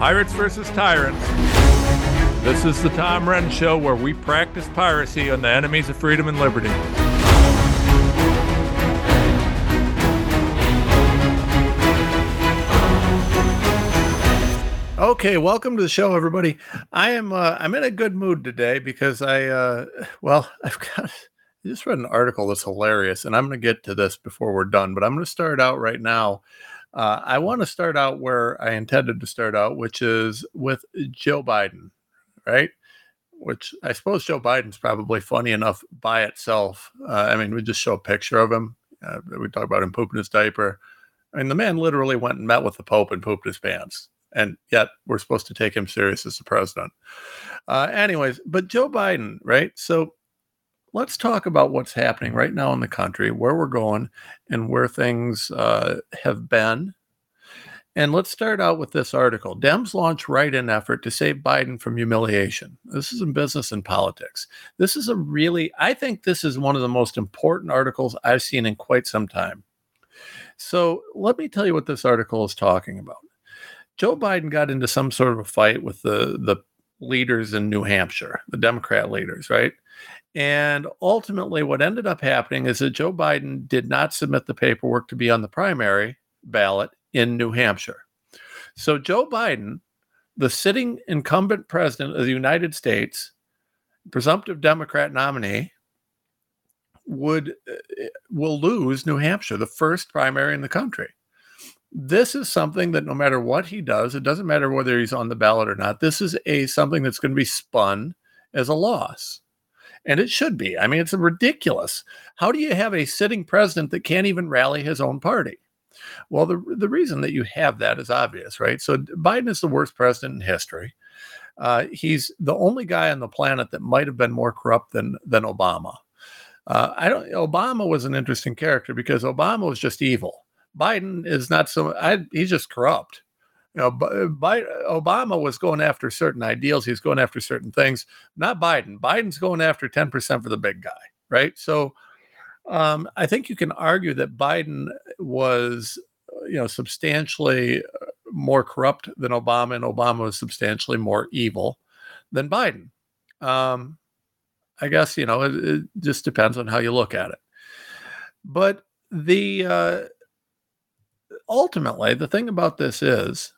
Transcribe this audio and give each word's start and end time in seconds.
Pirates 0.00 0.32
versus 0.32 0.66
Tyrants. 0.70 1.22
This 2.42 2.64
is 2.64 2.82
the 2.82 2.88
Tom 2.96 3.26
Renz 3.26 3.50
Show 3.50 3.76
where 3.76 3.94
we 3.94 4.14
practice 4.14 4.66
piracy 4.70 5.30
on 5.30 5.42
the 5.42 5.50
enemies 5.50 5.90
of 5.90 5.96
freedom 5.98 6.26
and 6.26 6.40
liberty. 6.40 6.70
Okay, 14.98 15.36
welcome 15.36 15.76
to 15.76 15.82
the 15.82 15.88
show, 15.90 16.16
everybody. 16.16 16.56
I 16.90 17.10
am 17.10 17.34
uh, 17.34 17.58
I'm 17.60 17.74
in 17.74 17.84
a 17.84 17.90
good 17.90 18.14
mood 18.14 18.42
today 18.42 18.78
because 18.78 19.20
I 19.20 19.48
uh, 19.48 19.84
well 20.22 20.50
I've 20.64 20.78
got 20.78 21.10
I 21.62 21.68
just 21.68 21.84
read 21.84 21.98
an 21.98 22.06
article 22.06 22.48
that's 22.48 22.62
hilarious, 22.62 23.26
and 23.26 23.36
I'm 23.36 23.48
going 23.48 23.60
to 23.60 23.66
get 23.68 23.82
to 23.82 23.94
this 23.94 24.16
before 24.16 24.54
we're 24.54 24.64
done. 24.64 24.94
But 24.94 25.04
I'm 25.04 25.12
going 25.12 25.26
to 25.26 25.30
start 25.30 25.60
out 25.60 25.78
right 25.78 26.00
now 26.00 26.40
uh, 26.94 27.20
I 27.24 27.38
want 27.38 27.60
to 27.60 27.66
start 27.66 27.96
out 27.96 28.20
where 28.20 28.60
I 28.62 28.72
intended 28.72 29.20
to 29.20 29.26
start 29.26 29.54
out, 29.54 29.76
which 29.76 30.02
is 30.02 30.44
with 30.54 30.84
Joe 31.10 31.42
Biden, 31.42 31.90
right? 32.46 32.70
Which 33.32 33.74
I 33.82 33.92
suppose 33.92 34.24
Joe 34.24 34.40
Biden's 34.40 34.78
probably 34.78 35.20
funny 35.20 35.52
enough 35.52 35.82
by 36.00 36.24
itself. 36.24 36.90
Uh, 37.08 37.28
I 37.30 37.36
mean, 37.36 37.54
we 37.54 37.62
just 37.62 37.80
show 37.80 37.94
a 37.94 37.98
picture 37.98 38.38
of 38.38 38.50
him. 38.50 38.76
Uh, 39.06 39.20
we 39.38 39.48
talk 39.48 39.64
about 39.64 39.82
him 39.82 39.92
pooping 39.92 40.18
his 40.18 40.28
diaper. 40.28 40.78
I 41.32 41.38
mean, 41.38 41.48
the 41.48 41.54
man 41.54 41.76
literally 41.76 42.16
went 42.16 42.38
and 42.38 42.46
met 42.46 42.64
with 42.64 42.76
the 42.76 42.82
Pope 42.82 43.12
and 43.12 43.22
pooped 43.22 43.46
his 43.46 43.58
pants. 43.58 44.08
And 44.34 44.56
yet 44.70 44.88
we're 45.06 45.18
supposed 45.18 45.46
to 45.48 45.54
take 45.54 45.76
him 45.76 45.88
serious 45.88 46.26
as 46.26 46.38
the 46.38 46.44
president. 46.44 46.92
Uh, 47.66 47.88
anyways, 47.92 48.40
but 48.46 48.68
Joe 48.68 48.88
Biden, 48.88 49.38
right? 49.42 49.72
So 49.74 50.14
let's 50.92 51.16
talk 51.16 51.46
about 51.46 51.70
what's 51.70 51.92
happening 51.92 52.32
right 52.32 52.52
now 52.52 52.72
in 52.72 52.80
the 52.80 52.88
country, 52.88 53.30
where 53.30 53.54
we're 53.54 53.66
going, 53.66 54.10
and 54.48 54.68
where 54.68 54.88
things 54.88 55.50
uh, 55.50 56.00
have 56.22 56.48
been. 56.48 56.94
And 57.96 58.12
let's 58.12 58.30
start 58.30 58.60
out 58.60 58.78
with 58.78 58.92
this 58.92 59.14
article. 59.14 59.58
Dems 59.58 59.94
launch 59.94 60.28
write 60.28 60.54
in 60.54 60.70
effort 60.70 61.02
to 61.02 61.10
save 61.10 61.36
Biden 61.36 61.80
from 61.80 61.96
humiliation. 61.96 62.78
This 62.84 63.12
is 63.12 63.20
in 63.20 63.32
business 63.32 63.72
and 63.72 63.84
politics. 63.84 64.46
This 64.78 64.94
is 64.96 65.08
a 65.08 65.16
really, 65.16 65.72
I 65.78 65.94
think 65.94 66.22
this 66.22 66.44
is 66.44 66.58
one 66.58 66.76
of 66.76 66.82
the 66.82 66.88
most 66.88 67.16
important 67.16 67.72
articles 67.72 68.16
I've 68.22 68.42
seen 68.42 68.64
in 68.64 68.76
quite 68.76 69.08
some 69.08 69.26
time. 69.26 69.64
So 70.56 71.02
let 71.14 71.36
me 71.36 71.48
tell 71.48 71.66
you 71.66 71.74
what 71.74 71.86
this 71.86 72.04
article 72.04 72.44
is 72.44 72.54
talking 72.54 72.98
about. 72.98 73.16
Joe 73.96 74.16
Biden 74.16 74.50
got 74.50 74.70
into 74.70 74.86
some 74.86 75.10
sort 75.10 75.32
of 75.32 75.40
a 75.40 75.44
fight 75.44 75.82
with 75.82 76.00
the, 76.02 76.38
the 76.40 76.56
leaders 77.00 77.54
in 77.54 77.68
New 77.68 77.82
Hampshire, 77.82 78.40
the 78.48 78.56
Democrat 78.56 79.10
leaders, 79.10 79.50
right? 79.50 79.72
And 80.34 80.86
ultimately, 81.02 81.62
what 81.62 81.82
ended 81.82 82.06
up 82.06 82.20
happening 82.20 82.66
is 82.66 82.78
that 82.78 82.90
Joe 82.90 83.12
Biden 83.12 83.66
did 83.66 83.88
not 83.88 84.14
submit 84.14 84.46
the 84.46 84.54
paperwork 84.54 85.08
to 85.08 85.16
be 85.16 85.30
on 85.30 85.42
the 85.42 85.48
primary 85.48 86.16
ballot 86.44 86.90
in 87.12 87.36
New 87.36 87.50
Hampshire. 87.50 88.04
So, 88.76 88.96
Joe 88.96 89.26
Biden, 89.26 89.80
the 90.36 90.50
sitting 90.50 91.00
incumbent 91.08 91.66
president 91.68 92.16
of 92.16 92.24
the 92.24 92.30
United 92.30 92.76
States, 92.76 93.32
presumptive 94.12 94.60
Democrat 94.60 95.12
nominee, 95.12 95.72
would 97.06 97.56
uh, 97.68 98.04
will 98.30 98.60
lose 98.60 99.06
New 99.06 99.16
Hampshire, 99.16 99.56
the 99.56 99.66
first 99.66 100.12
primary 100.12 100.54
in 100.54 100.60
the 100.60 100.68
country. 100.68 101.08
This 101.90 102.36
is 102.36 102.48
something 102.48 102.92
that 102.92 103.04
no 103.04 103.14
matter 103.14 103.40
what 103.40 103.66
he 103.66 103.80
does, 103.80 104.14
it 104.14 104.22
doesn't 104.22 104.46
matter 104.46 104.70
whether 104.70 104.96
he's 105.00 105.12
on 105.12 105.28
the 105.28 105.34
ballot 105.34 105.68
or 105.68 105.74
not. 105.74 105.98
This 105.98 106.20
is 106.20 106.38
a 106.46 106.66
something 106.66 107.02
that's 107.02 107.18
going 107.18 107.32
to 107.32 107.36
be 107.36 107.44
spun 107.44 108.14
as 108.54 108.68
a 108.68 108.74
loss 108.74 109.40
and 110.06 110.20
it 110.20 110.30
should 110.30 110.56
be. 110.56 110.78
I 110.78 110.86
mean, 110.86 111.00
it's 111.00 111.12
ridiculous. 111.12 112.04
How 112.36 112.52
do 112.52 112.58
you 112.58 112.74
have 112.74 112.94
a 112.94 113.04
sitting 113.04 113.44
president 113.44 113.90
that 113.90 114.04
can't 114.04 114.26
even 114.26 114.48
rally 114.48 114.82
his 114.82 115.00
own 115.00 115.20
party? 115.20 115.58
Well, 116.30 116.46
the 116.46 116.62
the 116.76 116.88
reason 116.88 117.20
that 117.20 117.32
you 117.32 117.44
have 117.54 117.78
that 117.78 117.98
is 117.98 118.10
obvious, 118.10 118.60
right? 118.60 118.80
So 118.80 118.96
Biden 118.96 119.48
is 119.48 119.60
the 119.60 119.68
worst 119.68 119.94
president 119.94 120.40
in 120.40 120.46
history. 120.46 120.94
Uh, 121.58 121.86
he's 121.92 122.32
the 122.40 122.54
only 122.54 122.84
guy 122.84 123.10
on 123.10 123.20
the 123.20 123.28
planet 123.28 123.70
that 123.70 123.82
might 123.82 124.06
have 124.06 124.16
been 124.16 124.32
more 124.32 124.52
corrupt 124.52 124.92
than 124.92 125.16
than 125.26 125.42
Obama. 125.42 125.94
Uh, 126.66 126.94
I 126.96 127.08
don't. 127.08 127.30
Obama 127.32 127.88
was 127.88 128.04
an 128.04 128.14
interesting 128.14 128.54
character 128.54 128.94
because 128.94 129.24
Obama 129.24 129.68
was 129.68 129.78
just 129.78 130.00
evil. 130.00 130.46
Biden 130.78 131.26
is 131.26 131.50
not 131.50 131.68
so. 131.68 131.94
I, 131.96 132.24
he's 132.32 132.50
just 132.50 132.70
corrupt 132.70 133.22
you 133.74 133.80
know, 133.80 133.90
Obama 133.92 135.40
was 135.40 135.58
going 135.58 135.80
after 135.80 136.10
certain 136.10 136.42
ideals. 136.42 136.84
He's 136.84 137.00
going 137.00 137.18
after 137.18 137.40
certain 137.40 137.70
things. 137.70 138.06
Not 138.36 138.60
Biden. 138.60 138.98
Biden's 138.98 139.38
going 139.38 139.60
after 139.60 139.88
10% 139.88 140.42
for 140.42 140.48
the 140.48 140.56
big 140.56 140.82
guy, 140.82 140.90
right? 141.28 141.56
So 141.56 141.94
um, 142.68 143.08
I 143.16 143.26
think 143.26 143.48
you 143.48 143.56
can 143.56 143.72
argue 143.72 144.14
that 144.14 144.36
Biden 144.36 144.88
was, 145.18 145.98
you 146.46 146.54
know, 146.54 146.66
substantially 146.66 147.78
uh, 147.78 148.06
more 148.32 148.64
corrupt 148.64 149.08
than 149.16 149.32
Obama, 149.32 149.76
and 149.76 149.84
Obama 149.84 150.20
was 150.20 150.38
substantially 150.38 150.98
more 150.98 151.28
evil 151.32 151.78
than 152.32 152.50
Biden. 152.50 152.90
Um, 153.40 153.98
I 154.80 154.88
guess, 154.88 155.16
you 155.16 155.26
know, 155.26 155.42
it, 155.42 155.54
it 155.54 155.82
just 156.00 156.24
depends 156.24 156.58
on 156.58 156.66
how 156.66 156.78
you 156.78 156.92
look 156.92 157.14
at 157.14 157.30
it. 157.30 157.38
But 158.44 158.82
the, 159.10 159.66
uh, 159.66 160.00
ultimately, 161.48 162.14
the 162.14 162.28
thing 162.28 162.48
about 162.48 162.78
this 162.78 163.02
is 163.02 163.52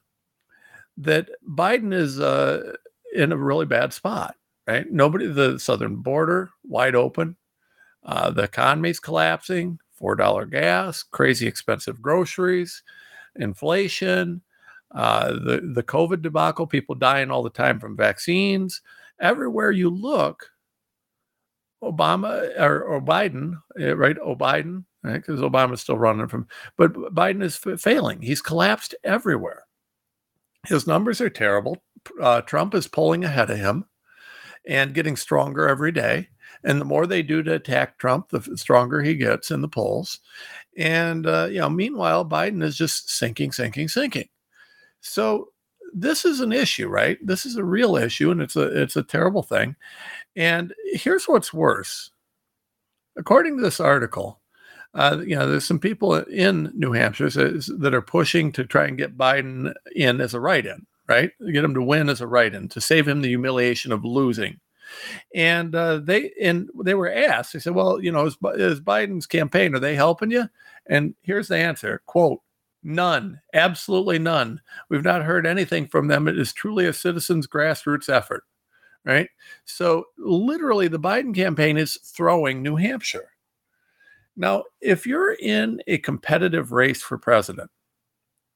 that 0.99 1.29
Biden 1.49 1.93
is 1.93 2.21
uh, 2.21 2.75
in 3.15 3.33
a 3.33 3.37
really 3.37 3.67
bad 3.67 3.93
spot, 3.93 4.37
right? 4.67 4.91
Nobody, 4.91 5.27
the 5.27 5.59
southern 5.59 5.97
border 5.97 6.51
wide 6.65 6.95
open, 6.95 7.37
uh, 8.05 8.31
the 8.31 8.43
economy's 8.43 9.01
collapsing, 9.01 9.79
$4 10.01 10.51
gas, 10.51 11.03
crazy 11.03 11.47
expensive 11.47 12.03
groceries, 12.03 12.83
inflation, 13.37 14.43
uh, 14.95 15.33
the, 15.33 15.71
the 15.75 15.83
COVID 15.83 16.23
debacle, 16.23 16.67
people 16.67 16.95
dying 16.95 17.31
all 17.31 17.43
the 17.43 17.51
time 17.51 17.81
from 17.81 17.97
vaccines. 17.97 18.83
Everywhere 19.21 19.71
you 19.71 19.89
look, 19.89 20.51
Obama 21.83 22.51
or, 22.59 22.83
or 22.83 23.01
Biden, 23.01 23.55
eh, 23.79 23.93
right? 23.93 24.17
Oh, 24.23 24.37
Biden, 24.37 24.85
right? 25.03 25.15
Because 25.15 25.41
Obama's 25.41 25.81
still 25.81 25.99
running 25.99 26.29
from, 26.29 26.47
but 26.77 26.93
Biden 26.93 27.43
is 27.43 27.59
f- 27.65 27.81
failing. 27.81 28.21
He's 28.21 28.43
collapsed 28.43 28.95
everywhere. 29.05 29.65
His 30.67 30.87
numbers 30.87 31.21
are 31.21 31.31
terrible. 31.31 31.83
Uh, 32.21 32.41
Trump 32.43 32.75
is 32.75 32.87
pulling 32.89 33.25
ahead 33.25 33.51
of 33.51 33.59
him 33.59 33.85
and 34.67 34.95
getting 34.95 35.17
stronger 35.17 35.69
every 35.69 35.93
day. 35.93 36.29
And 36.65 36.81
the 36.81 36.85
more 36.85 37.07
they 37.07 37.23
do 37.23 37.43
to 37.43 37.55
attack 37.55 37.99
Trump, 37.99 38.29
the 38.29 38.57
stronger 38.57 39.03
he 39.03 39.15
gets 39.15 39.51
in 39.51 39.63
the 39.63 39.69
polls. 39.69 40.21
And 40.77 41.27
uh, 41.27 41.49
you 41.51 41.59
know, 41.59 41.71
meanwhile, 41.71 42.25
Biden 42.25 42.63
is 42.63 42.77
just 42.77 43.11
sinking, 43.11 43.53
sinking, 43.53 43.89
sinking. 43.89 44.29
So 45.01 45.49
this 45.93 46.25
is 46.25 46.41
an 46.41 46.53
issue, 46.53 46.89
right? 46.89 47.19
This 47.23 47.45
is 47.47 47.57
a 47.57 47.65
real 47.65 47.97
issue, 47.97 48.31
and 48.31 48.41
it's 48.41 48.57
a 48.57 48.83
it's 48.83 48.97
a 48.97 49.03
terrible 49.03 49.43
thing. 49.43 49.77
And 50.37 50.73
here's 50.93 51.25
what's 51.25 51.53
worse. 51.53 52.11
According 53.17 53.57
to 53.57 53.63
this 53.63 53.81
article, 53.81 54.41
uh, 54.95 55.23
you 55.27 55.37
know, 55.37 55.49
there's 55.49 55.65
some 55.65 55.79
people 55.79 56.15
in 56.15 56.71
New 56.75 56.93
Hampshire 56.93 57.31
that 57.31 57.95
are 57.95 58.03
pushing 58.03 58.53
to 58.53 58.65
try 58.65 58.87
and 58.87 58.99
get 58.99 59.17
Biden 59.17 59.73
in 59.95 60.21
as 60.21 60.35
a 60.35 60.41
write-in, 60.41 60.87
right? 61.09 61.31
Get 61.53 61.65
him 61.65 61.75
to 61.75 61.83
win 61.83 62.09
as 62.11 62.21
a 62.21 62.27
write-in 62.27 62.69
to 62.69 62.81
save 62.81 63.09
him 63.09 63.23
the 63.23 63.29
humiliation 63.29 63.93
of 63.93 64.05
losing. 64.05 64.61
And 65.35 65.75
uh, 65.75 65.99
they 65.99 66.33
and 66.43 66.69
they 66.85 66.93
were 66.95 67.11
asked. 67.11 67.55
They 67.55 67.61
said, 67.61 67.75
"Well, 67.75 68.03
you 68.03 68.13
know, 68.13 68.27
is, 68.27 68.37
is 68.57 68.81
Biden's 68.81 69.27
campaign 69.27 69.75
are 69.75 69.79
they 69.79 69.95
helping 69.95 70.31
you?" 70.31 70.51
And 70.87 71.15
here's 71.23 71.49
the 71.49 71.57
answer: 71.57 72.03
"Quote: 72.05 72.41
None, 72.83 73.41
absolutely 73.55 74.19
none. 74.19 74.61
We've 74.91 75.05
not 75.05 75.25
heard 75.25 75.47
anything 75.47 75.87
from 75.87 76.09
them. 76.09 76.29
It 76.29 76.39
is 76.39 76.53
truly 76.53 76.85
a 76.85 76.93
citizens' 76.93 77.47
grassroots 77.47 78.11
effort." 78.11 78.45
Right. 79.05 79.31
So 79.65 80.05
literally, 80.19 80.89
the 80.89 81.01
Biden 81.01 81.35
campaign 81.35 81.79
is 81.79 81.97
throwing 82.05 82.63
New 82.63 82.77
Hampshire 82.77 83.32
now, 84.37 84.65
if 84.81 85.07
you're 85.07 85.35
in 85.35 85.83
a 85.87 85.99
competitive 85.99 86.73
race 86.73 87.03
for 87.03 87.19
president 87.19 87.71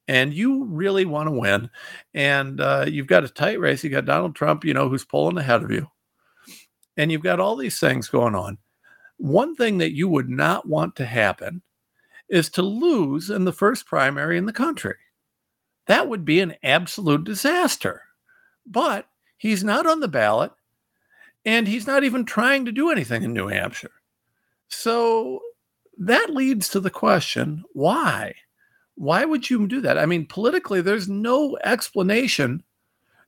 and 0.08 0.32
you 0.32 0.64
really 0.64 1.04
want 1.04 1.26
to 1.28 1.32
win, 1.32 1.68
and 2.14 2.60
uh, 2.60 2.86
you've 2.88 3.08
got 3.08 3.24
a 3.24 3.28
tight 3.28 3.60
race, 3.60 3.84
you 3.84 3.90
got 3.90 4.04
Donald 4.04 4.34
Trump, 4.34 4.64
you 4.64 4.72
know, 4.72 4.88
who's 4.88 5.04
pulling 5.04 5.36
ahead 5.38 5.62
of 5.62 5.70
you, 5.70 5.86
and 6.96 7.12
you've 7.12 7.22
got 7.22 7.40
all 7.40 7.56
these 7.56 7.78
things 7.78 8.08
going 8.08 8.34
on, 8.34 8.58
one 9.18 9.54
thing 9.54 9.78
that 9.78 9.94
you 9.94 10.08
would 10.08 10.28
not 10.28 10.68
want 10.68 10.96
to 10.96 11.06
happen 11.06 11.62
is 12.28 12.48
to 12.50 12.62
lose 12.62 13.30
in 13.30 13.44
the 13.44 13.52
first 13.52 13.86
primary 13.86 14.38
in 14.38 14.46
the 14.46 14.52
country. 14.52 14.96
That 15.86 16.08
would 16.08 16.24
be 16.24 16.40
an 16.40 16.54
absolute 16.62 17.24
disaster. 17.24 18.02
But 18.66 19.08
he's 19.36 19.62
not 19.62 19.86
on 19.86 20.00
the 20.00 20.08
ballot, 20.08 20.52
and 21.44 21.68
he's 21.68 21.86
not 21.86 22.02
even 22.02 22.24
trying 22.24 22.64
to 22.64 22.72
do 22.72 22.90
anything 22.90 23.22
in 23.22 23.32
New 23.32 23.46
Hampshire. 23.46 23.92
So 24.68 25.40
that 25.98 26.30
leads 26.30 26.68
to 26.70 26.80
the 26.80 26.90
question 26.90 27.64
why? 27.72 28.34
Why 28.96 29.24
would 29.24 29.50
you 29.50 29.66
do 29.66 29.80
that? 29.82 29.98
I 29.98 30.06
mean, 30.06 30.26
politically, 30.26 30.80
there's 30.80 31.08
no 31.08 31.58
explanation, 31.64 32.62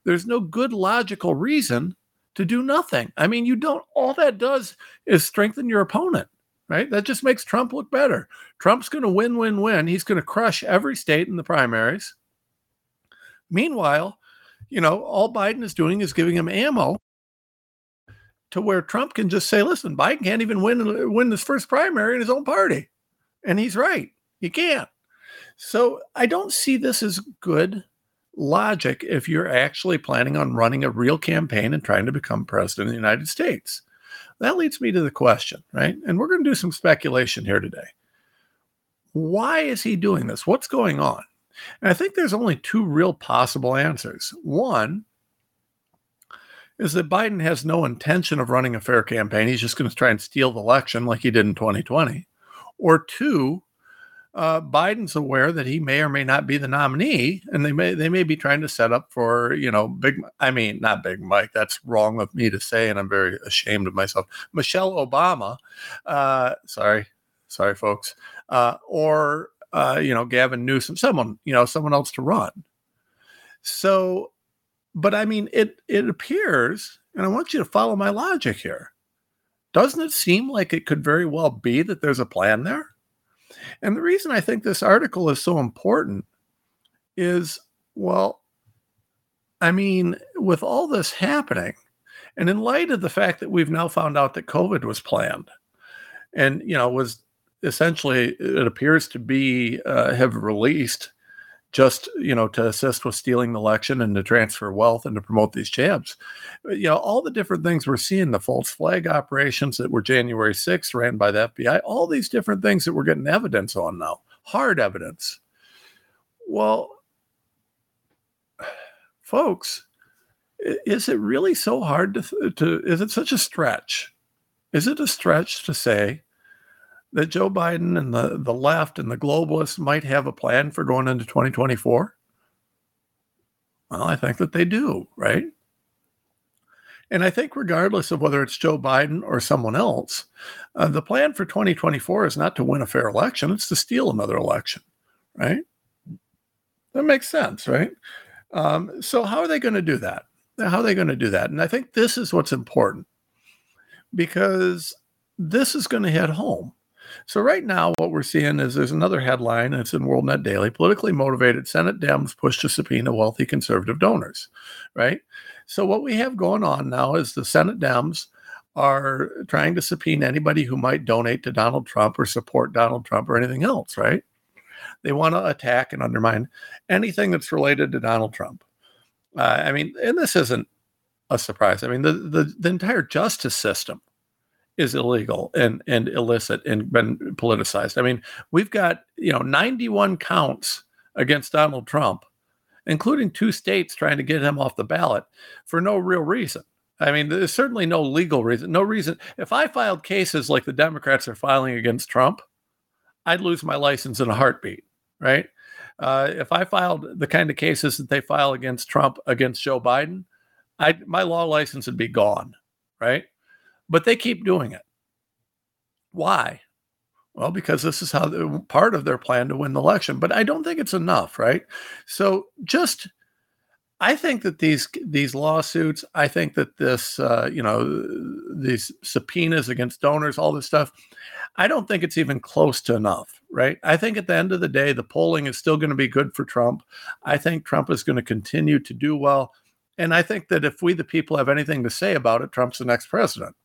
there's 0.05 0.27
no 0.27 0.41
good 0.41 0.73
logical 0.73 1.35
reason 1.35 1.95
to 2.35 2.45
do 2.45 2.63
nothing. 2.63 3.13
I 3.17 3.27
mean, 3.27 3.45
you 3.47 3.57
don't, 3.57 3.85
all 3.95 4.15
that 4.15 4.39
does 4.39 4.77
is 5.07 5.25
strengthen 5.25 5.69
your 5.69 5.81
opponent, 5.81 6.29
right? 6.69 6.89
That 6.91 7.05
just 7.05 7.25
makes 7.25 7.45
Trump 7.45 7.73
look 7.73 7.91
better. 7.91 8.29
Trump's 8.59 8.89
going 8.89 9.03
to 9.03 9.09
win, 9.09 9.37
win, 9.39 9.61
win. 9.61 9.87
He's 9.87 10.05
going 10.05 10.17
to 10.17 10.23
crush 10.23 10.63
every 10.65 10.97
state 10.97 11.29
in 11.29 11.37
the 11.37 11.45
primaries. 11.45 12.15
Meanwhile, 13.51 14.19
You 14.71 14.81
know, 14.81 15.03
all 15.03 15.33
Biden 15.33 15.63
is 15.63 15.75
doing 15.75 16.01
is 16.01 16.13
giving 16.13 16.37
him 16.37 16.49
ammo 16.49 16.99
to 18.51 18.61
where 18.61 18.83
Trump 18.83 19.15
can 19.15 19.29
just 19.29 19.49
say, 19.49 19.63
listen, 19.63 19.97
Biden 19.97 20.25
can't 20.25 20.43
even 20.43 20.63
win 20.63 21.13
win 21.13 21.29
this 21.29 21.43
first 21.43 21.69
primary 21.69 22.15
in 22.15 22.21
his 22.21 22.31
own 22.31 22.45
party. 22.45 22.89
And 23.45 23.59
he's 23.59 23.77
right. 23.77 24.11
He 24.41 24.51
can't. 24.51 24.89
So 25.57 26.01
I 26.15 26.27
don't 26.27 26.53
see 26.53 26.77
this 26.77 27.03
as 27.03 27.21
good 27.41 27.85
logic 28.37 29.05
if 29.07 29.29
you're 29.29 29.49
actually 29.49 29.99
planning 29.99 30.37
on 30.37 30.55
running 30.55 30.85
a 30.85 30.91
real 30.91 31.19
campaign 31.19 31.75
and 31.75 31.83
trying 31.83 32.07
to 32.07 32.13
become 32.13 32.45
president 32.45 32.89
of 32.89 32.93
the 32.93 32.97
United 32.97 33.29
States. 33.29 33.83
That 34.41 34.57
leads 34.57 34.81
me 34.81 34.93
to 34.93 35.01
the 35.01 35.11
question, 35.11 35.65
right? 35.73 35.97
And 36.07 36.19
we're 36.19 36.29
going 36.29 36.45
to 36.45 36.51
do 36.51 36.55
some 36.55 36.71
speculation 36.71 37.45
here 37.45 37.61
today. 37.61 37.89
Why 39.13 39.61
is 39.61 39.83
he 39.83 39.97
doing 39.97 40.29
this? 40.29 40.47
What's 40.47 40.69
going 40.69 41.01
on? 41.01 41.25
And 41.83 41.91
I 41.91 41.95
think 41.95 42.15
there's 42.15 42.35
only 42.35 42.57
two 42.57 42.85
real 42.85 43.13
possible 43.13 43.75
answers. 43.75 44.33
One 44.45 45.05
is 46.79 46.93
that 46.93 47.09
Biden 47.09 47.43
has 47.43 47.65
no 47.65 47.85
intention 47.85 48.39
of 48.41 48.51
running 48.51 48.75
a 48.75 48.81
fair 48.81 49.03
campaign. 49.03 49.49
He's 49.49 49.61
just 49.61 49.77
going 49.77 49.89
to 49.91 49.97
try 49.97 50.11
and 50.11 50.21
steal 50.21 50.53
the 50.53 50.61
election 50.61 51.07
like 51.07 51.21
he 51.21 51.31
did 51.31 51.47
in 51.47 51.55
2020. 51.55 52.27
Or 52.79 53.01
two, 53.01 53.63
uh, 54.35 54.61
Biden's 54.61 55.17
aware 55.17 55.51
that 55.51 55.67
he 55.67 55.81
may 55.81 56.01
or 56.01 56.09
may 56.09 56.23
not 56.23 56.47
be 56.47 56.59
the 56.59 56.69
nominee, 56.69 57.43
and 57.49 57.65
they 57.65 57.73
may 57.73 57.95
they 57.95 58.09
may 58.09 58.23
be 58.23 58.37
trying 58.37 58.61
to 58.61 58.69
set 58.69 58.93
up 58.93 59.09
for 59.11 59.53
you 59.55 59.71
know 59.71 59.89
big. 59.89 60.21
I 60.39 60.53
mean, 60.53 60.79
not 60.81 61.03
Big 61.03 61.21
Mike. 61.21 61.51
That's 61.53 61.81
wrong 61.85 62.21
of 62.21 62.33
me 62.35 62.49
to 62.51 62.61
say, 62.61 62.89
and 62.89 63.01
I'm 63.01 63.09
very 63.09 63.37
ashamed 63.45 63.89
of 63.89 63.95
myself. 63.95 64.27
Michelle 64.53 64.93
Obama. 64.93 65.57
Uh, 66.07 66.55
sorry, 66.67 67.07
sorry, 67.49 67.75
folks. 67.75 68.15
Uh, 68.49 68.77
or 68.87 69.49
uh, 69.73 70.01
you 70.01 70.15
know 70.15 70.25
Gavin 70.25 70.65
Newsom, 70.65 70.97
someone 70.97 71.39
you 71.45 71.53
know 71.53 71.65
someone 71.65 71.93
else 71.93 72.13
to 72.13 72.23
run. 72.23 72.51
So, 73.63 74.31
but 74.99 75.15
I 75.15 75.25
mean, 75.25 75.49
it 75.53 75.81
it 75.87 76.09
appears, 76.09 76.99
and 77.15 77.25
I 77.25 77.29
want 77.29 77.53
you 77.53 77.59
to 77.61 77.65
follow 77.65 77.95
my 77.95 78.11
logic 78.11 78.57
here. 78.57 78.93
Doesn't 79.73 80.03
it 80.03 80.13
seem 80.13 80.51
like 80.51 80.73
it 80.73 80.87
could 80.87 81.05
very 81.05 81.25
well 81.25 81.51
be 81.51 81.83
that 81.83 82.03
there's 82.03 82.19
a 82.19 82.27
plan 82.27 82.65
there? 82.65 82.87
And 83.81 83.97
the 83.97 84.03
reason 84.03 84.33
I 84.33 84.41
think 84.41 84.63
this 84.63 84.83
article 84.83 85.31
is 85.31 85.41
so 85.41 85.59
important 85.59 86.25
is 87.17 87.61
well, 87.95 88.43
I 89.61 89.71
mean, 89.71 90.17
with 90.37 90.63
all 90.63 90.89
this 90.89 91.13
happening, 91.13 91.75
and 92.37 92.51
in 92.51 92.61
light 92.61 92.91
of 92.91 93.01
the 93.01 93.09
fact 93.09 93.41
that 93.41 93.51
we've 93.51 93.71
now 93.71 93.89
found 93.89 94.19
out 94.19 94.35
that 94.35 94.47
COVID 94.47 94.85
was 94.85 95.01
planned 95.01 95.51
and, 96.35 96.61
you 96.65 96.75
know, 96.77 96.89
was 96.89 97.23
essentially, 97.63 98.37
it 98.41 98.67
appears 98.67 99.09
to 99.09 99.19
be, 99.19 99.81
uh, 99.83 100.15
have 100.15 100.35
released 100.37 101.11
just 101.71 102.09
you 102.19 102.35
know 102.35 102.49
to 102.49 102.67
assist 102.67 103.05
with 103.05 103.15
stealing 103.15 103.53
the 103.53 103.59
election 103.59 104.01
and 104.01 104.15
to 104.15 104.23
transfer 104.23 104.73
wealth 104.73 105.05
and 105.05 105.15
to 105.15 105.21
promote 105.21 105.53
these 105.53 105.69
jabs 105.69 106.17
you 106.71 106.89
know 106.89 106.97
all 106.97 107.21
the 107.21 107.31
different 107.31 107.63
things 107.63 107.87
we're 107.87 107.97
seeing 107.97 108.31
the 108.31 108.41
false 108.41 108.71
flag 108.71 109.07
operations 109.07 109.77
that 109.77 109.91
were 109.91 110.01
january 110.01 110.55
6th 110.55 110.95
ran 110.95 111.19
by 111.19 111.31
the 111.31 111.51
fbi 111.51 111.79
all 111.85 112.07
these 112.07 112.31
different 112.31 112.63
things 112.63 112.85
that 112.85 112.95
we're 112.95 113.05
getting 113.05 113.27
evidence 113.27 113.77
on 113.77 113.99
now 113.99 114.21
hard 114.49 114.81
evidence. 114.81 115.41
Well 116.49 116.89
folks 119.21 119.85
is 120.59 121.09
it 121.09 121.21
really 121.21 121.55
so 121.55 121.83
hard 121.83 122.15
to, 122.15 122.51
to 122.51 122.81
is 122.85 123.01
it 123.01 123.11
such 123.11 123.31
a 123.31 123.39
stretch? 123.39 124.15
Is 124.73 124.87
it 124.87 124.99
a 125.01 125.07
stretch 125.07 125.65
to 125.65 125.75
say 125.75 126.23
that 127.13 127.27
Joe 127.27 127.51
Biden 127.51 127.99
and 127.99 128.13
the, 128.13 128.39
the 128.39 128.55
left 128.55 128.99
and 128.99 129.11
the 129.11 129.17
globalists 129.17 129.79
might 129.79 130.05
have 130.05 130.27
a 130.27 130.33
plan 130.33 130.71
for 130.71 130.85
going 130.85 131.09
into 131.09 131.25
2024? 131.25 132.15
Well, 133.91 134.03
I 134.03 134.17
think 134.17 134.37
that 134.39 134.53
they 134.53 134.65
do, 134.65 135.09
right? 135.17 135.45
And 137.11 137.25
I 137.25 137.31
think, 137.31 137.57
regardless 137.57 138.11
of 138.11 138.21
whether 138.21 138.43
it's 138.43 138.59
Joe 138.59 138.79
Biden 138.79 139.23
or 139.23 139.41
someone 139.41 139.75
else, 139.75 140.27
uh, 140.77 140.89
the 140.89 141.01
plan 141.01 141.33
for 141.33 141.47
2024 141.47 142.27
is 142.27 142.37
not 142.37 142.55
to 142.57 142.65
win 142.65 142.83
a 142.83 142.87
fair 142.87 143.09
election, 143.09 143.51
it's 143.51 143.69
to 143.69 143.77
steal 143.77 144.11
another 144.11 144.37
election, 144.37 144.83
right? 145.35 145.63
That 146.93 147.05
makes 147.05 147.29
sense, 147.29 147.67
right? 147.67 147.91
Um, 148.53 149.01
so, 149.01 149.25
how 149.25 149.41
are 149.41 149.49
they 149.49 149.59
going 149.59 149.75
to 149.75 149.83
do 149.83 149.97
that? 149.99 150.27
How 150.59 150.79
are 150.79 150.83
they 150.83 150.95
going 150.95 151.09
to 151.09 151.17
do 151.17 151.31
that? 151.31 151.51
And 151.51 151.63
I 151.63 151.67
think 151.67 151.93
this 151.93 152.19
is 152.19 152.33
what's 152.33 152.53
important 152.53 153.07
because 154.15 154.95
this 155.39 155.75
is 155.75 155.87
going 155.87 156.03
to 156.03 156.11
hit 156.11 156.31
home. 156.31 156.73
So 157.27 157.41
right 157.41 157.65
now, 157.65 157.93
what 157.99 158.11
we're 158.11 158.23
seeing 158.23 158.61
is 158.61 158.75
there's 158.75 158.93
another 158.93 159.21
headline. 159.21 159.75
It's 159.75 159.95
in 159.95 160.03
WorldNet 160.03 160.43
Daily. 160.43 160.71
Politically 160.71 161.13
motivated 161.13 161.69
Senate 161.69 162.01
Dems 162.01 162.37
push 162.37 162.59
to 162.61 162.69
subpoena 162.69 163.15
wealthy 163.15 163.47
conservative 163.47 163.99
donors. 163.99 164.49
Right. 164.95 165.21
So 165.67 165.85
what 165.85 166.03
we 166.03 166.15
have 166.17 166.37
going 166.37 166.65
on 166.65 166.89
now 166.89 167.15
is 167.15 167.35
the 167.35 167.45
Senate 167.45 167.79
Dems 167.79 168.27
are 168.77 169.31
trying 169.49 169.75
to 169.75 169.83
subpoena 169.83 170.27
anybody 170.27 170.65
who 170.65 170.77
might 170.77 171.05
donate 171.05 171.43
to 171.43 171.53
Donald 171.53 171.87
Trump 171.87 172.19
or 172.19 172.25
support 172.25 172.73
Donald 172.73 173.05
Trump 173.05 173.29
or 173.29 173.37
anything 173.37 173.65
else. 173.65 173.97
Right. 173.97 174.23
They 175.03 175.13
want 175.13 175.35
to 175.35 175.47
attack 175.47 175.93
and 175.93 176.03
undermine 176.03 176.49
anything 176.89 177.31
that's 177.31 177.53
related 177.53 177.93
to 177.93 178.01
Donald 178.01 178.33
Trump. 178.33 178.65
Uh, 179.37 179.63
I 179.67 179.73
mean, 179.73 179.95
and 180.03 180.17
this 180.17 180.35
isn't 180.37 180.67
a 181.31 181.39
surprise. 181.39 181.83
I 181.83 181.89
mean, 181.89 182.03
the, 182.03 182.13
the, 182.13 182.55
the 182.59 182.69
entire 182.69 183.03
justice 183.03 183.55
system 183.55 184.01
is 184.79 184.95
illegal 184.95 185.51
and 185.55 185.83
and 185.87 186.09
illicit 186.09 186.65
and 186.65 186.91
been 186.91 187.19
politicized. 187.37 187.99
I 187.99 188.03
mean, 188.03 188.23
we've 188.53 188.71
got 188.71 189.03
you 189.17 189.33
know 189.33 189.41
91 189.41 190.17
counts 190.17 190.85
against 191.17 191.53
Donald 191.53 191.87
Trump, 191.87 192.25
including 192.87 193.31
two 193.31 193.53
states 193.53 193.95
trying 193.95 194.17
to 194.17 194.23
get 194.23 194.43
him 194.43 194.59
off 194.59 194.77
the 194.77 194.85
ballot 194.85 195.25
for 195.67 195.81
no 195.81 195.99
real 195.99 196.23
reason. 196.23 196.63
I 197.01 197.13
mean, 197.13 197.29
there's 197.29 197.53
certainly 197.53 197.87
no 197.87 198.03
legal 198.03 198.43
reason. 198.43 198.73
No 198.73 198.83
reason. 198.83 199.19
If 199.37 199.53
I 199.53 199.67
filed 199.67 200.03
cases 200.03 200.49
like 200.49 200.65
the 200.65 200.73
Democrats 200.73 201.29
are 201.29 201.35
filing 201.35 201.75
against 201.75 202.09
Trump, 202.09 202.41
I'd 203.27 203.41
lose 203.41 203.63
my 203.63 203.77
license 203.77 204.21
in 204.21 204.31
a 204.31 204.35
heartbeat, 204.35 204.85
right? 205.21 205.47
Uh, 205.99 206.29
if 206.31 206.53
I 206.53 206.65
filed 206.65 207.19
the 207.19 207.27
kind 207.27 207.51
of 207.51 207.57
cases 207.57 207.97
that 207.97 208.09
they 208.09 208.21
file 208.21 208.53
against 208.53 208.89
Trump 208.89 209.19
against 209.27 209.63
Joe 209.63 209.81
Biden, 209.81 210.25
I 210.79 210.99
my 211.07 211.23
law 211.23 211.45
license 211.45 211.87
would 211.87 211.97
be 211.97 212.09
gone, 212.09 212.55
right? 213.01 213.25
But 213.89 214.05
they 214.05 214.17
keep 214.17 214.45
doing 214.45 214.73
it. 214.73 214.83
Why? 216.13 216.61
Well, 217.35 217.51
because 217.53 217.83
this 217.83 218.03
is 218.03 218.11
how 218.11 218.59
part 218.69 218.95
of 218.95 219.05
their 219.05 219.19
plan 219.19 219.49
to 219.49 219.57
win 219.57 219.73
the 219.73 219.81
election. 219.81 220.19
But 220.19 220.35
I 220.35 220.43
don't 220.43 220.65
think 220.65 220.81
it's 220.81 220.95
enough, 220.95 221.39
right? 221.39 221.63
So 222.07 222.47
just, 222.65 223.07
I 224.01 224.17
think 224.17 224.43
that 224.43 224.59
these 224.59 224.89
these 225.07 225.35
lawsuits, 225.37 226.05
I 226.15 226.27
think 226.27 226.55
that 226.55 226.77
this, 226.79 227.19
uh, 227.21 227.49
you 227.53 227.63
know, 227.63 228.05
these 228.57 228.91
subpoenas 229.05 229.69
against 229.69 230.01
donors, 230.01 230.37
all 230.37 230.53
this 230.53 230.67
stuff, 230.67 230.91
I 231.57 231.69
don't 231.69 231.87
think 231.87 232.03
it's 232.03 232.19
even 232.19 232.41
close 232.41 232.81
to 232.83 232.97
enough, 232.97 233.41
right? 233.53 233.79
I 233.85 233.97
think 233.97 234.17
at 234.17 234.27
the 234.27 234.35
end 234.35 234.53
of 234.53 234.61
the 234.61 234.69
day, 234.69 234.93
the 234.93 235.05
polling 235.05 235.47
is 235.47 235.59
still 235.59 235.77
going 235.77 235.91
to 235.91 235.97
be 235.97 236.09
good 236.09 236.35
for 236.35 236.45
Trump. 236.45 236.83
I 237.25 237.37
think 237.37 237.65
Trump 237.65 237.91
is 237.91 238.03
going 238.03 238.17
to 238.17 238.23
continue 238.23 238.79
to 238.81 238.95
do 238.95 239.17
well. 239.17 239.53
And 239.97 240.15
I 240.15 240.23
think 240.23 240.49
that 240.49 240.65
if 240.65 240.81
we, 240.81 240.93
the 240.93 241.05
people, 241.05 241.37
have 241.37 241.49
anything 241.49 241.83
to 241.83 241.91
say 241.91 242.15
about 242.15 242.43
it, 242.43 242.53
Trump's 242.53 242.79
the 242.79 242.85
next 242.85 243.09
president. 243.09 243.57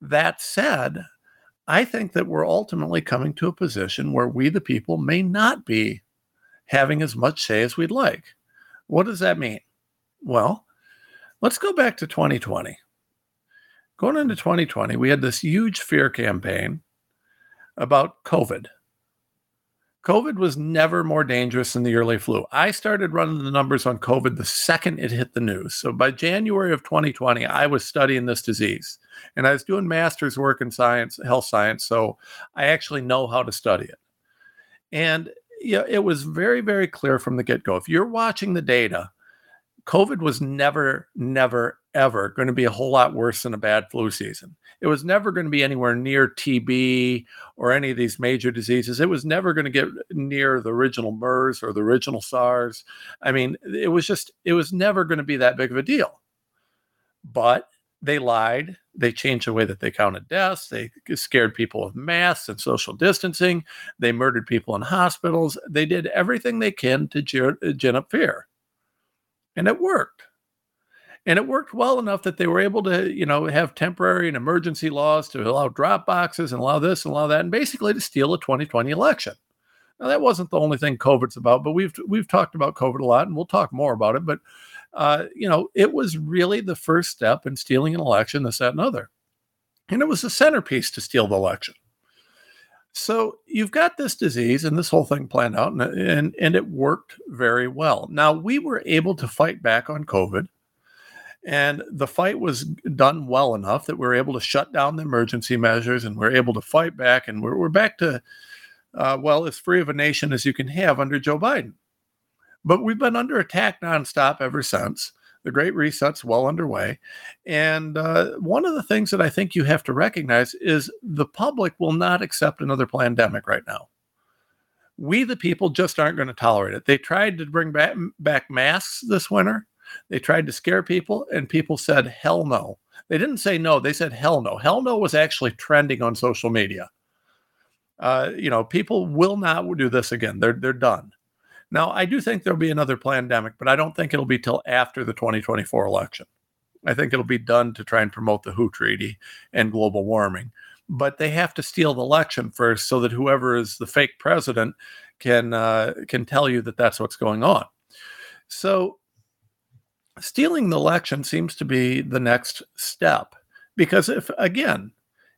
That 0.00 0.40
said, 0.40 1.04
I 1.68 1.84
think 1.84 2.12
that 2.12 2.26
we're 2.26 2.46
ultimately 2.46 3.00
coming 3.00 3.34
to 3.34 3.48
a 3.48 3.52
position 3.52 4.12
where 4.12 4.28
we, 4.28 4.48
the 4.48 4.60
people, 4.60 4.98
may 4.98 5.22
not 5.22 5.64
be 5.64 6.02
having 6.66 7.02
as 7.02 7.16
much 7.16 7.42
say 7.42 7.62
as 7.62 7.76
we'd 7.76 7.90
like. 7.90 8.24
What 8.86 9.06
does 9.06 9.20
that 9.20 9.38
mean? 9.38 9.60
Well, 10.22 10.64
let's 11.40 11.58
go 11.58 11.72
back 11.72 11.96
to 11.98 12.06
2020. 12.06 12.78
Going 13.96 14.16
into 14.16 14.36
2020, 14.36 14.96
we 14.96 15.08
had 15.08 15.22
this 15.22 15.40
huge 15.40 15.80
fear 15.80 16.10
campaign 16.10 16.82
about 17.76 18.22
COVID. 18.24 18.66
COVID 20.06 20.36
was 20.36 20.56
never 20.56 21.02
more 21.02 21.24
dangerous 21.24 21.72
than 21.72 21.82
the 21.82 21.96
early 21.96 22.16
flu. 22.16 22.46
I 22.52 22.70
started 22.70 23.12
running 23.12 23.42
the 23.42 23.50
numbers 23.50 23.86
on 23.86 23.98
COVID 23.98 24.36
the 24.36 24.44
second 24.44 25.00
it 25.00 25.10
hit 25.10 25.34
the 25.34 25.40
news. 25.40 25.74
So 25.74 25.92
by 25.92 26.12
January 26.12 26.72
of 26.72 26.84
2020, 26.84 27.44
I 27.44 27.66
was 27.66 27.84
studying 27.84 28.24
this 28.24 28.40
disease 28.40 29.00
and 29.34 29.48
I 29.48 29.52
was 29.52 29.64
doing 29.64 29.88
master's 29.88 30.38
work 30.38 30.60
in 30.60 30.70
science, 30.70 31.18
health 31.24 31.46
science. 31.46 31.84
So 31.84 32.18
I 32.54 32.66
actually 32.66 33.00
know 33.00 33.26
how 33.26 33.42
to 33.42 33.50
study 33.50 33.86
it. 33.86 33.98
And 34.92 35.28
yeah, 35.60 35.82
it 35.88 36.04
was 36.04 36.22
very, 36.22 36.60
very 36.60 36.86
clear 36.86 37.18
from 37.18 37.36
the 37.36 37.42
get 37.42 37.64
go. 37.64 37.74
If 37.74 37.88
you're 37.88 38.06
watching 38.06 38.54
the 38.54 38.62
data, 38.62 39.10
COVID 39.86 40.18
was 40.18 40.40
never, 40.40 41.08
never, 41.14 41.78
ever 41.94 42.30
going 42.30 42.48
to 42.48 42.52
be 42.52 42.64
a 42.64 42.70
whole 42.70 42.90
lot 42.90 43.14
worse 43.14 43.42
than 43.42 43.54
a 43.54 43.58
bad 43.58 43.86
flu 43.90 44.10
season. 44.10 44.56
It 44.80 44.88
was 44.88 45.04
never 45.04 45.30
going 45.30 45.46
to 45.46 45.50
be 45.50 45.62
anywhere 45.62 45.94
near 45.94 46.28
TB 46.28 47.24
or 47.56 47.72
any 47.72 47.92
of 47.92 47.96
these 47.96 48.18
major 48.18 48.50
diseases. 48.50 49.00
It 49.00 49.08
was 49.08 49.24
never 49.24 49.54
going 49.54 49.64
to 49.64 49.70
get 49.70 49.88
near 50.10 50.60
the 50.60 50.72
original 50.72 51.12
MERS 51.12 51.62
or 51.62 51.72
the 51.72 51.82
original 51.82 52.20
SARS. 52.20 52.84
I 53.22 53.32
mean, 53.32 53.56
it 53.62 53.88
was 53.88 54.06
just, 54.06 54.32
it 54.44 54.52
was 54.52 54.72
never 54.72 55.04
going 55.04 55.18
to 55.18 55.24
be 55.24 55.36
that 55.38 55.56
big 55.56 55.70
of 55.70 55.76
a 55.76 55.82
deal. 55.82 56.20
But 57.24 57.68
they 58.02 58.18
lied. 58.18 58.76
They 58.94 59.12
changed 59.12 59.46
the 59.46 59.52
way 59.52 59.64
that 59.64 59.80
they 59.80 59.90
counted 59.90 60.28
deaths. 60.28 60.68
They 60.68 60.90
scared 61.14 61.54
people 61.54 61.84
with 61.84 61.94
masks 61.94 62.48
and 62.48 62.60
social 62.60 62.92
distancing. 62.92 63.64
They 63.98 64.12
murdered 64.12 64.46
people 64.46 64.74
in 64.74 64.82
hospitals. 64.82 65.58
They 65.68 65.86
did 65.86 66.06
everything 66.08 66.58
they 66.58 66.72
can 66.72 67.08
to 67.08 67.56
uh, 67.62 67.72
gin 67.72 67.96
up 67.96 68.10
fear. 68.10 68.46
And 69.56 69.66
it 69.66 69.80
worked. 69.80 70.22
And 71.24 71.38
it 71.38 71.48
worked 71.48 71.74
well 71.74 71.98
enough 71.98 72.22
that 72.22 72.36
they 72.36 72.46
were 72.46 72.60
able 72.60 72.84
to, 72.84 73.12
you 73.12 73.26
know, 73.26 73.46
have 73.46 73.74
temporary 73.74 74.28
and 74.28 74.36
emergency 74.36 74.90
laws 74.90 75.28
to 75.30 75.42
allow 75.42 75.66
drop 75.66 76.06
boxes 76.06 76.52
and 76.52 76.60
allow 76.60 76.78
this 76.78 77.04
and 77.04 77.12
allow 77.12 77.26
that, 77.26 77.40
and 77.40 77.50
basically 77.50 77.92
to 77.92 78.00
steal 78.00 78.30
the 78.30 78.38
2020 78.38 78.90
election. 78.90 79.34
Now 79.98 80.08
that 80.08 80.20
wasn't 80.20 80.50
the 80.50 80.60
only 80.60 80.78
thing 80.78 80.98
COVID's 80.98 81.36
about, 81.36 81.64
but 81.64 81.72
we've 81.72 81.94
we've 82.06 82.28
talked 82.28 82.54
about 82.54 82.76
COVID 82.76 83.00
a 83.00 83.04
lot, 83.04 83.26
and 83.26 83.34
we'll 83.34 83.46
talk 83.46 83.72
more 83.72 83.92
about 83.92 84.14
it. 84.14 84.24
But 84.24 84.40
uh, 84.92 85.24
you 85.34 85.48
know, 85.48 85.68
it 85.74 85.92
was 85.92 86.16
really 86.16 86.60
the 86.60 86.76
first 86.76 87.10
step 87.10 87.46
in 87.46 87.56
stealing 87.56 87.94
an 87.94 88.00
election, 88.00 88.42
this, 88.42 88.58
that, 88.58 88.72
and 88.72 88.80
other, 88.80 89.10
and 89.88 90.02
it 90.02 90.08
was 90.08 90.20
the 90.20 90.30
centerpiece 90.30 90.90
to 90.92 91.00
steal 91.00 91.26
the 91.26 91.36
election. 91.36 91.74
So 92.98 93.40
you've 93.46 93.72
got 93.72 93.98
this 93.98 94.14
disease 94.14 94.64
and 94.64 94.78
this 94.78 94.88
whole 94.88 95.04
thing 95.04 95.28
planned 95.28 95.54
out, 95.54 95.70
and, 95.70 95.82
and, 95.82 96.34
and 96.40 96.56
it 96.56 96.66
worked 96.66 97.20
very 97.28 97.68
well. 97.68 98.08
Now 98.10 98.32
we 98.32 98.58
were 98.58 98.82
able 98.86 99.14
to 99.16 99.28
fight 99.28 99.62
back 99.62 99.90
on 99.90 100.04
COVID, 100.04 100.48
and 101.44 101.82
the 101.90 102.06
fight 102.06 102.40
was 102.40 102.64
done 102.64 103.26
well 103.26 103.54
enough 103.54 103.84
that 103.84 103.98
we 103.98 104.06
were 104.06 104.14
able 104.14 104.32
to 104.32 104.40
shut 104.40 104.72
down 104.72 104.96
the 104.96 105.02
emergency 105.02 105.58
measures, 105.58 106.04
and 106.04 106.16
we 106.16 106.20
we're 106.20 106.36
able 106.36 106.54
to 106.54 106.62
fight 106.62 106.96
back, 106.96 107.28
and 107.28 107.42
we're, 107.42 107.58
we're 107.58 107.68
back 107.68 107.98
to 107.98 108.22
uh, 108.94 109.18
well 109.20 109.46
as 109.46 109.58
free 109.58 109.82
of 109.82 109.90
a 109.90 109.92
nation 109.92 110.32
as 110.32 110.46
you 110.46 110.54
can 110.54 110.68
have 110.68 110.98
under 110.98 111.18
Joe 111.18 111.38
Biden. 111.38 111.74
But 112.64 112.82
we've 112.82 112.98
been 112.98 113.14
under 113.14 113.38
attack 113.38 113.82
nonstop 113.82 114.40
ever 114.40 114.62
since. 114.62 115.12
The 115.46 115.52
Great 115.52 115.76
Reset's 115.76 116.24
well 116.24 116.48
underway. 116.48 116.98
And 117.46 117.96
uh, 117.96 118.32
one 118.38 118.66
of 118.66 118.74
the 118.74 118.82
things 118.82 119.12
that 119.12 119.22
I 119.22 119.30
think 119.30 119.54
you 119.54 119.62
have 119.62 119.84
to 119.84 119.92
recognize 119.92 120.54
is 120.54 120.90
the 121.04 121.24
public 121.24 121.72
will 121.78 121.92
not 121.92 122.20
accept 122.20 122.60
another 122.60 122.84
pandemic 122.84 123.46
right 123.46 123.62
now. 123.64 123.88
We, 124.98 125.22
the 125.22 125.36
people, 125.36 125.70
just 125.70 126.00
aren't 126.00 126.16
going 126.16 126.26
to 126.26 126.34
tolerate 126.34 126.74
it. 126.74 126.86
They 126.86 126.98
tried 126.98 127.38
to 127.38 127.46
bring 127.46 127.70
back, 127.70 127.94
back 128.18 128.50
masks 128.50 129.04
this 129.08 129.30
winter. 129.30 129.68
They 130.08 130.18
tried 130.18 130.46
to 130.46 130.52
scare 130.52 130.82
people, 130.82 131.26
and 131.32 131.48
people 131.48 131.76
said, 131.76 132.08
hell 132.08 132.44
no. 132.44 132.78
They 133.08 133.16
didn't 133.16 133.38
say 133.38 133.56
no, 133.56 133.78
they 133.78 133.92
said 133.92 134.12
hell 134.12 134.42
no. 134.42 134.56
Hell 134.56 134.82
no 134.82 134.98
was 134.98 135.14
actually 135.14 135.52
trending 135.52 136.02
on 136.02 136.16
social 136.16 136.50
media. 136.50 136.90
Uh, 138.00 138.32
you 138.36 138.50
know, 138.50 138.64
people 138.64 139.06
will 139.06 139.36
not 139.36 139.64
do 139.76 139.88
this 139.88 140.10
again. 140.10 140.40
They're 140.40 140.54
they're 140.54 140.72
done. 140.72 141.12
Now, 141.70 141.90
I 141.90 142.04
do 142.04 142.20
think 142.20 142.42
there'll 142.42 142.58
be 142.58 142.70
another 142.70 142.96
pandemic, 142.96 143.54
but 143.58 143.68
I 143.68 143.76
don't 143.76 143.94
think 143.94 144.14
it'll 144.14 144.24
be 144.24 144.38
till 144.38 144.62
after 144.66 145.04
the 145.04 145.12
2024 145.12 145.84
election. 145.86 146.26
I 146.86 146.94
think 146.94 147.12
it'll 147.12 147.24
be 147.24 147.38
done 147.38 147.74
to 147.74 147.84
try 147.84 148.02
and 148.02 148.12
promote 148.12 148.44
the 148.44 148.52
WHO 148.52 148.70
treaty 148.70 149.18
and 149.52 149.72
global 149.72 150.04
warming. 150.04 150.52
But 150.88 151.18
they 151.18 151.30
have 151.30 151.52
to 151.54 151.62
steal 151.62 151.94
the 151.94 152.02
election 152.02 152.52
first, 152.52 152.88
so 152.88 153.00
that 153.00 153.10
whoever 153.10 153.56
is 153.56 153.78
the 153.78 153.88
fake 153.88 154.18
president 154.20 154.76
can 155.18 155.52
uh, 155.52 155.94
can 156.06 156.24
tell 156.24 156.48
you 156.48 156.62
that 156.62 156.76
that's 156.76 157.00
what's 157.00 157.16
going 157.16 157.42
on. 157.42 157.64
So, 158.46 158.98
stealing 160.20 160.70
the 160.70 160.76
election 160.76 161.24
seems 161.24 161.56
to 161.56 161.64
be 161.64 162.02
the 162.02 162.20
next 162.20 162.62
step, 162.76 163.34
because 163.76 164.08
if 164.08 164.30
again, 164.38 164.92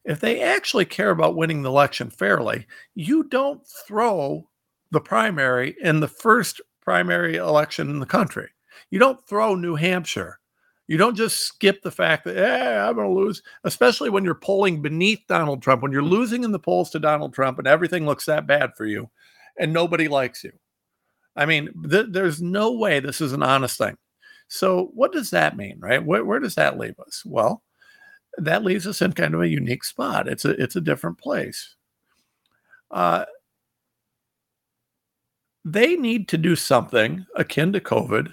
if 0.05 0.21
they 0.21 0.43
actually 0.43 0.85
care 0.85 1.11
about 1.11 1.37
winning 1.37 1.63
the 1.63 1.71
election 1.71 2.11
fairly, 2.11 2.67
you 2.95 3.25
don't 3.25 3.67
throw 3.67 4.49
the 4.91 5.01
primary 5.01 5.77
in 5.83 6.01
the 6.01 6.09
first 6.09 6.61
primary 6.81 7.37
election 7.37 7.91
in 7.91 8.01
the 8.01 8.07
country. 8.07 8.49
You 8.91 8.99
don't 8.99 9.27
throw 9.27 9.55
New 9.55 9.75
Hampshire. 9.75 10.39
You 10.87 10.97
don't 10.97 11.17
just 11.17 11.41
skip 11.41 11.83
the 11.83 11.91
fact 11.91 12.25
that, 12.25 12.37
hey, 12.37 12.79
I'm 12.79 12.95
going 12.95 13.09
to 13.09 13.13
lose, 13.13 13.43
especially 13.65 14.09
when 14.09 14.25
you're 14.25 14.35
polling 14.35 14.81
beneath 14.81 15.21
Donald 15.29 15.63
Trump, 15.63 15.83
when 15.83 15.93
you're 15.93 16.03
losing 16.03 16.45
in 16.45 16.53
the 16.53 16.59
polls 16.59 16.89
to 16.91 16.99
Donald 16.99 17.35
Trump 17.35 17.59
and 17.59 17.69
everything 17.69 18.07
looks 18.07 18.25
that 18.25 18.47
bad 18.47 18.71
for 18.75 18.87
you 18.87 19.11
and 19.59 19.73
nobody 19.73 20.09
likes 20.09 20.43
you. 20.43 20.53
I 21.37 21.45
mean, 21.45 21.71
th- 21.89 22.07
there's 22.11 22.41
no 22.41 22.73
way 22.73 23.01
this 23.01 23.21
is 23.21 23.35
an 23.35 23.43
honest 23.43 23.77
thing. 23.77 23.99
So, 24.49 24.91
what 24.95 25.13
does 25.13 25.31
that 25.31 25.59
mean, 25.59 25.79
right? 25.79 26.03
Where, 26.03 26.25
where 26.25 26.41
does 26.41 26.55
that 26.55 26.79
leave 26.79 26.99
us? 26.99 27.23
Well, 27.27 27.63
that 28.39 28.65
leaves 28.65 28.87
us 28.87 29.03
in 29.03 29.13
kind 29.13 29.35
of 29.35 29.43
a 29.43 29.49
unique 29.49 29.85
spot. 29.85 30.27
It's 30.27 30.45
a 30.45 30.51
it's 30.51 30.77
a 30.77 30.81
different 30.81 31.19
place. 31.19 31.75
Uh, 32.91 33.27
they 35.73 35.97
need 35.97 36.29
to 36.29 36.39
do 36.39 36.57
something 36.57 37.27
akin 37.37 37.73
to 37.73 37.81
COVID 37.81 38.33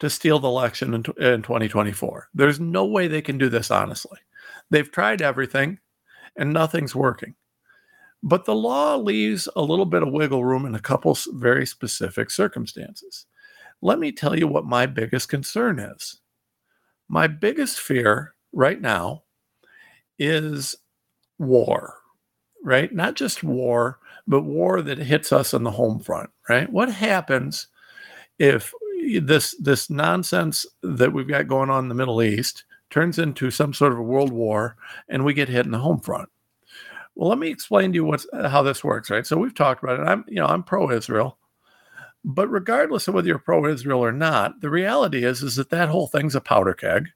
to 0.00 0.10
steal 0.10 0.38
the 0.38 0.48
election 0.48 0.94
in, 0.94 1.04
in 1.20 1.42
2024. 1.42 2.28
There's 2.32 2.60
no 2.60 2.84
way 2.84 3.08
they 3.08 3.22
can 3.22 3.38
do 3.38 3.48
this 3.48 3.70
honestly. 3.70 4.18
They've 4.70 4.90
tried 4.90 5.22
everything 5.22 5.78
and 6.36 6.52
nothing's 6.52 6.94
working. 6.94 7.34
But 8.22 8.44
the 8.44 8.54
law 8.54 8.96
leaves 8.96 9.48
a 9.56 9.62
little 9.62 9.84
bit 9.86 10.02
of 10.02 10.12
wiggle 10.12 10.44
room 10.44 10.66
in 10.66 10.74
a 10.74 10.80
couple 10.80 11.16
very 11.32 11.66
specific 11.66 12.30
circumstances. 12.30 13.26
Let 13.80 13.98
me 13.98 14.12
tell 14.12 14.38
you 14.38 14.48
what 14.48 14.64
my 14.64 14.86
biggest 14.86 15.28
concern 15.28 15.78
is. 15.78 16.20
My 17.08 17.26
biggest 17.26 17.78
fear 17.78 18.34
right 18.52 18.80
now 18.80 19.24
is 20.18 20.76
war, 21.38 21.94
right? 22.64 22.92
Not 22.92 23.14
just 23.14 23.44
war, 23.44 23.98
but 24.28 24.42
war 24.42 24.82
that 24.82 24.98
hits 24.98 25.32
us 25.32 25.54
on 25.54 25.64
the 25.64 25.72
home 25.72 25.98
front, 25.98 26.30
right? 26.48 26.70
What 26.70 26.92
happens 26.92 27.68
if 28.38 28.72
this 29.22 29.56
this 29.58 29.90
nonsense 29.90 30.66
that 30.82 31.12
we've 31.12 31.28
got 31.28 31.48
going 31.48 31.70
on 31.70 31.84
in 31.84 31.88
the 31.88 31.94
Middle 31.94 32.22
East 32.22 32.64
turns 32.90 33.18
into 33.18 33.50
some 33.50 33.74
sort 33.74 33.92
of 33.92 33.98
a 33.98 34.02
world 34.02 34.32
war 34.32 34.76
and 35.08 35.24
we 35.24 35.34
get 35.34 35.48
hit 35.48 35.64
in 35.66 35.72
the 35.72 35.78
home 35.78 36.00
front? 36.00 36.28
Well, 37.14 37.30
let 37.30 37.38
me 37.38 37.48
explain 37.48 37.92
to 37.92 37.96
you 37.96 38.04
what's 38.04 38.26
how 38.32 38.62
this 38.62 38.84
works, 38.84 39.10
right? 39.10 39.26
So 39.26 39.38
we've 39.38 39.54
talked 39.54 39.82
about 39.82 39.98
it. 39.98 40.04
I'm, 40.04 40.24
you 40.28 40.36
know, 40.36 40.46
I'm 40.46 40.62
pro-Israel, 40.62 41.38
but 42.24 42.48
regardless 42.48 43.08
of 43.08 43.14
whether 43.14 43.26
you're 43.26 43.38
pro-Israel 43.38 44.04
or 44.04 44.12
not, 44.12 44.60
the 44.60 44.70
reality 44.70 45.24
is 45.24 45.42
is 45.42 45.56
that 45.56 45.70
that 45.70 45.88
whole 45.88 46.06
thing's 46.06 46.36
a 46.36 46.40
powder 46.40 46.74
keg 46.74 47.08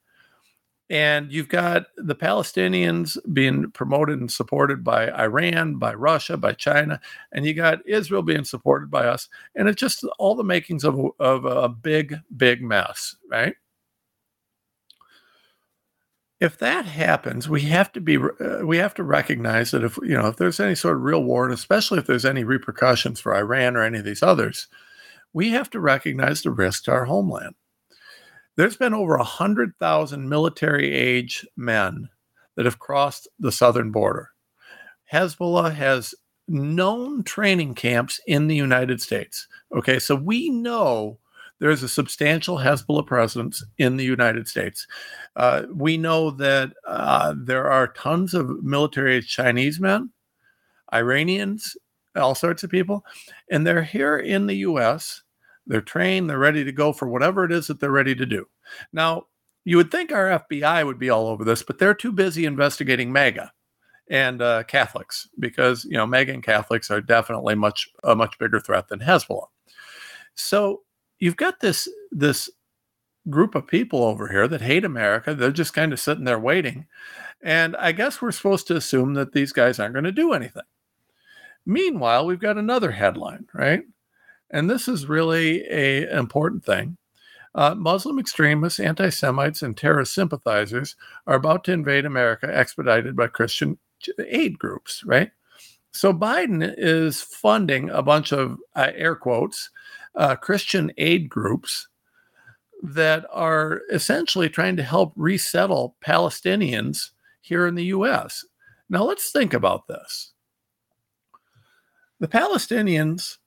and 0.89 1.31
you've 1.31 1.49
got 1.49 1.85
the 1.97 2.15
Palestinians 2.15 3.17
being 3.33 3.71
promoted 3.71 4.19
and 4.19 4.31
supported 4.31 4.83
by 4.83 5.09
Iran, 5.11 5.75
by 5.75 5.93
Russia, 5.93 6.37
by 6.37 6.53
China, 6.53 6.99
and 7.31 7.45
you 7.45 7.53
got 7.53 7.87
Israel 7.87 8.21
being 8.21 8.43
supported 8.43 8.91
by 8.91 9.05
us. 9.05 9.29
And 9.55 9.67
it's 9.69 9.79
just 9.79 10.03
all 10.19 10.35
the 10.35 10.43
makings 10.43 10.83
of, 10.83 10.99
of 11.19 11.45
a 11.45 11.69
big, 11.69 12.17
big 12.35 12.61
mess, 12.61 13.15
right? 13.29 13.55
If 16.39 16.57
that 16.57 16.85
happens, 16.85 17.47
we 17.47 17.61
have 17.61 17.93
to 17.93 18.01
be 18.01 18.17
uh, 18.17 18.65
we 18.65 18.75
have 18.77 18.93
to 18.95 19.03
recognize 19.03 19.71
that 19.71 19.83
if 19.83 19.97
you 20.03 20.17
know 20.17 20.27
if 20.27 20.35
there's 20.35 20.59
any 20.59 20.75
sort 20.75 20.97
of 20.97 21.03
real 21.03 21.23
war, 21.23 21.45
and 21.45 21.53
especially 21.53 21.99
if 21.99 22.05
there's 22.05 22.25
any 22.25 22.43
repercussions 22.43 23.21
for 23.21 23.33
Iran 23.33 23.77
or 23.77 23.83
any 23.83 23.99
of 23.99 24.03
these 24.03 24.21
others, 24.21 24.67
we 25.31 25.51
have 25.51 25.69
to 25.69 25.79
recognize 25.79 26.41
the 26.41 26.51
risk 26.51 26.83
to 26.85 26.91
our 26.91 27.05
homeland 27.05 27.55
there's 28.55 28.77
been 28.77 28.93
over 28.93 29.17
100,000 29.17 30.29
military 30.29 30.93
age 30.93 31.45
men 31.57 32.09
that 32.55 32.65
have 32.65 32.79
crossed 32.79 33.27
the 33.39 33.51
southern 33.51 33.91
border. 33.91 34.29
Hezbollah 35.11 35.73
has 35.73 36.13
known 36.47 37.23
training 37.23 37.73
camps 37.73 38.19
in 38.27 38.47
the 38.47 38.55
United 38.55 39.01
States. 39.01 39.47
Okay, 39.75 39.99
so 39.99 40.15
we 40.15 40.49
know 40.49 41.17
there's 41.59 41.83
a 41.83 41.89
substantial 41.89 42.57
Hezbollah 42.57 43.07
presence 43.07 43.63
in 43.77 43.97
the 43.97 44.03
United 44.03 44.47
States. 44.47 44.85
Uh, 45.35 45.63
we 45.73 45.97
know 45.97 46.31
that 46.31 46.73
uh, 46.85 47.33
there 47.37 47.71
are 47.71 47.87
tons 47.93 48.33
of 48.33 48.63
military 48.63 49.21
Chinese 49.21 49.79
men, 49.79 50.11
Iranians, 50.93 51.77
all 52.15 52.35
sorts 52.35 52.63
of 52.63 52.69
people, 52.69 53.03
and 53.49 53.65
they're 53.65 53.83
here 53.83 54.17
in 54.17 54.45
the 54.45 54.57
US 54.57 55.22
they're 55.67 55.81
trained, 55.81 56.29
they're 56.29 56.39
ready 56.39 56.63
to 56.63 56.71
go 56.71 56.93
for 56.93 57.07
whatever 57.07 57.45
it 57.45 57.51
is 57.51 57.67
that 57.67 57.79
they're 57.79 57.91
ready 57.91 58.15
to 58.15 58.25
do. 58.25 58.45
Now, 58.91 59.27
you 59.65 59.77
would 59.77 59.91
think 59.91 60.11
our 60.11 60.43
FBI 60.49 60.85
would 60.85 60.99
be 60.99 61.09
all 61.09 61.27
over 61.27 61.43
this, 61.43 61.63
but 61.63 61.79
they're 61.79 61.93
too 61.93 62.11
busy 62.11 62.45
investigating 62.45 63.11
MAGA 63.11 63.51
and 64.09 64.41
uh, 64.41 64.63
Catholics 64.63 65.29
because 65.39 65.85
you 65.85 65.97
know 65.97 66.05
MAGA 66.05 66.33
and 66.33 66.43
Catholics 66.43 66.91
are 66.91 67.01
definitely 67.01 67.55
much 67.55 67.89
a 68.03 68.15
much 68.15 68.37
bigger 68.39 68.59
threat 68.59 68.87
than 68.87 68.99
Hezbollah. 68.99 69.47
So 70.35 70.81
you've 71.19 71.37
got 71.37 71.59
this 71.59 71.87
this 72.11 72.49
group 73.29 73.55
of 73.55 73.67
people 73.67 74.03
over 74.03 74.27
here 74.27 74.47
that 74.47 74.61
hate 74.61 74.83
America. 74.83 75.33
They're 75.33 75.51
just 75.51 75.73
kind 75.73 75.93
of 75.93 75.99
sitting 75.99 76.25
there 76.25 76.39
waiting, 76.39 76.87
and 77.41 77.75
I 77.77 77.93
guess 77.93 78.21
we're 78.21 78.31
supposed 78.31 78.67
to 78.67 78.75
assume 78.75 79.13
that 79.13 79.31
these 79.31 79.53
guys 79.53 79.79
aren't 79.79 79.93
going 79.93 80.03
to 80.05 80.11
do 80.11 80.33
anything. 80.33 80.63
Meanwhile, 81.65 82.25
we've 82.25 82.39
got 82.39 82.57
another 82.57 82.91
headline, 82.91 83.45
right? 83.53 83.83
And 84.53 84.69
this 84.69 84.87
is 84.87 85.09
really 85.09 85.63
a, 85.63 86.05
an 86.07 86.19
important 86.19 86.63
thing. 86.63 86.95
Uh, 87.55 87.75
Muslim 87.75 88.19
extremists, 88.19 88.79
anti 88.79 89.09
Semites, 89.09 89.61
and 89.61 89.75
terrorist 89.75 90.13
sympathizers 90.13 90.95
are 91.27 91.35
about 91.35 91.63
to 91.65 91.71
invade 91.71 92.05
America, 92.05 92.47
expedited 92.55 93.15
by 93.15 93.27
Christian 93.27 93.77
aid 94.27 94.57
groups, 94.57 95.03
right? 95.05 95.31
So 95.91 96.13
Biden 96.13 96.73
is 96.77 97.21
funding 97.21 97.89
a 97.89 98.01
bunch 98.01 98.31
of 98.31 98.57
uh, 98.75 98.91
air 98.95 99.15
quotes 99.15 99.69
uh, 100.15 100.35
Christian 100.35 100.91
aid 100.97 101.29
groups 101.29 101.87
that 102.81 103.25
are 103.31 103.81
essentially 103.91 104.49
trying 104.49 104.75
to 104.75 104.83
help 104.83 105.13
resettle 105.15 105.95
Palestinians 106.05 107.11
here 107.41 107.67
in 107.67 107.75
the 107.75 107.85
U.S. 107.85 108.45
Now 108.89 109.03
let's 109.03 109.31
think 109.31 109.53
about 109.53 109.87
this. 109.87 110.33
The 112.19 112.27
Palestinians 112.27 113.37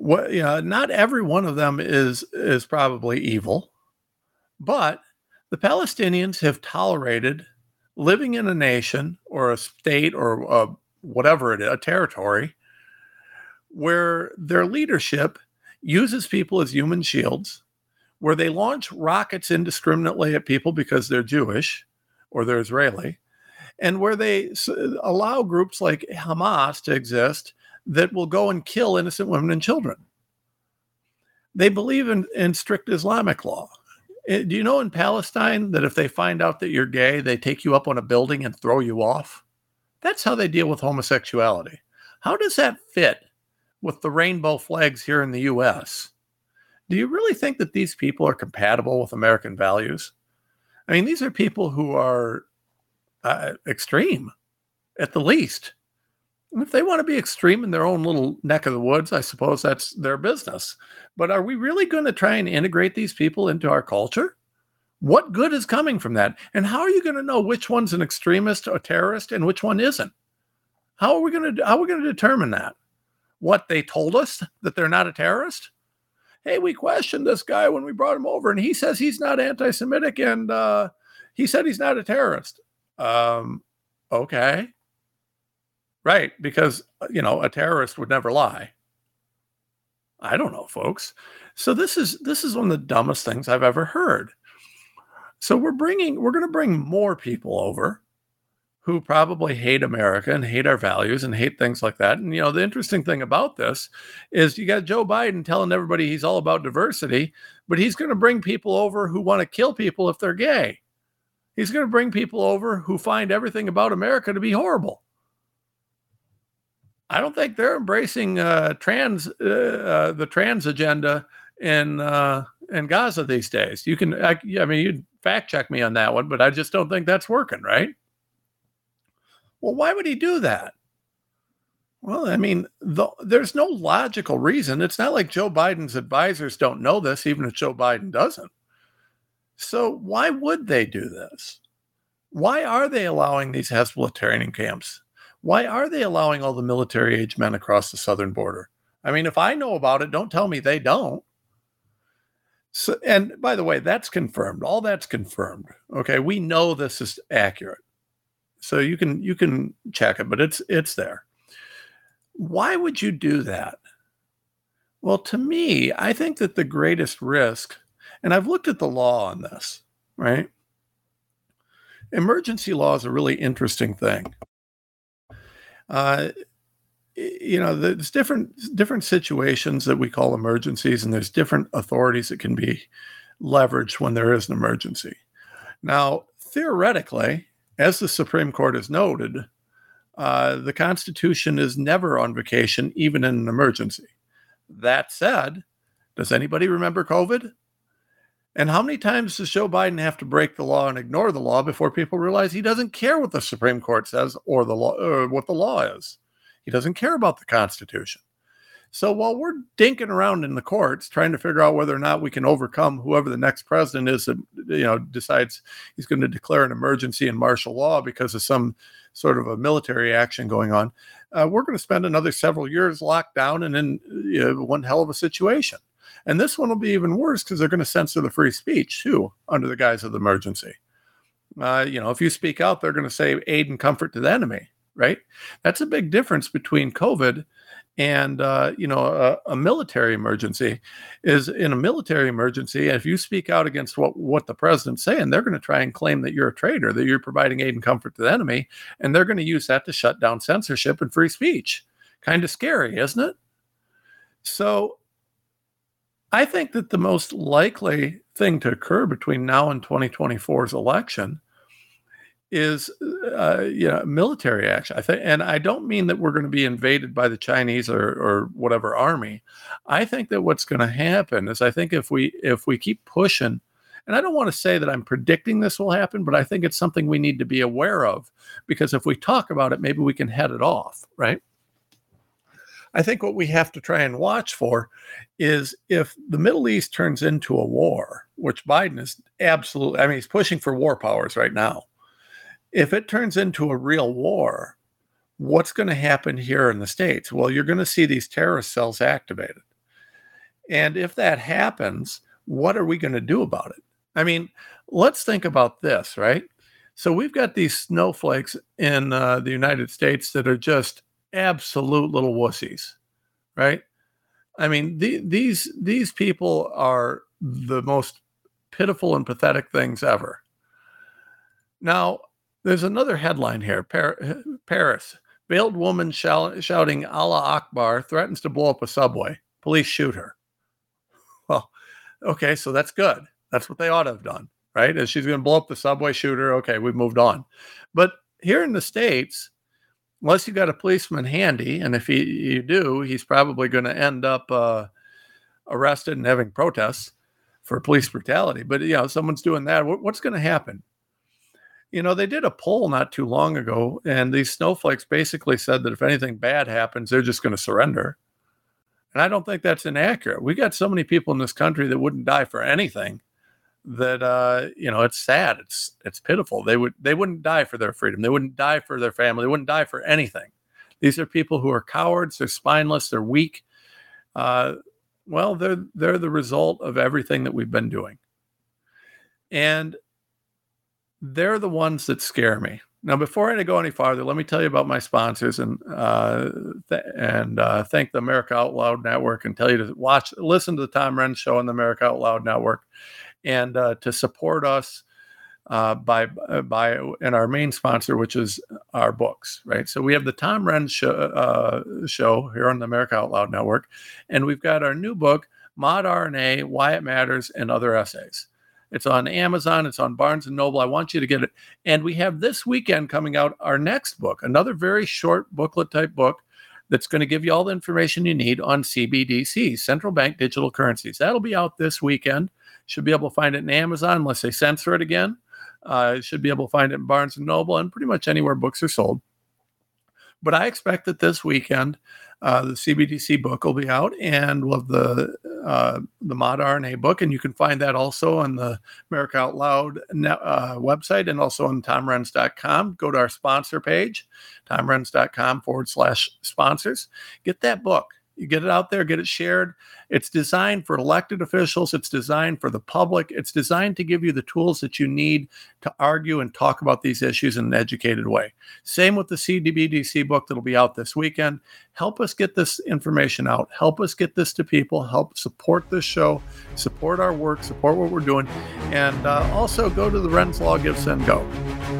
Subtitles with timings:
[0.00, 3.70] what you know, not every one of them is is probably evil,
[4.58, 5.00] but
[5.50, 7.44] the Palestinians have tolerated
[7.96, 10.68] living in a nation or a state or a,
[11.02, 12.54] whatever it is, a territory,
[13.68, 15.38] where their leadership
[15.82, 17.62] uses people as human shields,
[18.20, 21.84] where they launch rockets indiscriminately at people because they're Jewish
[22.30, 23.18] or they're Israeli,
[23.78, 24.50] and where they
[25.02, 27.52] allow groups like Hamas to exist
[27.86, 29.96] that will go and kill innocent women and children.
[31.54, 33.68] They believe in, in strict Islamic law.
[34.28, 37.36] Eh, do you know in Palestine that if they find out that you're gay, they
[37.36, 39.42] take you up on a building and throw you off?
[40.02, 41.80] That's how they deal with homosexuality.
[42.20, 43.18] How does that fit
[43.82, 46.10] with the rainbow flags here in the US?
[46.88, 50.12] Do you really think that these people are compatible with American values?
[50.88, 52.44] I mean, these are people who are
[53.24, 54.30] uh, extreme
[54.98, 55.74] at the least.
[56.52, 59.20] If they want to be extreme in their own little neck of the woods, I
[59.20, 60.76] suppose that's their business.
[61.16, 64.36] But are we really going to try and integrate these people into our culture?
[64.98, 66.38] What good is coming from that?
[66.52, 69.62] And how are you going to know which one's an extremist or terrorist and which
[69.62, 70.12] one isn't?
[70.96, 72.74] How are we going to how are we going to determine that?
[73.38, 75.70] What they told us that they're not a terrorist?
[76.44, 79.40] Hey, we questioned this guy when we brought him over, and he says he's not
[79.40, 80.88] anti-Semitic, and uh,
[81.34, 82.60] he said he's not a terrorist.
[82.98, 83.62] Um,
[84.10, 84.68] okay,
[86.04, 86.32] right?
[86.40, 88.70] Because uh, you know a terrorist would never lie.
[90.20, 91.14] I don't know, folks.
[91.54, 94.32] So this is this is one of the dumbest things I've ever heard.
[95.40, 98.02] So we're bringing we're going to bring more people over
[98.82, 102.18] who probably hate America and hate our values and hate things like that.
[102.18, 103.90] And you know, the interesting thing about this
[104.32, 107.32] is you got Joe Biden telling everybody he's all about diversity,
[107.68, 110.80] but he's going to bring people over who want to kill people if they're gay.
[111.56, 115.02] He's going to bring people over who find everything about America to be horrible.
[117.10, 121.26] I don't think they're embracing uh, trans uh, uh, the trans agenda
[121.60, 123.84] in uh, in Gaza these days.
[123.86, 126.72] You can, I, I mean, you fact check me on that one, but I just
[126.72, 127.90] don't think that's working, right?
[129.60, 130.74] Well, why would he do that?
[132.00, 134.80] Well, I mean, the, there's no logical reason.
[134.80, 138.50] It's not like Joe Biden's advisors don't know this, even if Joe Biden doesn't.
[139.56, 141.60] So, why would they do this?
[142.30, 145.02] Why are they allowing these Hezbollah training camps?
[145.42, 148.68] Why are they allowing all the military age men across the southern border?
[149.02, 151.22] I mean, if I know about it, don't tell me they don't.
[152.72, 154.62] So, and by the way, that's confirmed.
[154.62, 155.66] All that's confirmed.
[155.94, 157.80] Okay, we know this is accurate,
[158.60, 161.24] so you can you can check it, but it's it's there.
[162.34, 163.78] Why would you do that?
[165.02, 167.76] Well, to me, I think that the greatest risk,
[168.22, 169.80] and I've looked at the law on this,
[170.16, 170.48] right?
[172.12, 174.34] Emergency law is a really interesting thing
[175.90, 176.28] uh,
[177.16, 182.40] you know, there's different different situations that we call emergencies, and there's different authorities that
[182.40, 182.82] can be
[183.42, 185.16] leveraged when there is an emergency.
[185.82, 187.46] Now, theoretically,
[187.78, 189.36] as the Supreme Court has noted,
[190.16, 194.06] uh, the Constitution is never on vacation, even in an emergency.
[194.68, 195.64] That said,
[196.16, 197.52] does anybody remember COVID?
[198.56, 201.40] And how many times does Joe Biden have to break the law and ignore the
[201.40, 204.94] law before people realize he doesn't care what the Supreme Court says or the law
[205.00, 206.18] or what the law is?
[206.64, 208.22] He doesn't care about the Constitution.
[208.92, 212.22] So while we're dinking around in the courts trying to figure out whether or not
[212.22, 214.36] we can overcome whoever the next president is that
[214.66, 215.62] you know decides
[215.94, 218.74] he's going to declare an emergency and martial law because of some
[219.12, 220.92] sort of a military action going on,
[221.32, 224.82] uh, we're going to spend another several years locked down and in you know, one
[224.82, 225.78] hell of a situation.
[226.26, 229.02] And this one will be even worse because they're going to censor the free speech
[229.02, 230.72] too under the guise of the emergency.
[231.60, 234.20] Uh, you know, if you speak out, they're going to say aid and comfort to
[234.20, 235.18] the enemy, right?
[235.62, 237.44] That's a big difference between COVID
[237.98, 240.80] and uh, you know a, a, military emergency.
[241.24, 245.30] Is in a military emergency, if you speak out against what what the president's saying,
[245.30, 247.82] they're going to try and claim that you're a traitor, that you're providing aid and
[247.82, 248.68] comfort to the enemy,
[249.00, 251.84] and they're going to use that to shut down censorship and free speech.
[252.20, 253.36] Kind of scary, isn't it?
[254.42, 254.98] So
[256.32, 261.40] I think that the most likely thing to occur between now and 2024's election
[262.52, 262.90] is
[263.36, 264.96] uh, you know military action.
[264.98, 267.88] I think, and I don't mean that we're going to be invaded by the Chinese
[267.88, 269.42] or or whatever army.
[269.86, 273.04] I think that what's going to happen is I think if we if we keep
[273.04, 273.60] pushing,
[274.06, 276.64] and I don't want to say that I'm predicting this will happen, but I think
[276.64, 278.30] it's something we need to be aware of
[278.66, 281.40] because if we talk about it, maybe we can head it off, right?
[282.92, 284.88] I think what we have to try and watch for
[285.38, 290.16] is if the Middle East turns into a war, which Biden is absolutely, I mean,
[290.16, 291.84] he's pushing for war powers right now.
[292.72, 294.76] If it turns into a real war,
[295.38, 297.32] what's going to happen here in the States?
[297.32, 299.62] Well, you're going to see these terrorist cells activated.
[300.68, 303.82] And if that happens, what are we going to do about it?
[304.14, 304.48] I mean,
[304.90, 306.44] let's think about this, right?
[306.94, 312.34] So we've got these snowflakes in uh, the United States that are just absolute little
[312.34, 312.94] wussies,
[313.56, 313.82] right?
[314.58, 318.20] I mean, the, these these people are the most
[318.70, 320.42] pitiful and pathetic things ever.
[321.80, 322.20] Now,
[322.64, 325.16] there's another headline here: Paris,
[325.48, 329.38] veiled woman shouting "Allah Akbar" threatens to blow up a subway.
[329.62, 330.36] Police shoot her.
[331.48, 331.70] Well,
[332.22, 333.24] okay, so that's good.
[333.50, 334.96] That's what they ought to have done, right?
[334.96, 336.54] As she's going to blow up the subway, shoot her.
[336.54, 337.44] Okay, we've moved on.
[337.94, 338.12] But
[338.42, 339.50] here in the states,
[340.22, 343.96] unless you got a policeman handy, and if he, you do, he's probably going to
[343.96, 344.86] end up uh,
[345.68, 347.12] arrested and having protests
[347.62, 348.62] for police brutality.
[348.62, 349.86] But you know, someone's doing that.
[349.86, 350.82] What, what's going to happen?
[351.90, 355.82] You know, they did a poll not too long ago, and these snowflakes basically said
[355.82, 358.16] that if anything bad happens, they're just going to surrender.
[359.12, 360.42] And I don't think that's inaccurate.
[360.42, 363.22] We got so many people in this country that wouldn't die for anything
[363.84, 365.58] that uh, you know it's sad.
[365.60, 366.62] It's it's pitiful.
[366.62, 368.22] They would they wouldn't die for their freedom.
[368.22, 369.44] They wouldn't die for their family.
[369.44, 370.50] They wouldn't die for anything.
[371.00, 372.38] These are people who are cowards.
[372.38, 373.08] They're spineless.
[373.08, 373.64] They're weak.
[374.34, 374.74] Uh,
[375.26, 378.18] well, they're they're the result of everything that we've been doing,
[379.50, 379.96] and
[381.22, 382.80] they're the ones that scare me.
[383.02, 386.50] Now, before I go any farther, let me tell you about my sponsors and uh,
[386.90, 390.76] th- and uh, thank the America Out Loud Network and tell you to watch, listen
[390.76, 392.82] to the Tom Renz Show on the America Out Loud Network,
[393.44, 395.02] and uh, to support us
[395.68, 398.60] uh, by uh, by and our main sponsor, which is
[398.92, 399.88] our books, right?
[399.88, 403.50] So we have the Tom Renz show, uh, show here on the America Out Loud
[403.50, 403.88] Network,
[404.28, 408.48] and we've got our new book, Mod RNA: Why It Matters, and other essays.
[408.90, 409.86] It's on Amazon.
[409.86, 410.80] It's on Barnes and Noble.
[410.80, 411.50] I want you to get it.
[411.84, 416.12] And we have this weekend coming out our next book, another very short booklet type
[416.16, 416.42] book
[416.88, 420.72] that's going to give you all the information you need on CBDC, central bank digital
[420.72, 421.18] currencies.
[421.18, 422.50] That'll be out this weekend.
[422.90, 425.38] Should be able to find it in Amazon unless they censor it again.
[425.84, 428.56] Uh, should be able to find it in Barnes and Noble and pretty much anywhere
[428.56, 429.20] books are sold.
[430.42, 431.98] But I expect that this weekend
[432.42, 437.00] uh, the CBDC book will be out, and we'll have the uh, the Mod RNA
[437.00, 441.28] book, and you can find that also on the America Out Loud net, uh, website
[441.28, 442.94] and also on TomRenz.com.
[442.98, 444.26] Go to our sponsor page,
[444.68, 447.08] TomRenz.com forward slash sponsors.
[447.44, 448.06] Get that book.
[448.40, 449.74] You get it out there, get it shared.
[450.08, 454.32] It's designed for elected officials, it's designed for the public, it's designed to give you
[454.32, 455.46] the tools that you need
[455.82, 458.54] to argue and talk about these issues in an educated way.
[458.82, 461.60] Same with the CBDC book that'll be out this weekend.
[461.92, 466.06] Help us get this information out, help us get this to people, help support this
[466.06, 466.40] show,
[466.76, 468.48] support our work, support what we're doing,
[468.90, 471.99] and uh, also go to the Renz Law Give Go.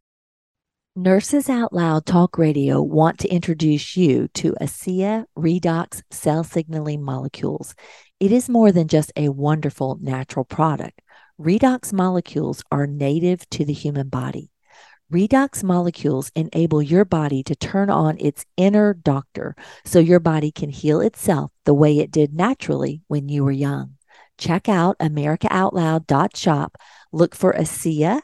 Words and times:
Nurses 0.97 1.47
Out 1.47 1.71
Loud 1.71 2.05
Talk 2.05 2.37
Radio 2.37 2.81
want 2.81 3.19
to 3.19 3.29
introduce 3.29 3.95
you 3.95 4.27
to 4.33 4.51
ASEA 4.59 5.23
Redox 5.37 6.03
cell 6.11 6.43
signaling 6.43 7.01
molecules. 7.01 7.75
It 8.19 8.33
is 8.33 8.49
more 8.49 8.73
than 8.73 8.89
just 8.89 9.13
a 9.15 9.29
wonderful 9.29 9.97
natural 10.01 10.43
product. 10.43 11.01
Redox 11.39 11.93
molecules 11.93 12.61
are 12.73 12.87
native 12.87 13.49
to 13.51 13.63
the 13.63 13.71
human 13.71 14.09
body. 14.09 14.51
Redox 15.09 15.63
molecules 15.63 16.29
enable 16.35 16.81
your 16.81 17.05
body 17.05 17.41
to 17.43 17.55
turn 17.55 17.89
on 17.89 18.17
its 18.19 18.45
inner 18.57 18.93
doctor 18.93 19.55
so 19.85 19.97
your 19.97 20.19
body 20.19 20.51
can 20.51 20.69
heal 20.69 20.99
itself 20.99 21.53
the 21.63 21.73
way 21.73 21.99
it 21.99 22.11
did 22.11 22.33
naturally 22.33 23.01
when 23.07 23.29
you 23.29 23.45
were 23.45 23.51
young. 23.51 23.95
Check 24.37 24.67
out 24.67 24.99
AmericaOutloud.shop. 24.99 26.75
Look 27.13 27.33
for 27.33 27.53
ASEA 27.53 28.23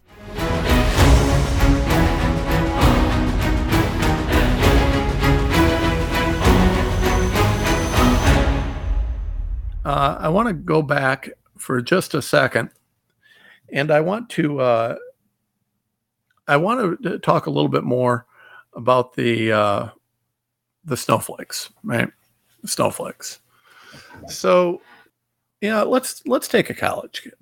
Uh, 9.83 10.17
I 10.19 10.29
want 10.29 10.47
to 10.47 10.53
go 10.53 10.81
back 10.81 11.29
for 11.57 11.81
just 11.81 12.13
a 12.13 12.21
second, 12.21 12.69
and 13.73 13.91
I 13.91 13.99
want 13.99 14.29
to 14.31 14.59
uh, 14.59 14.95
I 16.47 16.57
want 16.57 17.01
to 17.03 17.19
talk 17.19 17.45
a 17.45 17.49
little 17.49 17.69
bit 17.69 17.83
more 17.83 18.25
about 18.75 19.13
the 19.13 19.51
uh, 19.51 19.89
the 20.85 20.97
snowflakes, 20.97 21.71
right? 21.83 22.09
Snowflakes. 22.65 23.39
So, 24.27 24.81
you 25.61 25.69
know, 25.69 25.89
let's 25.89 26.21
let's 26.25 26.47
take 26.47 26.69
a 26.69 26.75
college 26.75 27.23
kid. 27.23 27.33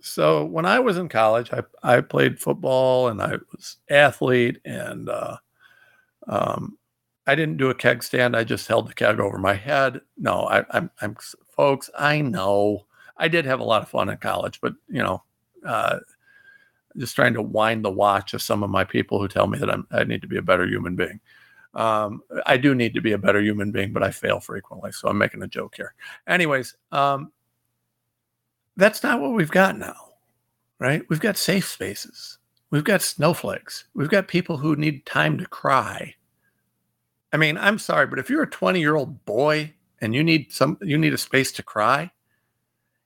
So 0.00 0.44
when 0.44 0.66
I 0.66 0.78
was 0.78 0.98
in 0.98 1.08
college, 1.08 1.50
I 1.52 1.62
I 1.82 2.00
played 2.00 2.38
football 2.38 3.08
and 3.08 3.20
I 3.20 3.32
was 3.52 3.78
athlete, 3.90 4.60
and 4.64 5.08
uh, 5.08 5.36
um, 6.28 6.78
I 7.28 7.34
didn't 7.34 7.58
do 7.58 7.68
a 7.68 7.74
keg 7.74 8.02
stand. 8.02 8.34
I 8.34 8.42
just 8.42 8.66
held 8.66 8.88
the 8.88 8.94
keg 8.94 9.20
over 9.20 9.36
my 9.36 9.52
head. 9.52 10.00
No, 10.16 10.48
I, 10.48 10.64
I'm 10.70 10.90
I'm 11.02 11.14
folks, 11.54 11.90
I 11.96 12.22
know 12.22 12.86
I 13.18 13.28
did 13.28 13.44
have 13.44 13.60
a 13.60 13.64
lot 13.64 13.82
of 13.82 13.90
fun 13.90 14.08
in 14.08 14.16
college, 14.16 14.62
but 14.62 14.72
you 14.88 15.02
know, 15.02 15.22
uh, 15.64 15.98
just 16.96 17.14
trying 17.14 17.34
to 17.34 17.42
wind 17.42 17.84
the 17.84 17.90
watch 17.90 18.32
of 18.32 18.40
some 18.40 18.62
of 18.62 18.70
my 18.70 18.82
people 18.82 19.20
who 19.20 19.28
tell 19.28 19.46
me 19.46 19.58
that 19.58 19.68
I'm, 19.68 19.86
I 19.90 20.04
need 20.04 20.22
to 20.22 20.26
be 20.26 20.38
a 20.38 20.42
better 20.42 20.66
human 20.66 20.96
being. 20.96 21.20
Um, 21.74 22.22
I 22.46 22.56
do 22.56 22.74
need 22.74 22.94
to 22.94 23.02
be 23.02 23.12
a 23.12 23.18
better 23.18 23.42
human 23.42 23.72
being, 23.72 23.92
but 23.92 24.02
I 24.02 24.10
fail 24.10 24.40
frequently. 24.40 24.90
So 24.92 25.08
I'm 25.08 25.18
making 25.18 25.42
a 25.42 25.48
joke 25.48 25.74
here. 25.76 25.92
Anyways, 26.26 26.76
um, 26.92 27.30
that's 28.78 29.02
not 29.02 29.20
what 29.20 29.34
we've 29.34 29.50
got 29.50 29.76
now, 29.76 29.96
right? 30.78 31.02
We've 31.10 31.20
got 31.20 31.36
safe 31.36 31.68
spaces. 31.68 32.38
We've 32.70 32.84
got 32.84 33.02
snowflakes. 33.02 33.84
We've 33.92 34.08
got 34.08 34.28
people 34.28 34.56
who 34.56 34.76
need 34.76 35.04
time 35.04 35.36
to 35.36 35.46
cry. 35.46 36.14
I 37.32 37.36
mean, 37.36 37.58
I'm 37.58 37.78
sorry, 37.78 38.06
but 38.06 38.18
if 38.18 38.30
you're 38.30 38.42
a 38.42 38.50
20 38.50 38.80
year 38.80 38.96
old 38.96 39.24
boy 39.24 39.74
and 40.00 40.14
you 40.14 40.22
need 40.22 40.52
some 40.52 40.78
you 40.80 40.96
need 40.96 41.12
a 41.12 41.18
space 41.18 41.52
to 41.52 41.62
cry 41.62 42.10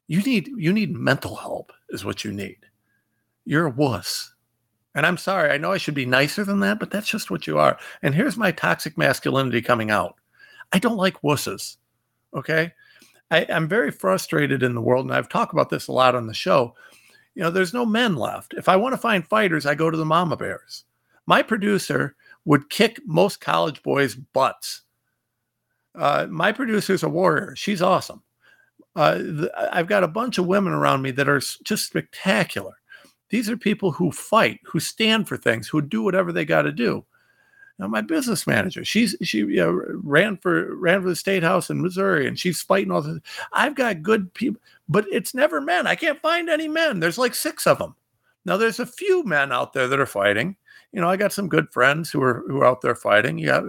you 0.06 0.20
need 0.20 0.48
you 0.56 0.72
need 0.72 0.94
mental 0.94 1.36
help 1.36 1.72
is 1.88 2.04
what 2.04 2.24
you 2.24 2.32
need. 2.32 2.58
You're 3.44 3.66
a 3.66 3.70
wuss. 3.70 4.34
And 4.94 5.06
i'm 5.06 5.16
sorry 5.16 5.50
i 5.50 5.56
know 5.56 5.72
i 5.72 5.78
should 5.78 5.94
be 5.94 6.04
nicer 6.04 6.44
than 6.44 6.60
that 6.60 6.78
but 6.78 6.90
that's 6.90 7.08
just 7.08 7.30
what 7.30 7.46
you 7.46 7.58
are. 7.58 7.78
And 8.02 8.14
here's 8.14 8.36
my 8.36 8.52
toxic 8.52 8.98
masculinity 8.98 9.62
coming 9.62 9.90
out. 9.90 10.16
I 10.72 10.78
don't 10.78 10.98
like 10.98 11.22
wusses 11.22 11.76
okay? 12.34 12.72
I, 13.30 13.46
i'm 13.48 13.68
very 13.68 13.90
frustrated 13.90 14.62
in 14.62 14.74
the 14.74 14.82
world 14.82 15.06
and 15.06 15.14
i've 15.14 15.28
talked 15.30 15.54
about 15.54 15.70
this 15.70 15.88
a 15.88 15.92
lot 15.92 16.14
on 16.14 16.26
the 16.26 16.34
show. 16.34 16.74
You 17.34 17.42
know 17.42 17.50
there's 17.50 17.72
no 17.72 17.86
men 17.86 18.16
left. 18.16 18.52
If 18.54 18.68
i 18.68 18.76
want 18.76 18.92
to 18.92 18.98
find 18.98 19.26
fighters 19.26 19.64
i 19.64 19.74
go 19.74 19.90
to 19.90 19.96
the 19.96 20.04
mama 20.04 20.36
bears. 20.36 20.84
My 21.24 21.40
producer 21.40 22.16
would 22.44 22.70
kick 22.70 23.00
most 23.06 23.40
college 23.40 23.82
boys 23.82 24.14
butts 24.14 24.82
uh, 25.94 26.26
my 26.30 26.52
producer's 26.52 27.02
a 27.02 27.08
warrior. 27.08 27.54
She's 27.56 27.82
awesome. 27.82 28.22
Uh, 28.94 29.18
the, 29.18 29.52
I've 29.72 29.86
got 29.86 30.04
a 30.04 30.08
bunch 30.08 30.38
of 30.38 30.46
women 30.46 30.72
around 30.72 31.02
me 31.02 31.10
that 31.12 31.28
are 31.28 31.40
just 31.64 31.86
spectacular. 31.86 32.72
These 33.30 33.48
are 33.48 33.56
people 33.56 33.92
who 33.92 34.12
fight, 34.12 34.60
who 34.64 34.80
stand 34.80 35.28
for 35.28 35.36
things, 35.36 35.68
who 35.68 35.80
do 35.80 36.02
whatever 36.02 36.32
they 36.32 36.44
got 36.44 36.62
to 36.62 36.72
do. 36.72 37.04
Now, 37.78 37.88
my 37.88 38.02
business 38.02 38.46
manager, 38.46 38.84
she's 38.84 39.16
she 39.22 39.38
you 39.38 39.56
know, 39.56 39.82
ran 40.04 40.36
for 40.36 40.76
ran 40.76 41.02
for 41.02 41.08
the 41.08 41.16
state 41.16 41.42
house 41.42 41.70
in 41.70 41.80
Missouri, 41.80 42.28
and 42.28 42.38
she's 42.38 42.60
fighting 42.60 42.92
all 42.92 43.00
this. 43.00 43.18
I've 43.52 43.74
got 43.74 44.02
good 44.02 44.32
people, 44.34 44.60
but 44.88 45.06
it's 45.10 45.34
never 45.34 45.60
men. 45.60 45.86
I 45.86 45.94
can't 45.94 46.20
find 46.20 46.50
any 46.50 46.68
men. 46.68 47.00
There's 47.00 47.18
like 47.18 47.34
six 47.34 47.66
of 47.66 47.78
them. 47.78 47.96
Now, 48.44 48.56
there's 48.58 48.78
a 48.78 48.86
few 48.86 49.24
men 49.24 49.52
out 49.52 49.72
there 49.72 49.88
that 49.88 49.98
are 50.00 50.06
fighting. 50.06 50.56
You 50.92 51.00
know, 51.00 51.08
I 51.08 51.16
got 51.16 51.32
some 51.32 51.48
good 51.48 51.70
friends 51.72 52.10
who 52.10 52.22
are 52.22 52.44
who 52.46 52.58
are 52.58 52.66
out 52.66 52.80
there 52.82 52.94
fighting. 52.94 53.38
You 53.38 53.46
got 53.46 53.64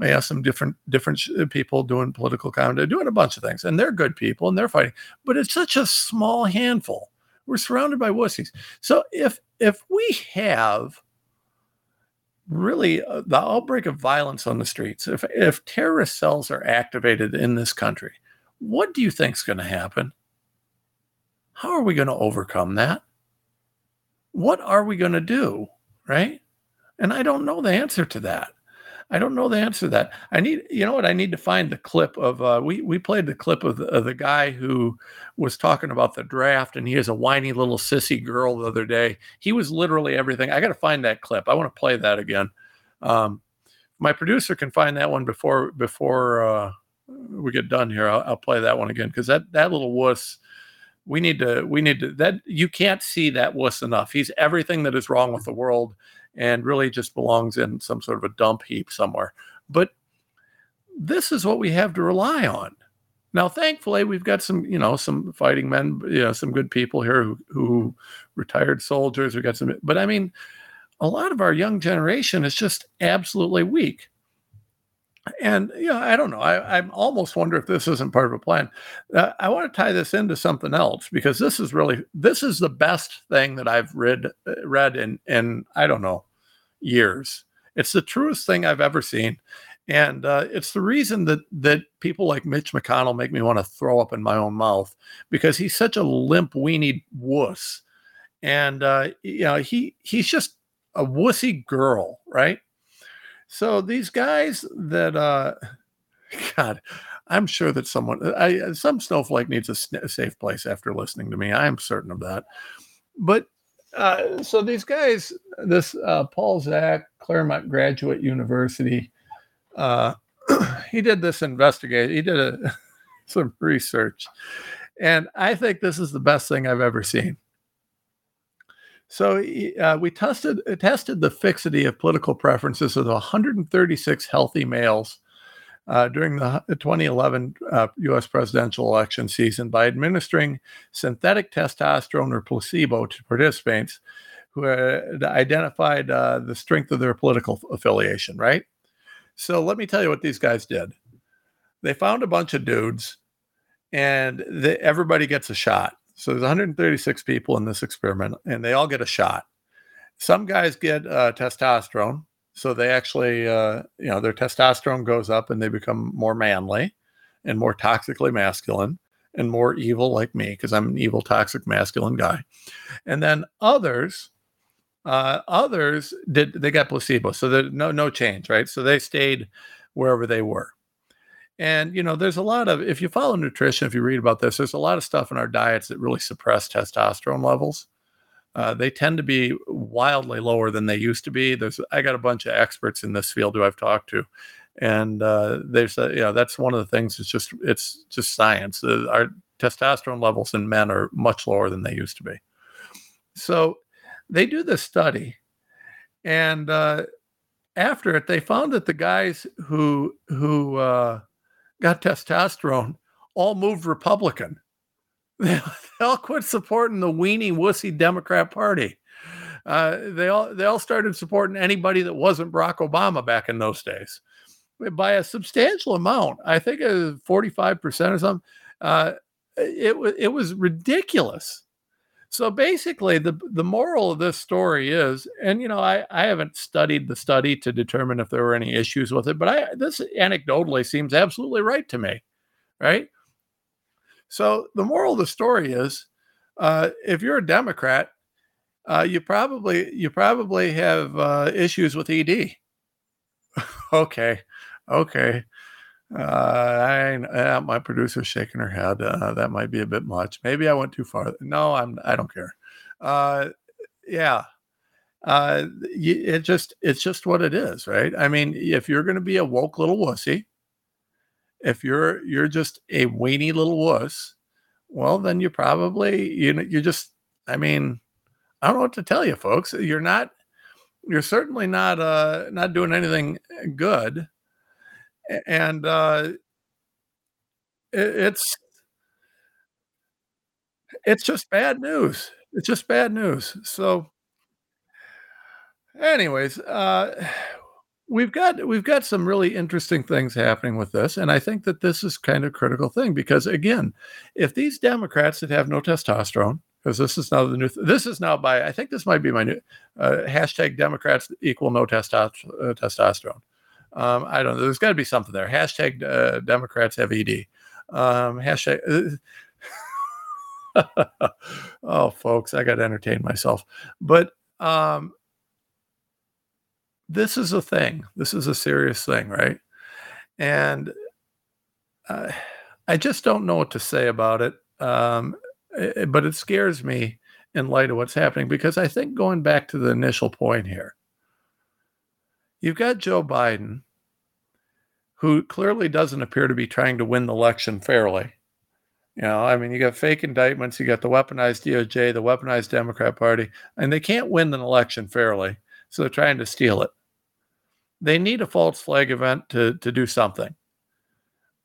yeah, 0.00 0.20
some 0.20 0.42
different 0.42 0.76
different 0.88 1.20
people 1.50 1.82
doing 1.82 2.12
political 2.12 2.50
comedy, 2.50 2.86
doing 2.86 3.06
a 3.06 3.12
bunch 3.12 3.36
of 3.36 3.42
things, 3.42 3.64
and 3.64 3.78
they're 3.78 3.92
good 3.92 4.16
people 4.16 4.48
and 4.48 4.58
they're 4.58 4.68
fighting. 4.68 4.92
But 5.24 5.36
it's 5.36 5.54
such 5.54 5.76
a 5.76 5.86
small 5.86 6.44
handful. 6.44 7.10
We're 7.46 7.56
surrounded 7.58 7.98
by 7.98 8.10
wussies. 8.10 8.48
So 8.80 9.04
if 9.12 9.38
if 9.60 9.82
we 9.90 10.18
have 10.32 11.00
really 12.48 13.02
uh, 13.02 13.22
the 13.26 13.38
outbreak 13.38 13.86
of 13.86 13.96
violence 13.96 14.46
on 14.46 14.58
the 14.58 14.66
streets, 14.66 15.06
if 15.06 15.24
if 15.34 15.64
terrorist 15.64 16.18
cells 16.18 16.50
are 16.50 16.64
activated 16.66 17.34
in 17.34 17.54
this 17.54 17.72
country, 17.72 18.12
what 18.58 18.94
do 18.94 19.02
you 19.02 19.10
think 19.10 19.36
is 19.36 19.42
going 19.42 19.58
to 19.58 19.64
happen? 19.64 20.12
How 21.52 21.70
are 21.70 21.82
we 21.82 21.94
going 21.94 22.08
to 22.08 22.14
overcome 22.14 22.74
that? 22.74 23.02
What 24.32 24.60
are 24.60 24.84
we 24.84 24.96
going 24.96 25.12
to 25.12 25.20
do? 25.20 25.68
Right? 26.06 26.40
And 26.98 27.12
I 27.12 27.22
don't 27.22 27.44
know 27.44 27.60
the 27.60 27.72
answer 27.72 28.04
to 28.04 28.20
that. 28.20 28.50
I 29.10 29.18
don't 29.18 29.34
know 29.34 29.48
the 29.48 29.58
answer 29.58 29.86
to 29.86 29.90
that. 29.90 30.12
I 30.32 30.40
need, 30.40 30.62
you 30.70 30.84
know 30.84 30.94
what? 30.94 31.04
I 31.04 31.12
need 31.12 31.30
to 31.32 31.36
find 31.36 31.70
the 31.70 31.76
clip 31.76 32.16
of. 32.16 32.40
Uh, 32.40 32.60
we 32.64 32.80
we 32.80 32.98
played 32.98 33.26
the 33.26 33.34
clip 33.34 33.62
of 33.62 33.76
the, 33.76 33.84
of 33.86 34.04
the 34.04 34.14
guy 34.14 34.50
who 34.50 34.96
was 35.36 35.56
talking 35.56 35.90
about 35.90 36.14
the 36.14 36.24
draft, 36.24 36.76
and 36.76 36.88
he 36.88 36.94
is 36.94 37.08
a 37.08 37.14
whiny 37.14 37.52
little 37.52 37.78
sissy 37.78 38.24
girl 38.24 38.56
the 38.56 38.66
other 38.66 38.86
day. 38.86 39.18
He 39.40 39.52
was 39.52 39.70
literally 39.70 40.16
everything. 40.16 40.50
I 40.50 40.60
got 40.60 40.68
to 40.68 40.74
find 40.74 41.04
that 41.04 41.20
clip. 41.20 41.48
I 41.48 41.54
want 41.54 41.72
to 41.74 41.78
play 41.78 41.96
that 41.96 42.18
again. 42.18 42.50
Um, 43.02 43.42
my 43.98 44.12
producer 44.12 44.56
can 44.56 44.70
find 44.70 44.96
that 44.96 45.10
one 45.10 45.24
before 45.24 45.72
before 45.72 46.44
uh, 46.44 46.72
we 47.06 47.52
get 47.52 47.68
done 47.68 47.90
here. 47.90 48.08
I'll, 48.08 48.22
I'll 48.26 48.36
play 48.36 48.60
that 48.60 48.78
one 48.78 48.90
again 48.90 49.08
because 49.08 49.26
that 49.26 49.42
that 49.52 49.70
little 49.70 49.92
wuss. 49.92 50.38
We 51.06 51.20
need 51.20 51.38
to. 51.40 51.64
We 51.64 51.82
need 51.82 52.00
to. 52.00 52.12
That 52.12 52.36
you 52.46 52.68
can't 52.68 53.02
see 53.02 53.30
that 53.30 53.54
wuss 53.54 53.82
enough. 53.82 54.12
He's 54.12 54.30
everything 54.38 54.82
that 54.84 54.94
is 54.94 55.10
wrong 55.10 55.32
with 55.32 55.44
the 55.44 55.52
world 55.52 55.94
and 56.36 56.64
really 56.64 56.90
just 56.90 57.14
belongs 57.14 57.56
in 57.56 57.80
some 57.80 58.02
sort 58.02 58.18
of 58.18 58.24
a 58.24 58.34
dump 58.34 58.62
heap 58.64 58.90
somewhere. 58.90 59.34
But 59.68 59.90
this 60.98 61.32
is 61.32 61.44
what 61.44 61.58
we 61.58 61.70
have 61.70 61.94
to 61.94 62.02
rely 62.02 62.46
on. 62.46 62.74
Now, 63.32 63.48
thankfully, 63.48 64.04
we've 64.04 64.24
got 64.24 64.42
some, 64.42 64.64
you 64.64 64.78
know, 64.78 64.96
some 64.96 65.32
fighting 65.32 65.68
men, 65.68 66.00
you 66.04 66.22
know, 66.22 66.32
some 66.32 66.52
good 66.52 66.70
people 66.70 67.02
here 67.02 67.24
who, 67.24 67.38
who 67.48 67.94
retired 68.36 68.80
soldiers. 68.80 69.34
We 69.34 69.42
got 69.42 69.56
some, 69.56 69.76
but 69.82 69.98
I 69.98 70.06
mean, 70.06 70.32
a 71.00 71.08
lot 71.08 71.32
of 71.32 71.40
our 71.40 71.52
young 71.52 71.80
generation 71.80 72.44
is 72.44 72.54
just 72.54 72.86
absolutely 73.00 73.64
weak. 73.64 74.08
And 75.42 75.72
you 75.76 75.86
know, 75.86 75.96
I 75.98 76.16
don't 76.16 76.30
know. 76.30 76.40
I, 76.40 76.78
I 76.78 76.88
almost 76.90 77.34
wonder 77.34 77.56
if 77.56 77.66
this 77.66 77.88
isn't 77.88 78.12
part 78.12 78.26
of 78.26 78.34
a 78.34 78.38
plan. 78.38 78.70
Uh, 79.14 79.32
I 79.40 79.48
want 79.48 79.72
to 79.72 79.76
tie 79.76 79.92
this 79.92 80.12
into 80.12 80.36
something 80.36 80.74
else 80.74 81.08
because 81.10 81.38
this 81.38 81.58
is 81.58 81.72
really 81.72 82.04
this 82.12 82.42
is 82.42 82.58
the 82.58 82.68
best 82.68 83.22
thing 83.30 83.56
that 83.56 83.66
I've 83.66 83.94
read 83.94 84.26
uh, 84.46 84.54
read 84.66 84.96
in 84.96 85.18
in 85.26 85.64
I 85.74 85.86
don't 85.86 86.02
know 86.02 86.24
years. 86.80 87.44
It's 87.74 87.92
the 87.92 88.02
truest 88.02 88.46
thing 88.46 88.66
I've 88.66 88.82
ever 88.82 89.00
seen, 89.00 89.38
and 89.88 90.26
uh, 90.26 90.46
it's 90.50 90.74
the 90.74 90.82
reason 90.82 91.24
that 91.24 91.40
that 91.52 91.82
people 92.00 92.26
like 92.28 92.44
Mitch 92.44 92.72
McConnell 92.72 93.16
make 93.16 93.32
me 93.32 93.40
want 93.40 93.58
to 93.58 93.64
throw 93.64 94.00
up 94.00 94.12
in 94.12 94.22
my 94.22 94.36
own 94.36 94.52
mouth 94.54 94.94
because 95.30 95.56
he's 95.56 95.74
such 95.74 95.96
a 95.96 96.02
limp 96.02 96.52
weenie 96.52 97.02
wuss, 97.16 97.80
and 98.42 98.82
uh, 98.82 99.08
you 99.22 99.44
know 99.44 99.56
he 99.56 99.96
he's 100.02 100.28
just 100.28 100.56
a 100.94 101.04
wussy 101.06 101.64
girl, 101.66 102.20
right? 102.26 102.60
So 103.48 103.80
these 103.80 104.10
guys 104.10 104.64
that, 104.76 105.16
uh, 105.16 105.54
God, 106.56 106.80
I'm 107.28 107.46
sure 107.46 107.72
that 107.72 107.86
someone, 107.86 108.34
I, 108.34 108.72
some 108.72 109.00
snowflake 109.00 109.48
needs 109.48 109.68
a, 109.68 109.98
a 109.98 110.08
safe 110.08 110.38
place 110.38 110.66
after 110.66 110.94
listening 110.94 111.30
to 111.30 111.36
me. 111.36 111.52
I 111.52 111.66
am 111.66 111.78
certain 111.78 112.10
of 112.10 112.20
that. 112.20 112.44
But 113.18 113.46
uh, 113.96 114.42
so 114.42 114.60
these 114.60 114.84
guys, 114.84 115.32
this 115.58 115.94
uh, 115.94 116.24
Paul 116.24 116.60
Zak, 116.60 117.06
Claremont 117.20 117.68
Graduate 117.68 118.20
University, 118.20 119.12
uh, 119.76 120.14
he 120.90 121.00
did 121.00 121.22
this 121.22 121.42
investigate. 121.42 122.10
He 122.10 122.22
did 122.22 122.38
a, 122.38 122.76
some 123.26 123.54
research, 123.60 124.26
and 125.00 125.28
I 125.34 125.54
think 125.54 125.80
this 125.80 125.98
is 125.98 126.12
the 126.12 126.20
best 126.20 126.48
thing 126.48 126.66
I've 126.66 126.80
ever 126.80 127.02
seen. 127.02 127.36
So 129.08 129.44
uh, 129.80 129.98
we 130.00 130.10
tested 130.10 130.60
tested 130.80 131.20
the 131.20 131.30
fixity 131.30 131.84
of 131.84 131.98
political 131.98 132.34
preferences 132.34 132.96
of 132.96 133.06
136 133.06 134.26
healthy 134.26 134.64
males 134.64 135.18
uh, 135.86 136.08
during 136.08 136.36
the 136.36 136.64
2011 136.68 137.54
uh, 137.70 137.88
U.S. 137.96 138.26
presidential 138.26 138.88
election 138.88 139.28
season 139.28 139.68
by 139.68 139.86
administering 139.86 140.60
synthetic 140.92 141.52
testosterone 141.52 142.32
or 142.32 142.40
placebo 142.40 143.06
to 143.06 143.24
participants 143.24 144.00
who 144.50 144.64
had 144.64 145.22
identified 145.22 146.10
uh, 146.10 146.38
the 146.38 146.54
strength 146.54 146.90
of 146.90 147.00
their 147.00 147.14
political 147.14 147.60
affiliation. 147.70 148.36
Right. 148.36 148.64
So 149.36 149.62
let 149.62 149.76
me 149.76 149.86
tell 149.86 150.02
you 150.02 150.08
what 150.08 150.22
these 150.22 150.38
guys 150.38 150.64
did. 150.64 150.92
They 151.82 151.92
found 151.92 152.22
a 152.22 152.28
bunch 152.28 152.54
of 152.54 152.64
dudes, 152.64 153.18
and 153.92 154.40
everybody 154.40 155.26
gets 155.26 155.50
a 155.50 155.54
shot 155.54 155.96
So 156.14 156.30
there's 156.30 156.42
136 156.42 157.22
people 157.24 157.56
in 157.56 157.64
this 157.64 157.82
experiment, 157.82 158.36
and 158.46 158.64
they 158.64 158.72
all 158.72 158.86
get 158.86 159.00
a 159.00 159.06
shot. 159.06 159.44
Some 160.18 160.46
guys 160.46 160.76
get 160.76 161.06
uh, 161.06 161.32
testosterone, 161.32 162.24
so 162.54 162.72
they 162.72 162.88
actually, 162.90 163.48
uh, 163.48 163.82
you 163.98 164.08
know, 164.08 164.20
their 164.20 164.32
testosterone 164.32 165.04
goes 165.04 165.28
up 165.28 165.50
and 165.50 165.60
they 165.60 165.68
become 165.68 166.12
more 166.14 166.34
manly 166.34 166.94
and 167.44 167.58
more 167.58 167.74
toxically 167.74 168.32
masculine 168.32 168.98
and 169.34 169.50
more 169.50 169.74
evil 169.74 170.12
like 170.14 170.34
me 170.34 170.50
because 170.50 170.72
I'm 170.72 170.88
an 170.90 170.98
evil, 170.98 171.20
toxic, 171.20 171.66
masculine 171.66 172.14
guy. 172.16 172.44
And 173.06 173.22
then 173.22 173.44
others, 173.60 174.30
uh, 175.04 175.40
others 175.48 176.14
did 176.30 176.54
they 176.54 176.70
got 176.70 176.88
placebo, 176.88 177.32
so 177.32 177.48
there's 177.48 177.72
no 177.72 177.90
no 177.90 178.10
change, 178.10 178.48
right? 178.48 178.68
So 178.68 178.82
they 178.82 178.98
stayed 179.00 179.48
wherever 179.94 180.26
they 180.26 180.42
were. 180.42 180.70
And 181.58 181.94
you 181.94 182.02
know, 182.02 182.16
there's 182.16 182.36
a 182.36 182.42
lot 182.42 182.68
of 182.68 182.82
if 182.82 183.00
you 183.00 183.08
follow 183.08 183.36
nutrition, 183.36 183.86
if 183.86 183.94
you 183.94 184.02
read 184.02 184.18
about 184.18 184.40
this, 184.40 184.56
there's 184.56 184.74
a 184.74 184.78
lot 184.78 184.98
of 184.98 185.04
stuff 185.04 185.30
in 185.30 185.36
our 185.36 185.46
diets 185.46 185.88
that 185.88 186.00
really 186.00 186.20
suppress 186.20 186.68
testosterone 186.68 187.44
levels. 187.44 187.86
Uh, 188.56 188.72
they 188.74 188.90
tend 188.90 189.16
to 189.16 189.22
be 189.22 189.52
wildly 189.66 190.40
lower 190.40 190.70
than 190.70 190.86
they 190.86 190.96
used 190.96 191.24
to 191.24 191.30
be. 191.30 191.54
There's 191.54 191.80
I 191.92 192.02
got 192.02 192.14
a 192.14 192.18
bunch 192.18 192.46
of 192.46 192.54
experts 192.54 193.02
in 193.02 193.12
this 193.12 193.32
field 193.32 193.54
who 193.54 193.64
I've 193.64 193.76
talked 193.76 194.10
to, 194.10 194.24
and 194.80 195.22
uh, 195.22 195.60
there's 195.64 195.98
a, 195.98 196.08
you 196.10 196.20
know 196.20 196.32
that's 196.32 196.58
one 196.58 196.74
of 196.74 196.78
the 196.78 196.96
things. 196.96 197.18
It's 197.18 197.28
just 197.28 197.52
it's 197.62 198.04
just 198.10 198.34
science. 198.34 198.82
Uh, 198.82 199.06
our 199.10 199.28
testosterone 199.58 200.22
levels 200.22 200.54
in 200.54 200.68
men 200.68 200.90
are 200.90 201.08
much 201.12 201.46
lower 201.46 201.70
than 201.70 201.82
they 201.82 201.94
used 201.94 202.16
to 202.18 202.24
be. 202.24 202.40
So 203.36 203.78
they 204.30 204.46
do 204.46 204.62
this 204.62 204.82
study, 204.82 205.36
and 206.24 206.70
uh, 206.70 207.06
after 207.76 208.14
it, 208.16 208.28
they 208.28 208.40
found 208.40 208.72
that 208.72 208.86
the 208.86 208.94
guys 208.94 209.46
who 209.66 210.14
who 210.28 210.76
uh, 210.76 211.20
got 211.84 212.00
testosterone 212.00 212.94
all 213.34 213.54
moved 213.54 213.84
Republican. 213.86 214.58
They, 215.38 215.60
all 216.06 216.16
quit 216.16 216.44
supporting 216.44 216.98
the 217.00 217.12
weenie 217.12 217.52
wussy 217.52 217.96
Democrat 217.96 218.50
Party. 218.50 218.98
Uh, 219.66 219.98
they 220.08 220.28
all 220.28 220.54
they 220.54 220.64
all 220.64 220.78
started 220.78 221.14
supporting 221.14 221.56
anybody 221.56 222.02
that 222.02 222.14
wasn't 222.14 222.50
Barack 222.50 222.76
Obama 222.76 223.24
back 223.24 223.48
in 223.48 223.58
those 223.58 223.82
days 223.82 224.20
by 224.92 225.12
a 225.12 225.24
substantial 225.24 225.94
amount. 225.94 226.38
I 226.44 226.58
think 226.58 226.80
it 226.80 226.92
was 226.92 227.20
45% 227.28 228.10
or 228.10 228.18
something. 228.18 228.42
Uh, 228.80 229.12
it 229.56 229.96
was 229.96 230.14
it 230.18 230.28
was 230.28 230.54
ridiculous. 230.54 231.63
So 232.34 232.50
basically, 232.50 233.18
the 233.18 233.38
the 233.52 233.62
moral 233.62 234.10
of 234.10 234.18
this 234.18 234.36
story 234.36 234.90
is, 234.90 235.28
and 235.40 235.62
you 235.62 235.68
know, 235.68 235.78
I, 235.78 236.04
I 236.10 236.24
haven't 236.26 236.56
studied 236.56 237.06
the 237.06 237.14
study 237.16 237.56
to 237.58 237.72
determine 237.72 238.18
if 238.18 238.28
there 238.28 238.42
were 238.42 238.56
any 238.56 238.74
issues 238.74 239.12
with 239.12 239.28
it, 239.28 239.38
but 239.38 239.48
I 239.48 239.68
this 239.76 240.00
anecdotally 240.18 240.84
seems 240.84 241.14
absolutely 241.14 241.62
right 241.62 241.88
to 241.90 241.98
me, 241.98 242.22
right? 242.80 243.08
So 244.28 244.68
the 244.74 244.84
moral 244.84 245.12
of 245.12 245.18
the 245.18 245.26
story 245.26 245.72
is, 245.72 246.06
uh, 246.58 246.90
if 247.06 247.22
you're 247.22 247.38
a 247.38 247.46
Democrat, 247.46 248.10
uh, 248.88 249.06
you 249.08 249.20
probably 249.20 249.94
you 249.94 250.10
probably 250.10 250.72
have 250.72 251.16
uh, 251.18 251.52
issues 251.54 251.96
with 251.96 252.10
ED. 252.10 252.56
okay, 253.92 254.40
okay. 254.90 255.44
Uh, 256.16 256.22
I, 256.22 257.14
uh, 257.16 257.60
my 257.60 257.78
producer's 257.78 258.26
shaking 258.28 258.60
her 258.60 258.68
head. 258.68 259.02
Uh, 259.02 259.34
that 259.34 259.50
might 259.50 259.70
be 259.70 259.80
a 259.80 259.86
bit 259.86 260.04
much. 260.04 260.40
Maybe 260.44 260.68
I 260.68 260.74
went 260.74 260.92
too 260.92 261.04
far. 261.04 261.32
No, 261.40 261.74
I'm. 261.74 261.98
I 262.04 262.14
don't 262.16 262.32
care. 262.32 262.54
Uh, 263.00 263.48
yeah. 264.06 264.44
Uh, 265.24 265.66
it 265.82 266.40
just 266.40 266.74
it's 266.82 267.02
just 267.02 267.26
what 267.26 267.42
it 267.42 267.54
is, 267.54 267.86
right? 267.86 268.12
I 268.16 268.28
mean, 268.28 268.54
if 268.54 268.88
you're 268.88 269.02
going 269.02 269.14
to 269.16 269.20
be 269.22 269.38
a 269.38 269.44
woke 269.44 269.78
little 269.78 269.96
wussy, 269.96 270.44
if 271.60 271.82
you're 271.82 272.24
you're 272.24 272.48
just 272.48 272.78
a 272.90 273.06
weenie 273.06 273.54
little 273.54 273.78
wuss, 273.78 274.34
well, 274.88 275.18
then 275.18 275.40
you 275.40 275.50
probably 275.50 276.32
you 276.32 276.52
know 276.52 276.62
you 276.62 276.80
just. 276.80 277.10
I 277.46 277.56
mean, 277.56 278.00
I 278.62 278.68
don't 278.68 278.76
know 278.76 278.82
what 278.82 278.92
to 278.94 279.02
tell 279.02 279.24
you, 279.24 279.34
folks. 279.36 279.72
You're 279.72 280.00
not. 280.00 280.30
You're 281.08 281.22
certainly 281.22 281.66
not 281.66 282.00
uh 282.00 282.46
not 282.52 282.72
doing 282.72 282.92
anything 282.92 283.38
good 283.76 284.28
and 285.46 285.86
uh, 285.86 286.32
it, 287.92 288.16
it's 288.16 288.56
it's 291.04 291.24
just 291.24 291.50
bad 291.50 291.80
news. 291.80 292.30
It's 292.52 292.66
just 292.66 292.88
bad 292.88 293.12
news. 293.12 293.56
So, 293.64 294.06
anyways, 296.00 296.58
uh, 296.60 297.28
we've 298.08 298.32
got 298.32 298.66
we've 298.66 298.84
got 298.84 299.04
some 299.04 299.26
really 299.26 299.54
interesting 299.54 300.02
things 300.02 300.34
happening 300.34 300.76
with 300.76 300.92
this, 300.92 301.16
and 301.16 301.30
I 301.30 301.38
think 301.38 301.64
that 301.64 301.80
this 301.80 302.04
is 302.04 302.18
kind 302.18 302.44
of 302.44 302.48
a 302.48 302.52
critical 302.52 302.88
thing 302.88 303.14
because 303.14 303.46
again, 303.46 303.92
if 304.34 304.54
these 304.54 304.78
Democrats 304.78 305.40
that 305.40 305.50
have 305.50 305.68
no 305.68 305.80
testosterone, 305.80 306.60
because 306.82 306.98
this 306.98 307.18
is 307.18 307.32
now 307.32 307.46
the 307.46 307.56
new, 307.56 307.68
th- 307.68 307.86
this 307.86 308.06
is 308.06 308.20
now 308.20 308.36
by 308.36 308.64
I 308.64 308.72
think 308.72 308.90
this 308.90 309.06
might 309.06 309.22
be 309.22 309.32
my 309.32 309.44
new 309.44 309.60
uh, 309.98 310.18
hashtag 310.26 310.76
Democrats 310.76 311.30
equal 311.42 311.70
no 311.70 311.86
testo- 311.86 312.30
uh, 312.62 312.74
testosterone. 312.74 313.40
Um, 313.94 314.24
I 314.26 314.42
don't 314.42 314.56
know. 314.56 314.62
There's 314.62 314.78
got 314.78 314.88
to 314.88 314.94
be 314.94 315.04
something 315.04 315.32
there. 315.32 315.48
Hashtag 315.48 316.02
uh, 316.02 316.40
Democrats 316.40 316.96
have 316.96 317.12
ED. 317.12 317.46
Um, 317.90 318.40
hashtag. 318.40 319.18
oh, 321.82 322.10
folks, 322.10 322.54
I 322.54 322.64
got 322.64 322.76
to 322.76 322.84
entertain 322.84 323.20
myself. 323.22 323.64
But 324.00 324.32
um, 324.60 325.12
this 327.08 327.36
is 327.36 327.52
a 327.52 327.62
thing. 327.62 328.04
This 328.16 328.34
is 328.34 328.46
a 328.46 328.54
serious 328.54 329.04
thing, 329.04 329.28
right? 329.28 329.58
And 330.38 330.92
uh, 332.08 332.32
I 332.88 332.96
just 332.96 333.24
don't 333.24 333.46
know 333.46 333.56
what 333.56 333.70
to 333.72 333.80
say 333.80 334.08
about 334.08 334.42
it. 334.42 334.54
Um, 334.80 335.36
it. 335.76 335.96
Eh, 335.96 336.04
but 336.06 336.24
it 336.24 336.34
scares 336.34 336.82
me 336.82 337.18
in 337.54 337.68
light 337.68 337.90
of 337.90 337.96
what's 337.96 338.14
happening 338.14 338.48
because 338.48 338.76
I 338.76 338.88
think 338.88 339.14
going 339.14 339.42
back 339.42 339.68
to 339.68 339.78
the 339.78 339.90
initial 339.90 340.30
point 340.30 340.66
here, 340.66 340.96
You've 342.64 342.76
got 342.76 342.96
Joe 342.96 343.22
Biden, 343.22 343.82
who 345.16 345.42
clearly 345.42 345.86
doesn't 345.86 346.22
appear 346.22 346.48
to 346.48 346.54
be 346.54 346.66
trying 346.66 346.96
to 346.96 347.04
win 347.04 347.26
the 347.26 347.34
election 347.34 347.78
fairly. 347.78 348.32
You 349.16 349.24
know, 349.24 349.44
I 349.44 349.58
mean, 349.58 349.70
you 349.70 349.78
got 349.78 349.94
fake 349.94 350.24
indictments, 350.24 350.80
you 350.80 350.86
got 350.86 351.02
the 351.02 351.10
weaponized 351.10 351.70
DOJ, 351.70 352.14
the 352.14 352.22
weaponized 352.22 352.70
Democrat 352.70 353.16
Party, 353.16 353.50
and 353.76 353.92
they 353.92 354.00
can't 354.00 354.30
win 354.30 354.54
an 354.54 354.62
election 354.62 355.08
fairly. 355.08 355.58
So 355.90 356.00
they're 356.00 356.08
trying 356.08 356.38
to 356.38 356.46
steal 356.46 356.80
it. 356.80 356.88
They 358.00 358.18
need 358.18 358.40
a 358.40 358.46
false 358.46 358.80
flag 358.80 359.10
event 359.10 359.50
to, 359.50 359.74
to 359.74 359.92
do 359.92 360.06
something. 360.06 360.54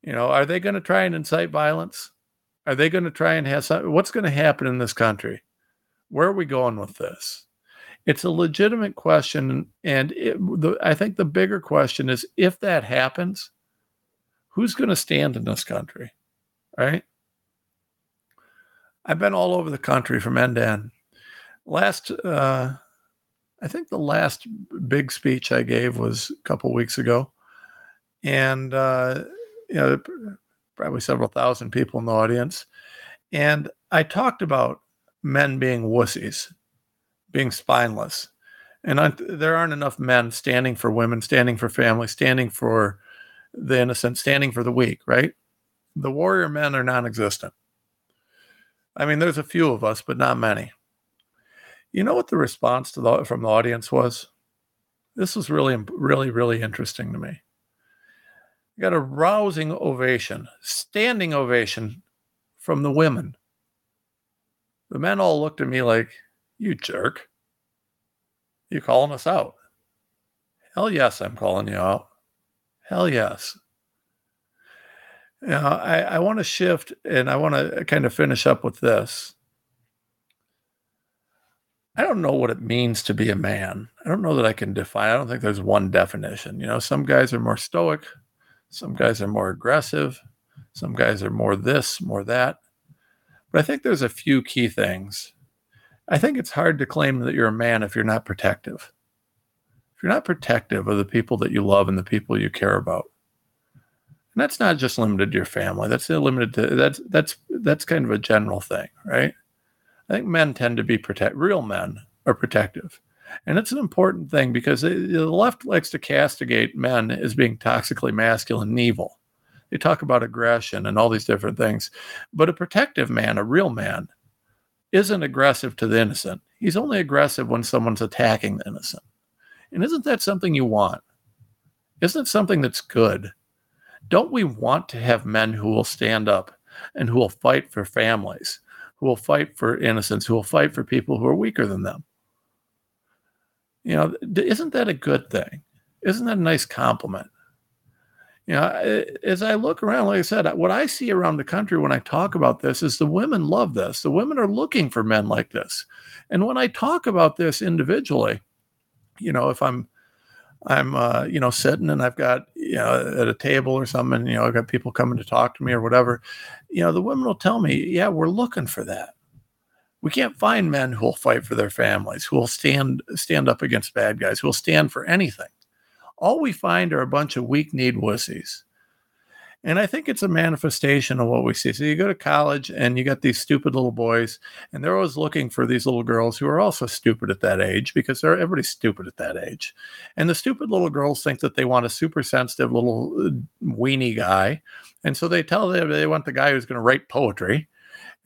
You 0.02 0.12
know, 0.12 0.28
are 0.28 0.46
they 0.46 0.60
going 0.60 0.76
to 0.76 0.82
try 0.82 1.04
and 1.04 1.16
incite 1.16 1.50
violence? 1.50 2.12
Are 2.68 2.76
they 2.76 2.90
going 2.90 3.06
to 3.06 3.12
try 3.12 3.36
and 3.36 3.48
have 3.48 3.64
some, 3.64 3.94
what's 3.94 4.12
going 4.12 4.26
to 4.26 4.30
happen 4.30 4.68
in 4.68 4.80
this 4.80 4.92
country? 4.92 5.44
Where 6.10 6.28
are 6.28 6.34
we 6.34 6.44
going 6.44 6.76
with 6.76 6.98
this? 6.98 7.46
It's 8.06 8.24
a 8.24 8.32
legitimate 8.32 8.96
question, 8.96 9.68
and 9.84 10.12
it, 10.14 10.38
the, 10.40 10.78
I 10.82 10.94
think 10.94 11.16
the 11.16 11.26
bigger 11.26 11.60
question 11.60 12.10
is 12.10 12.26
if 12.38 12.60
that 12.62 12.84
happens, 12.84 13.52
who's 14.50 14.74
going 14.74 14.90
to 14.90 14.96
stand 14.96 15.36
in 15.36 15.46
this 15.46 15.64
country, 15.64 16.12
right? 16.78 17.04
I've 19.06 19.20
been 19.20 19.34
all 19.34 19.54
over 19.56 19.70
the 19.70 19.78
country 19.78 20.20
from 20.20 20.38
end 20.38 20.56
to 20.56 20.68
end. 20.68 20.92
Last, 21.66 22.12
uh, 22.12 22.74
I 23.62 23.68
think 23.68 23.90
the 23.90 24.00
last 24.00 24.48
big 24.88 25.12
speech 25.12 25.52
I 25.52 25.64
gave 25.64 25.98
was 25.98 26.32
a 26.32 26.48
couple 26.48 26.74
weeks 26.74 26.98
ago, 26.98 27.32
and 28.24 28.74
uh, 28.74 29.24
you 29.70 29.76
know, 29.76 30.02
probably 30.76 31.02
several 31.02 31.28
thousand 31.30 31.72
people 31.72 32.00
in 32.00 32.06
the 32.06 32.12
audience, 32.12 32.66
and 33.32 33.70
I 33.92 34.04
talked 34.04 34.42
about 34.42 34.82
men 35.22 35.60
being 35.60 35.84
wussies 35.84 36.52
being 37.32 37.52
spineless. 37.52 38.30
And 38.84 39.00
I, 39.00 39.14
there 39.18 39.58
aren't 39.58 39.74
enough 39.74 40.00
men 40.00 40.32
standing 40.32 40.76
for 40.76 40.90
women, 40.90 41.22
standing 41.22 41.58
for 41.58 41.70
family, 41.70 42.08
standing 42.08 42.50
for 42.50 43.00
the 43.54 43.80
innocent, 43.80 44.18
standing 44.18 44.52
for 44.52 44.64
the 44.64 44.72
weak, 44.72 45.02
right? 45.06 45.34
The 45.96 46.12
warrior 46.12 46.50
men 46.50 46.76
are 46.76 46.84
non 46.84 47.06
existent. 47.06 47.54
I 48.96 49.06
mean, 49.06 49.20
there's 49.20 49.38
a 49.38 49.44
few 49.44 49.72
of 49.72 49.84
us, 49.84 50.02
but 50.02 50.18
not 50.18 50.38
many. 50.38 50.72
You 51.92 52.04
know 52.04 52.14
what 52.14 52.28
the 52.28 52.38
response 52.38 52.92
the, 52.92 53.24
from 53.26 53.42
the 53.42 53.50
audience 53.50 53.92
was? 53.92 54.28
This 55.16 55.36
was 55.36 55.50
really, 55.50 55.76
really, 55.90 56.30
really 56.30 56.62
interesting 56.62 57.12
to 57.14 57.20
me. 57.20 57.42
You 58.76 58.82
got 58.82 58.94
a 58.94 59.00
rousing 59.00 59.72
ovation, 59.72 60.48
standing 60.62 61.34
ovation 61.34 62.04
from 62.58 62.84
the 62.84 62.92
women. 62.92 63.36
The 64.90 65.00
men 65.00 65.20
all 65.20 65.42
looked 65.42 65.62
at 65.62 65.68
me 65.68 65.82
like, 65.82 66.10
you 66.60 66.76
jerk. 66.76 67.30
You 68.70 68.82
calling 68.82 69.12
us 69.12 69.26
out? 69.26 69.56
Hell 70.76 70.92
yes, 70.92 71.22
I'm 71.22 71.36
calling 71.36 71.68
you 71.68 71.78
out. 71.78 72.08
Hell 72.88 73.10
yes. 73.10 73.58
Know, 75.42 75.58
I, 75.58 76.02
I 76.02 76.20
want 76.20 76.40
to 76.40 76.44
shift 76.44 76.94
and 77.06 77.30
I 77.30 77.38
want 77.38 77.56
to 77.56 77.86
kind 77.86 78.06
of 78.06 78.14
finish 78.14 78.46
up 78.46 78.64
with 78.64 78.82
this. 78.82 79.36
I 81.96 82.04
don't 82.04 82.22
know 82.22 82.34
what 82.34 82.50
it 82.50 82.62
means 82.62 83.04
to 83.04 83.14
be 83.14 83.30
a 83.30 83.36
man. 83.36 83.90
I 84.06 84.10
don't 84.10 84.22
know 84.22 84.36
that 84.36 84.46
I 84.46 84.54
can 84.54 84.74
define. 84.74 85.10
I 85.10 85.14
don't 85.16 85.28
think 85.28 85.42
there's 85.42 85.62
one 85.62 85.92
definition. 85.92 86.60
You 86.60 86.68
know, 86.68 86.80
some 86.80 87.06
guys 87.06 87.34
are 87.34 87.40
more 87.40 87.58
stoic, 87.58 88.06
some 88.70 88.94
guys 88.94 89.22
are 89.22 89.28
more 89.28 89.50
aggressive, 89.50 90.22
some 90.74 90.94
guys 90.94 91.24
are 91.24 91.30
more 91.30 91.56
this, 91.56 92.00
more 92.00 92.24
that. 92.26 92.58
But 93.52 93.60
I 93.60 93.62
think 93.64 93.84
there's 93.84 94.02
a 94.02 94.10
few 94.10 94.42
key 94.42 94.68
things. 94.68 95.34
I 96.10 96.18
think 96.18 96.38
it's 96.38 96.52
hard 96.52 96.80
to 96.80 96.86
claim 96.86 97.20
that 97.20 97.36
you're 97.36 97.48
a 97.48 97.52
man 97.52 97.84
if 97.84 97.96
you're 97.96 98.04
not 98.04 98.26
protective. 98.26 98.92
If 99.96 100.04
you're 100.04 100.12
not 100.12 100.26
protective 100.26 100.88
of 100.88 100.98
the 100.98 101.06
people 101.06 101.38
that 101.38 101.52
you 101.52 101.64
love 101.64 101.88
and 101.88 101.98
the 101.98 102.04
people 102.04 102.40
you 102.40 102.50
care 102.50 102.76
about. 102.76 103.06
And 103.76 104.42
that's 104.42 104.60
not 104.60 104.78
just 104.78 104.98
limited 104.98 105.32
to 105.32 105.36
your 105.36 105.46
family. 105.46 105.88
That's 105.88 106.10
limited 106.10 106.54
to 106.56 106.76
that's 106.76 107.00
that's 107.10 107.36
that's 107.50 107.86
kind 107.86 108.06
of 108.06 108.12
a 108.12 108.18
general 108.18 108.60
thing, 108.60 108.88
right? 109.06 109.34
I 110.10 110.14
think 110.14 110.26
men 110.26 110.54
tend 110.54 110.78
to 110.78 110.84
be 110.84 110.98
protect 110.98 111.36
real 111.36 111.62
men 111.62 112.00
are 112.26 112.34
protective. 112.34 113.00
And 113.46 113.60
it's 113.60 113.72
an 113.72 113.78
important 113.78 114.32
thing 114.32 114.52
because 114.52 114.82
the 114.82 114.90
left 114.90 115.66
likes 115.66 115.92
to 115.92 116.00
castigate 116.00 116.76
men 116.76 117.12
as 117.12 117.36
being 117.36 117.58
toxically 117.58 118.12
masculine 118.12 118.70
and 118.70 118.80
evil. 118.80 119.20
They 119.70 119.78
talk 119.78 120.02
about 120.02 120.24
aggression 120.24 120.88
and 120.88 120.98
all 120.98 121.10
these 121.10 121.26
different 121.26 121.58
things. 121.58 121.92
But 122.34 122.50
a 122.50 122.54
protective 122.54 123.10
man, 123.10 123.38
a 123.38 123.44
real 123.44 123.70
man, 123.70 124.08
isn't 124.92 125.24
aggressive 125.24 125.76
to 125.78 125.88
the 125.88 126.00
innocent. 126.00 126.42
He's 126.60 126.78
only 126.78 127.00
aggressive 127.00 127.48
when 127.48 127.64
someone's 127.64 128.02
attacking 128.02 128.58
the 128.58 128.68
innocent. 128.68 129.04
And 129.72 129.84
isn't 129.84 130.04
that 130.06 130.22
something 130.22 130.56
you 130.56 130.66
want? 130.66 131.02
Isn't 132.02 132.24
it 132.24 132.28
something 132.28 132.62
that's 132.62 132.82
good? 132.82 133.32
Don't 134.08 134.32
we 134.32 134.44
want 134.44 134.90
to 134.90 135.00
have 135.00 135.26
men 135.26 135.54
who 135.54 135.70
will 135.70 135.84
stand 135.84 136.28
up 136.28 136.52
and 136.96 137.10
who 137.10 137.18
will 137.18 137.30
fight 137.30 137.72
for 137.72 137.86
families, 137.86 138.60
who 138.96 139.06
will 139.06 139.16
fight 139.16 139.58
for 139.58 139.78
innocence, 139.78 140.26
who 140.26 140.34
will 140.34 140.44
fight 140.44 140.74
for 140.74 140.84
people 140.84 141.20
who 141.20 141.28
are 141.28 141.36
weaker 141.36 141.66
than 141.66 141.84
them? 141.84 142.04
You 143.84 143.96
know, 143.96 144.16
isn't 144.36 144.74
that 144.74 144.88
a 144.88 144.94
good 144.94 145.30
thing? 145.30 145.62
Isn't 146.04 146.26
that 146.26 146.38
a 146.38 146.42
nice 146.42 146.66
compliment? 146.66 147.28
You 148.50 148.56
know, 148.56 149.06
as 149.24 149.44
I 149.44 149.54
look 149.54 149.84
around, 149.84 150.08
like 150.08 150.18
I 150.18 150.24
said, 150.24 150.52
what 150.54 150.72
I 150.72 150.88
see 150.88 151.12
around 151.12 151.38
the 151.38 151.44
country 151.44 151.78
when 151.78 151.92
I 151.92 152.00
talk 152.00 152.34
about 152.34 152.62
this 152.62 152.82
is 152.82 152.98
the 152.98 153.06
women 153.06 153.46
love 153.46 153.76
this. 153.76 154.02
The 154.02 154.10
women 154.10 154.40
are 154.40 154.48
looking 154.48 154.90
for 154.90 155.04
men 155.04 155.28
like 155.28 155.52
this. 155.52 155.86
And 156.32 156.48
when 156.48 156.58
I 156.58 156.66
talk 156.66 157.06
about 157.06 157.36
this 157.36 157.62
individually, 157.62 158.42
you 159.20 159.32
know, 159.32 159.52
if 159.52 159.62
I'm 159.62 159.88
I'm 160.66 160.96
uh, 160.96 161.26
you 161.26 161.40
know 161.40 161.52
sitting 161.52 161.92
and 161.92 162.02
I've 162.02 162.16
got 162.16 162.48
you 162.56 162.74
know 162.74 163.20
at 163.20 163.28
a 163.28 163.36
table 163.36 163.74
or 163.74 163.86
something, 163.86 164.26
you 164.26 164.34
know, 164.34 164.46
I've 164.46 164.56
got 164.56 164.68
people 164.68 164.92
coming 164.92 165.20
to 165.20 165.24
talk 165.24 165.56
to 165.58 165.64
me 165.64 165.72
or 165.72 165.82
whatever, 165.82 166.20
you 166.72 166.82
know, 166.82 166.92
the 166.92 167.04
women 167.04 167.26
will 167.26 167.36
tell 167.36 167.62
me, 167.62 167.86
yeah, 167.86 168.08
we're 168.08 168.30
looking 168.30 168.66
for 168.66 168.84
that. 168.84 169.10
We 170.02 170.10
can't 170.10 170.40
find 170.40 170.72
men 170.72 170.94
who 170.94 171.06
will 171.06 171.16
fight 171.16 171.46
for 171.46 171.54
their 171.54 171.70
families, 171.70 172.26
who 172.26 172.38
will 172.38 172.48
stand 172.48 173.04
stand 173.14 173.48
up 173.48 173.62
against 173.62 173.94
bad 173.94 174.20
guys, 174.20 174.40
who 174.40 174.48
will 174.48 174.54
stand 174.54 174.92
for 174.92 175.06
anything. 175.06 175.50
All 176.20 176.40
we 176.40 176.52
find 176.52 176.94
are 176.94 177.02
a 177.02 177.08
bunch 177.08 177.38
of 177.38 177.46
weak 177.46 177.74
kneed 177.74 177.96
wussies 177.96 178.64
and 179.64 179.78
I 179.78 179.88
think 179.88 180.08
it's 180.08 180.24
a 180.24 180.30
manifestation 180.30 181.20
of 181.20 181.28
what 181.28 181.44
we 181.44 181.54
see. 181.54 181.74
So 181.74 181.84
you 181.84 181.96
go 181.98 182.08
to 182.08 182.16
college 182.16 182.72
and 182.72 182.98
you 182.98 183.04
got 183.04 183.22
these 183.22 183.40
stupid 183.40 183.76
little 183.76 183.92
boys, 183.92 184.40
and 184.72 184.82
they're 184.82 184.96
always 184.96 185.18
looking 185.18 185.50
for 185.50 185.68
these 185.68 185.86
little 185.86 186.04
girls 186.04 186.38
who 186.38 186.48
are 186.48 186.62
also 186.62 186.86
stupid 186.86 187.30
at 187.30 187.42
that 187.42 187.60
age 187.60 187.94
because 187.94 188.22
they're 188.22 188.34
everybody's 188.34 188.70
stupid 188.70 189.06
at 189.06 189.18
that 189.18 189.36
age. 189.36 189.76
And 190.16 190.30
the 190.30 190.36
stupid 190.36 190.70
little 190.72 190.90
girls 190.90 191.22
think 191.22 191.42
that 191.42 191.56
they 191.56 191.66
want 191.66 191.86
a 191.86 191.90
super 191.90 192.24
sensitive 192.24 192.72
little 192.72 193.14
uh, 193.20 193.32
weenie 193.62 194.16
guy. 194.16 194.62
And 195.04 195.18
so 195.18 195.28
they 195.28 195.44
tell 195.44 195.68
them 195.68 195.90
they 195.90 196.08
want 196.08 196.24
the 196.24 196.32
guy 196.32 196.52
who's 196.52 196.66
going 196.66 196.78
to 196.78 196.82
write 196.82 197.10
poetry. 197.10 197.68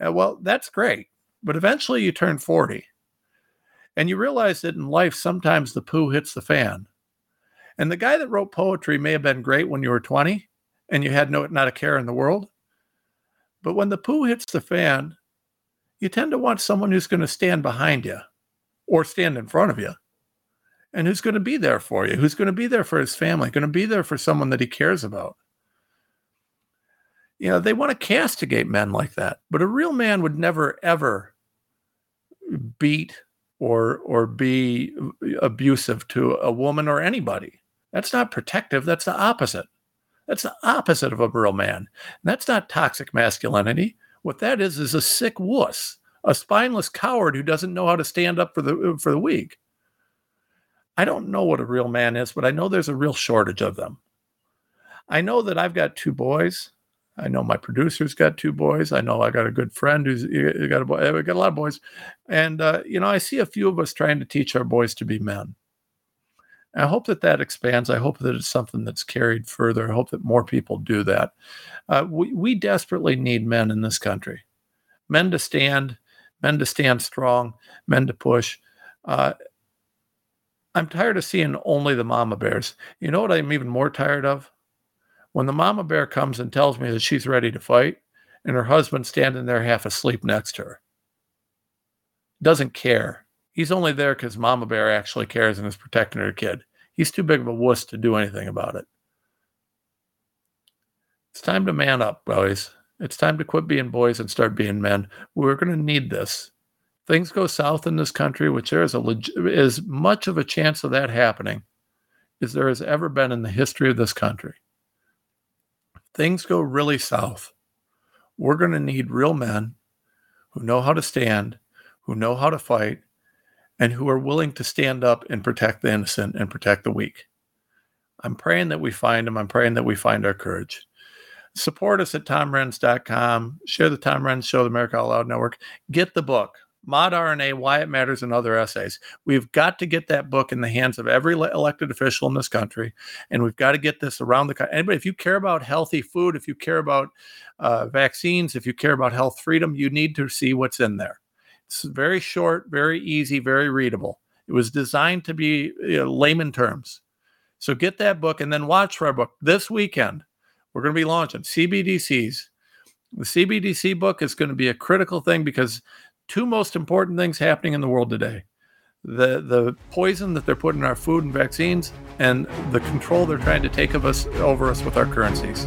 Uh, 0.04 0.12
well, 0.12 0.38
that's 0.40 0.70
great. 0.70 1.08
But 1.42 1.56
eventually 1.56 2.04
you 2.04 2.12
turn 2.12 2.38
40 2.38 2.84
and 3.96 4.08
you 4.08 4.16
realize 4.16 4.60
that 4.60 4.76
in 4.76 4.86
life, 4.86 5.14
sometimes 5.14 5.72
the 5.72 5.82
poo 5.82 6.10
hits 6.10 6.32
the 6.32 6.42
fan. 6.42 6.86
And 7.78 7.90
the 7.90 7.96
guy 7.96 8.16
that 8.16 8.28
wrote 8.28 8.52
poetry 8.52 8.98
may 8.98 9.12
have 9.12 9.22
been 9.22 9.42
great 9.42 9.68
when 9.68 9.82
you 9.82 9.90
were 9.90 10.00
20 10.00 10.48
and 10.90 11.02
you 11.02 11.10
had 11.10 11.30
no 11.30 11.46
not 11.46 11.68
a 11.68 11.72
care 11.72 11.98
in 11.98 12.06
the 12.06 12.12
world. 12.12 12.48
But 13.62 13.74
when 13.74 13.88
the 13.88 13.98
poo 13.98 14.24
hits 14.24 14.44
the 14.46 14.60
fan, 14.60 15.16
you 15.98 16.08
tend 16.08 16.30
to 16.32 16.38
want 16.38 16.60
someone 16.60 16.92
who's 16.92 17.06
going 17.06 17.20
to 17.20 17.28
stand 17.28 17.62
behind 17.62 18.04
you 18.04 18.18
or 18.86 19.04
stand 19.04 19.38
in 19.38 19.46
front 19.46 19.70
of 19.70 19.78
you 19.78 19.94
and 20.92 21.06
who's 21.06 21.20
going 21.20 21.34
to 21.34 21.40
be 21.40 21.56
there 21.56 21.80
for 21.80 22.06
you, 22.06 22.16
who's 22.16 22.34
going 22.34 22.46
to 22.46 22.52
be 22.52 22.66
there 22.66 22.84
for 22.84 23.00
his 23.00 23.16
family, 23.16 23.50
going 23.50 23.62
to 23.62 23.68
be 23.68 23.86
there 23.86 24.04
for 24.04 24.16
someone 24.16 24.50
that 24.50 24.60
he 24.60 24.66
cares 24.66 25.02
about. 25.02 25.36
You 27.38 27.50
know, 27.50 27.58
they 27.58 27.72
want 27.72 27.90
to 27.90 28.06
castigate 28.06 28.68
men 28.68 28.92
like 28.92 29.14
that, 29.14 29.40
but 29.50 29.62
a 29.62 29.66
real 29.66 29.92
man 29.92 30.22
would 30.22 30.38
never 30.38 30.78
ever 30.82 31.34
beat 32.78 33.20
or 33.58 33.98
or 33.98 34.26
be 34.26 34.94
abusive 35.42 36.06
to 36.08 36.36
a 36.36 36.52
woman 36.52 36.86
or 36.86 37.00
anybody. 37.00 37.60
That's 37.94 38.12
not 38.12 38.32
protective, 38.32 38.84
that's 38.84 39.04
the 39.04 39.16
opposite. 39.16 39.66
That's 40.26 40.42
the 40.42 40.54
opposite 40.64 41.12
of 41.12 41.20
a 41.20 41.28
real 41.28 41.52
man. 41.52 41.76
And 41.76 41.86
that's 42.24 42.48
not 42.48 42.68
toxic 42.68 43.14
masculinity. 43.14 43.96
What 44.22 44.40
that 44.40 44.60
is 44.60 44.80
is 44.80 44.94
a 44.94 45.00
sick 45.00 45.38
wuss, 45.38 45.98
a 46.24 46.34
spineless 46.34 46.88
coward 46.88 47.36
who 47.36 47.44
doesn't 47.44 47.72
know 47.72 47.86
how 47.86 47.94
to 47.94 48.04
stand 48.04 48.40
up 48.40 48.52
for 48.52 48.62
the 48.62 48.98
for 49.00 49.12
the 49.12 49.18
weak. 49.18 49.58
I 50.96 51.04
don't 51.04 51.28
know 51.28 51.44
what 51.44 51.60
a 51.60 51.64
real 51.64 51.86
man 51.86 52.16
is, 52.16 52.32
but 52.32 52.44
I 52.44 52.50
know 52.50 52.68
there's 52.68 52.88
a 52.88 52.96
real 52.96 53.12
shortage 53.12 53.62
of 53.62 53.76
them. 53.76 53.98
I 55.08 55.20
know 55.20 55.42
that 55.42 55.58
I've 55.58 55.74
got 55.74 55.94
two 55.94 56.12
boys. 56.12 56.72
I 57.16 57.28
know 57.28 57.44
my 57.44 57.56
producer's 57.56 58.14
got 58.14 58.38
two 58.38 58.52
boys. 58.52 58.90
I 58.90 59.02
know 59.02 59.22
I 59.22 59.30
got 59.30 59.46
a 59.46 59.52
good 59.52 59.72
friend 59.72 60.04
who's 60.04 60.24
got 60.68 60.82
a 60.82 60.84
boy. 60.84 61.12
We 61.12 61.22
got 61.22 61.36
a 61.36 61.38
lot 61.38 61.48
of 61.48 61.54
boys, 61.54 61.78
and 62.28 62.60
uh, 62.60 62.82
you 62.84 62.98
know 62.98 63.06
I 63.06 63.18
see 63.18 63.38
a 63.38 63.46
few 63.46 63.68
of 63.68 63.78
us 63.78 63.92
trying 63.92 64.18
to 64.18 64.26
teach 64.26 64.56
our 64.56 64.64
boys 64.64 64.94
to 64.96 65.04
be 65.04 65.20
men. 65.20 65.54
I 66.76 66.86
hope 66.86 67.06
that 67.06 67.20
that 67.20 67.40
expands. 67.40 67.88
I 67.88 67.98
hope 67.98 68.18
that 68.18 68.34
it's 68.34 68.48
something 68.48 68.84
that's 68.84 69.04
carried 69.04 69.46
further. 69.46 69.90
I 69.90 69.94
hope 69.94 70.10
that 70.10 70.24
more 70.24 70.44
people 70.44 70.78
do 70.78 71.04
that. 71.04 71.32
Uh, 71.88 72.06
we, 72.08 72.32
we 72.32 72.54
desperately 72.54 73.16
need 73.16 73.46
men 73.46 73.70
in 73.70 73.80
this 73.80 73.98
country 73.98 74.42
men 75.08 75.30
to 75.30 75.38
stand, 75.38 75.98
men 76.42 76.58
to 76.58 76.66
stand 76.66 77.02
strong, 77.02 77.54
men 77.86 78.06
to 78.06 78.14
push. 78.14 78.58
Uh, 79.04 79.34
I'm 80.74 80.88
tired 80.88 81.16
of 81.16 81.24
seeing 81.24 81.56
only 81.64 81.94
the 81.94 82.04
mama 82.04 82.36
bears. 82.36 82.74
You 83.00 83.10
know 83.10 83.20
what 83.20 83.30
I'm 83.30 83.52
even 83.52 83.68
more 83.68 83.90
tired 83.90 84.24
of? 84.24 84.50
When 85.32 85.46
the 85.46 85.52
mama 85.52 85.84
bear 85.84 86.06
comes 86.06 86.40
and 86.40 86.52
tells 86.52 86.78
me 86.78 86.90
that 86.90 87.02
she's 87.02 87.26
ready 87.26 87.50
to 87.52 87.60
fight, 87.60 87.98
and 88.44 88.56
her 88.56 88.64
husband 88.64 89.06
standing 89.06 89.46
there 89.46 89.62
half 89.62 89.86
asleep 89.86 90.24
next 90.24 90.56
to 90.56 90.62
her. 90.62 90.80
Doesn't 92.42 92.74
care 92.74 93.23
He's 93.54 93.72
only 93.72 93.92
there 93.92 94.14
because 94.14 94.36
Mama 94.36 94.66
Bear 94.66 94.90
actually 94.90 95.26
cares 95.26 95.58
and 95.58 95.66
is 95.66 95.76
protecting 95.76 96.20
her 96.20 96.32
kid. 96.32 96.64
He's 96.96 97.12
too 97.12 97.22
big 97.22 97.40
of 97.40 97.46
a 97.46 97.54
wuss 97.54 97.84
to 97.86 97.96
do 97.96 98.16
anything 98.16 98.48
about 98.48 98.74
it. 98.74 98.84
It's 101.32 101.40
time 101.40 101.64
to 101.66 101.72
man 101.72 102.02
up, 102.02 102.24
boys. 102.24 102.70
It's 103.00 103.16
time 103.16 103.38
to 103.38 103.44
quit 103.44 103.66
being 103.68 103.90
boys 103.90 104.18
and 104.20 104.30
start 104.30 104.56
being 104.56 104.80
men. 104.80 105.08
We're 105.34 105.54
going 105.54 105.76
to 105.76 105.82
need 105.82 106.10
this. 106.10 106.50
Things 107.06 107.30
go 107.30 107.46
south 107.46 107.86
in 107.86 107.96
this 107.96 108.10
country, 108.10 108.50
which 108.50 108.70
there 108.70 108.82
is 108.82 108.94
a 108.94 108.98
leg- 108.98 109.30
as 109.36 109.82
much 109.82 110.26
of 110.26 110.36
a 110.36 110.44
chance 110.44 110.82
of 110.82 110.90
that 110.90 111.10
happening 111.10 111.62
as 112.42 112.52
there 112.52 112.68
has 112.68 112.82
ever 112.82 113.08
been 113.08 113.30
in 113.30 113.42
the 113.42 113.50
history 113.50 113.90
of 113.90 113.96
this 113.96 114.12
country. 114.12 114.54
Things 116.14 116.44
go 116.44 116.60
really 116.60 116.98
south. 116.98 117.52
We're 118.36 118.56
going 118.56 118.72
to 118.72 118.80
need 118.80 119.10
real 119.10 119.34
men 119.34 119.74
who 120.50 120.64
know 120.64 120.80
how 120.80 120.92
to 120.92 121.02
stand, 121.02 121.58
who 122.02 122.14
know 122.14 122.34
how 122.34 122.50
to 122.50 122.58
fight, 122.58 123.00
and 123.78 123.92
who 123.92 124.08
are 124.08 124.18
willing 124.18 124.52
to 124.52 124.64
stand 124.64 125.04
up 125.04 125.24
and 125.30 125.44
protect 125.44 125.82
the 125.82 125.92
innocent 125.92 126.34
and 126.36 126.50
protect 126.50 126.84
the 126.84 126.92
weak. 126.92 127.26
I'm 128.22 128.36
praying 128.36 128.68
that 128.68 128.80
we 128.80 128.90
find 128.90 129.26
them. 129.26 129.36
I'm 129.36 129.48
praying 129.48 129.74
that 129.74 129.84
we 129.84 129.94
find 129.94 130.24
our 130.24 130.34
courage. 130.34 130.86
Support 131.56 132.00
us 132.00 132.14
at 132.14 132.24
tomrenz.com. 132.24 133.60
Share 133.66 133.88
the 133.88 133.96
Tom 133.96 134.22
Renz 134.22 134.44
Show, 134.44 134.62
the 134.62 134.70
America 134.70 134.96
Out 134.96 135.08
Loud 135.08 135.28
Network. 135.28 135.58
Get 135.90 136.14
the 136.14 136.22
book, 136.22 136.56
Mod 136.84 137.12
RNA, 137.12 137.54
Why 137.54 137.80
It 137.80 137.88
Matters, 137.88 138.22
and 138.22 138.32
Other 138.32 138.58
Essays. 138.58 138.98
We've 139.24 139.50
got 139.52 139.78
to 139.78 139.86
get 139.86 140.08
that 140.08 140.30
book 140.30 140.52
in 140.52 140.62
the 140.62 140.68
hands 140.68 140.98
of 140.98 141.06
every 141.06 141.34
elected 141.34 141.90
official 141.90 142.26
in 142.26 142.34
this 142.34 142.48
country. 142.48 142.92
And 143.30 143.42
we've 143.42 143.56
got 143.56 143.72
to 143.72 143.78
get 143.78 144.00
this 144.00 144.20
around 144.20 144.48
the 144.48 144.54
country. 144.54 144.74
Anybody, 144.74 144.96
if 144.96 145.06
you 145.06 145.12
care 145.12 145.36
about 145.36 145.62
healthy 145.62 146.02
food, 146.02 146.34
if 146.34 146.48
you 146.48 146.54
care 146.54 146.78
about 146.78 147.10
uh, 147.60 147.86
vaccines, 147.86 148.56
if 148.56 148.66
you 148.66 148.74
care 148.74 148.92
about 148.92 149.12
health 149.12 149.40
freedom, 149.40 149.74
you 149.76 149.90
need 149.90 150.16
to 150.16 150.28
see 150.28 150.54
what's 150.54 150.80
in 150.80 150.96
there. 150.96 151.20
It's 151.66 151.82
very 151.82 152.20
short, 152.20 152.66
very 152.68 153.00
easy, 153.00 153.38
very 153.38 153.70
readable. 153.70 154.20
It 154.46 154.52
was 154.52 154.70
designed 154.70 155.24
to 155.24 155.34
be 155.34 155.72
you 155.80 155.98
know, 155.98 156.12
layman 156.12 156.52
terms. 156.52 157.00
So 157.58 157.74
get 157.74 157.98
that 157.98 158.20
book 158.20 158.40
and 158.40 158.52
then 158.52 158.66
watch 158.66 158.98
for 158.98 159.06
our 159.06 159.12
book 159.12 159.32
this 159.40 159.70
weekend. 159.70 160.22
We're 160.72 160.82
going 160.82 160.94
to 160.94 161.00
be 161.00 161.04
launching 161.04 161.42
CBDCs. 161.42 162.36
The 163.12 163.24
CBDC 163.24 163.98
book 163.98 164.22
is 164.22 164.34
going 164.34 164.48
to 164.48 164.54
be 164.54 164.68
a 164.68 164.74
critical 164.74 165.20
thing 165.20 165.44
because 165.44 165.80
two 166.28 166.46
most 166.46 166.76
important 166.76 167.18
things 167.18 167.38
happening 167.38 167.72
in 167.72 167.80
the 167.80 167.88
world 167.88 168.10
today 168.10 168.44
the 169.04 169.42
the 169.42 169.76
poison 169.90 170.32
that 170.32 170.46
they're 170.46 170.56
putting 170.56 170.80
in 170.80 170.86
our 170.86 170.96
food 170.96 171.24
and 171.24 171.32
vaccines 171.32 171.92
and 172.18 172.46
the 172.70 172.80
control 172.80 173.26
they're 173.26 173.36
trying 173.36 173.62
to 173.62 173.68
take 173.68 173.92
of 173.92 174.06
us 174.06 174.26
over 174.36 174.70
us 174.70 174.82
with 174.82 174.96
our 174.96 175.04
currencies 175.04 175.66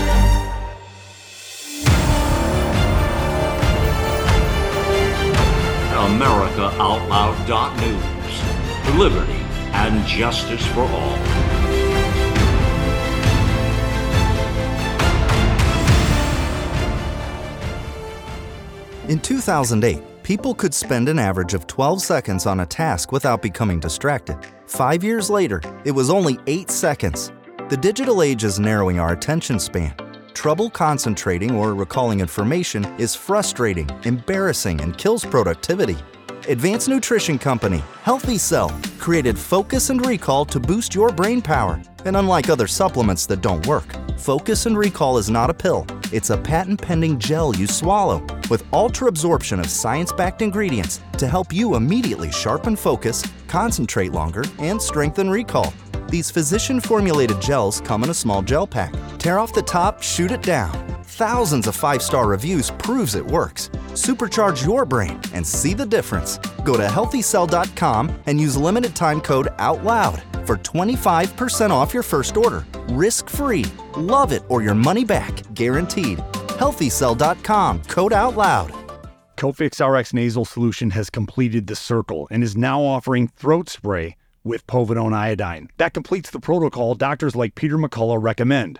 AmericaOutloud.news. 6.41 8.97
Liberty 8.97 9.39
and 9.73 10.05
justice 10.07 10.65
for 10.67 10.81
all. 10.81 11.17
In 19.07 19.19
2008, 19.19 20.23
people 20.23 20.55
could 20.55 20.73
spend 20.73 21.09
an 21.09 21.19
average 21.19 21.53
of 21.53 21.67
12 21.67 22.01
seconds 22.01 22.47
on 22.47 22.61
a 22.61 22.65
task 22.65 23.11
without 23.11 23.43
becoming 23.43 23.79
distracted. 23.79 24.39
Five 24.65 25.03
years 25.03 25.29
later, 25.29 25.61
it 25.85 25.91
was 25.91 26.09
only 26.09 26.39
8 26.47 26.71
seconds. 26.71 27.31
The 27.69 27.77
digital 27.77 28.23
age 28.23 28.43
is 28.43 28.59
narrowing 28.59 28.99
our 28.99 29.13
attention 29.13 29.59
span. 29.59 29.93
Trouble 30.33 30.71
concentrating 30.71 31.51
or 31.51 31.75
recalling 31.75 32.19
information 32.19 32.83
is 32.97 33.13
frustrating, 33.13 33.87
embarrassing, 34.05 34.81
and 34.81 34.97
kills 34.97 35.23
productivity. 35.23 35.97
Advanced 36.47 36.89
Nutrition 36.89 37.37
Company, 37.37 37.83
Healthy 38.01 38.37
Cell, 38.39 38.69
created 38.97 39.37
Focus 39.37 39.91
and 39.91 40.03
Recall 40.05 40.43
to 40.45 40.59
boost 40.59 40.95
your 40.95 41.11
brain 41.11 41.41
power. 41.41 41.79
And 42.05 42.17
unlike 42.17 42.49
other 42.49 42.67
supplements 42.67 43.27
that 43.27 43.41
don't 43.41 43.65
work, 43.67 43.95
Focus 44.17 44.65
and 44.65 44.77
Recall 44.77 45.19
is 45.19 45.29
not 45.29 45.51
a 45.51 45.53
pill. 45.53 45.85
It's 46.11 46.31
a 46.31 46.37
patent 46.37 46.81
pending 46.81 47.19
gel 47.19 47.55
you 47.55 47.67
swallow 47.67 48.25
with 48.49 48.65
ultra 48.73 49.07
absorption 49.07 49.59
of 49.59 49.69
science 49.69 50.11
backed 50.11 50.41
ingredients 50.41 50.99
to 51.19 51.27
help 51.27 51.53
you 51.53 51.75
immediately 51.75 52.31
sharpen 52.31 52.75
focus, 52.75 53.23
concentrate 53.47 54.11
longer, 54.11 54.43
and 54.59 54.81
strengthen 54.81 55.29
recall. 55.29 55.73
These 56.09 56.31
physician 56.31 56.81
formulated 56.81 57.39
gels 57.39 57.81
come 57.81 58.03
in 58.03 58.09
a 58.09 58.15
small 58.15 58.41
gel 58.41 58.65
pack. 58.67 58.93
Tear 59.19 59.37
off 59.37 59.53
the 59.53 59.61
top, 59.61 60.01
shoot 60.01 60.31
it 60.31 60.41
down. 60.41 60.90
Thousands 61.21 61.67
of 61.67 61.75
five 61.75 62.01
star 62.01 62.25
reviews 62.25 62.71
proves 62.71 63.13
it 63.13 63.23
works. 63.23 63.69
Supercharge 63.93 64.65
your 64.65 64.85
brain 64.85 65.21
and 65.33 65.45
see 65.45 65.75
the 65.75 65.85
difference. 65.85 66.39
Go 66.65 66.77
to 66.77 66.87
healthycell.com 66.87 68.23
and 68.25 68.41
use 68.41 68.57
limited 68.57 68.95
time 68.95 69.21
code 69.21 69.49
OUTLOUD 69.59 70.19
for 70.47 70.57
25% 70.57 71.69
off 71.69 71.93
your 71.93 72.01
first 72.01 72.37
order. 72.37 72.65
Risk 72.89 73.29
free. 73.29 73.65
Love 73.95 74.31
it 74.31 74.41
or 74.49 74.63
your 74.63 74.73
money 74.73 75.05
back. 75.05 75.43
Guaranteed. 75.53 76.17
Healthycell.com 76.57 77.83
code 77.83 78.13
OUTLOUD. 78.13 78.71
Cofix 79.37 79.79
RX 79.79 80.15
nasal 80.15 80.43
solution 80.43 80.89
has 80.89 81.11
completed 81.11 81.67
the 81.67 81.75
circle 81.75 82.27
and 82.31 82.43
is 82.43 82.57
now 82.57 82.81
offering 82.81 83.27
throat 83.27 83.69
spray 83.69 84.17
with 84.43 84.65
povidone 84.65 85.13
iodine. 85.13 85.69
That 85.77 85.93
completes 85.93 86.31
the 86.31 86.39
protocol 86.39 86.95
doctors 86.95 87.35
like 87.35 87.53
Peter 87.53 87.77
McCullough 87.77 88.23
recommend. 88.23 88.79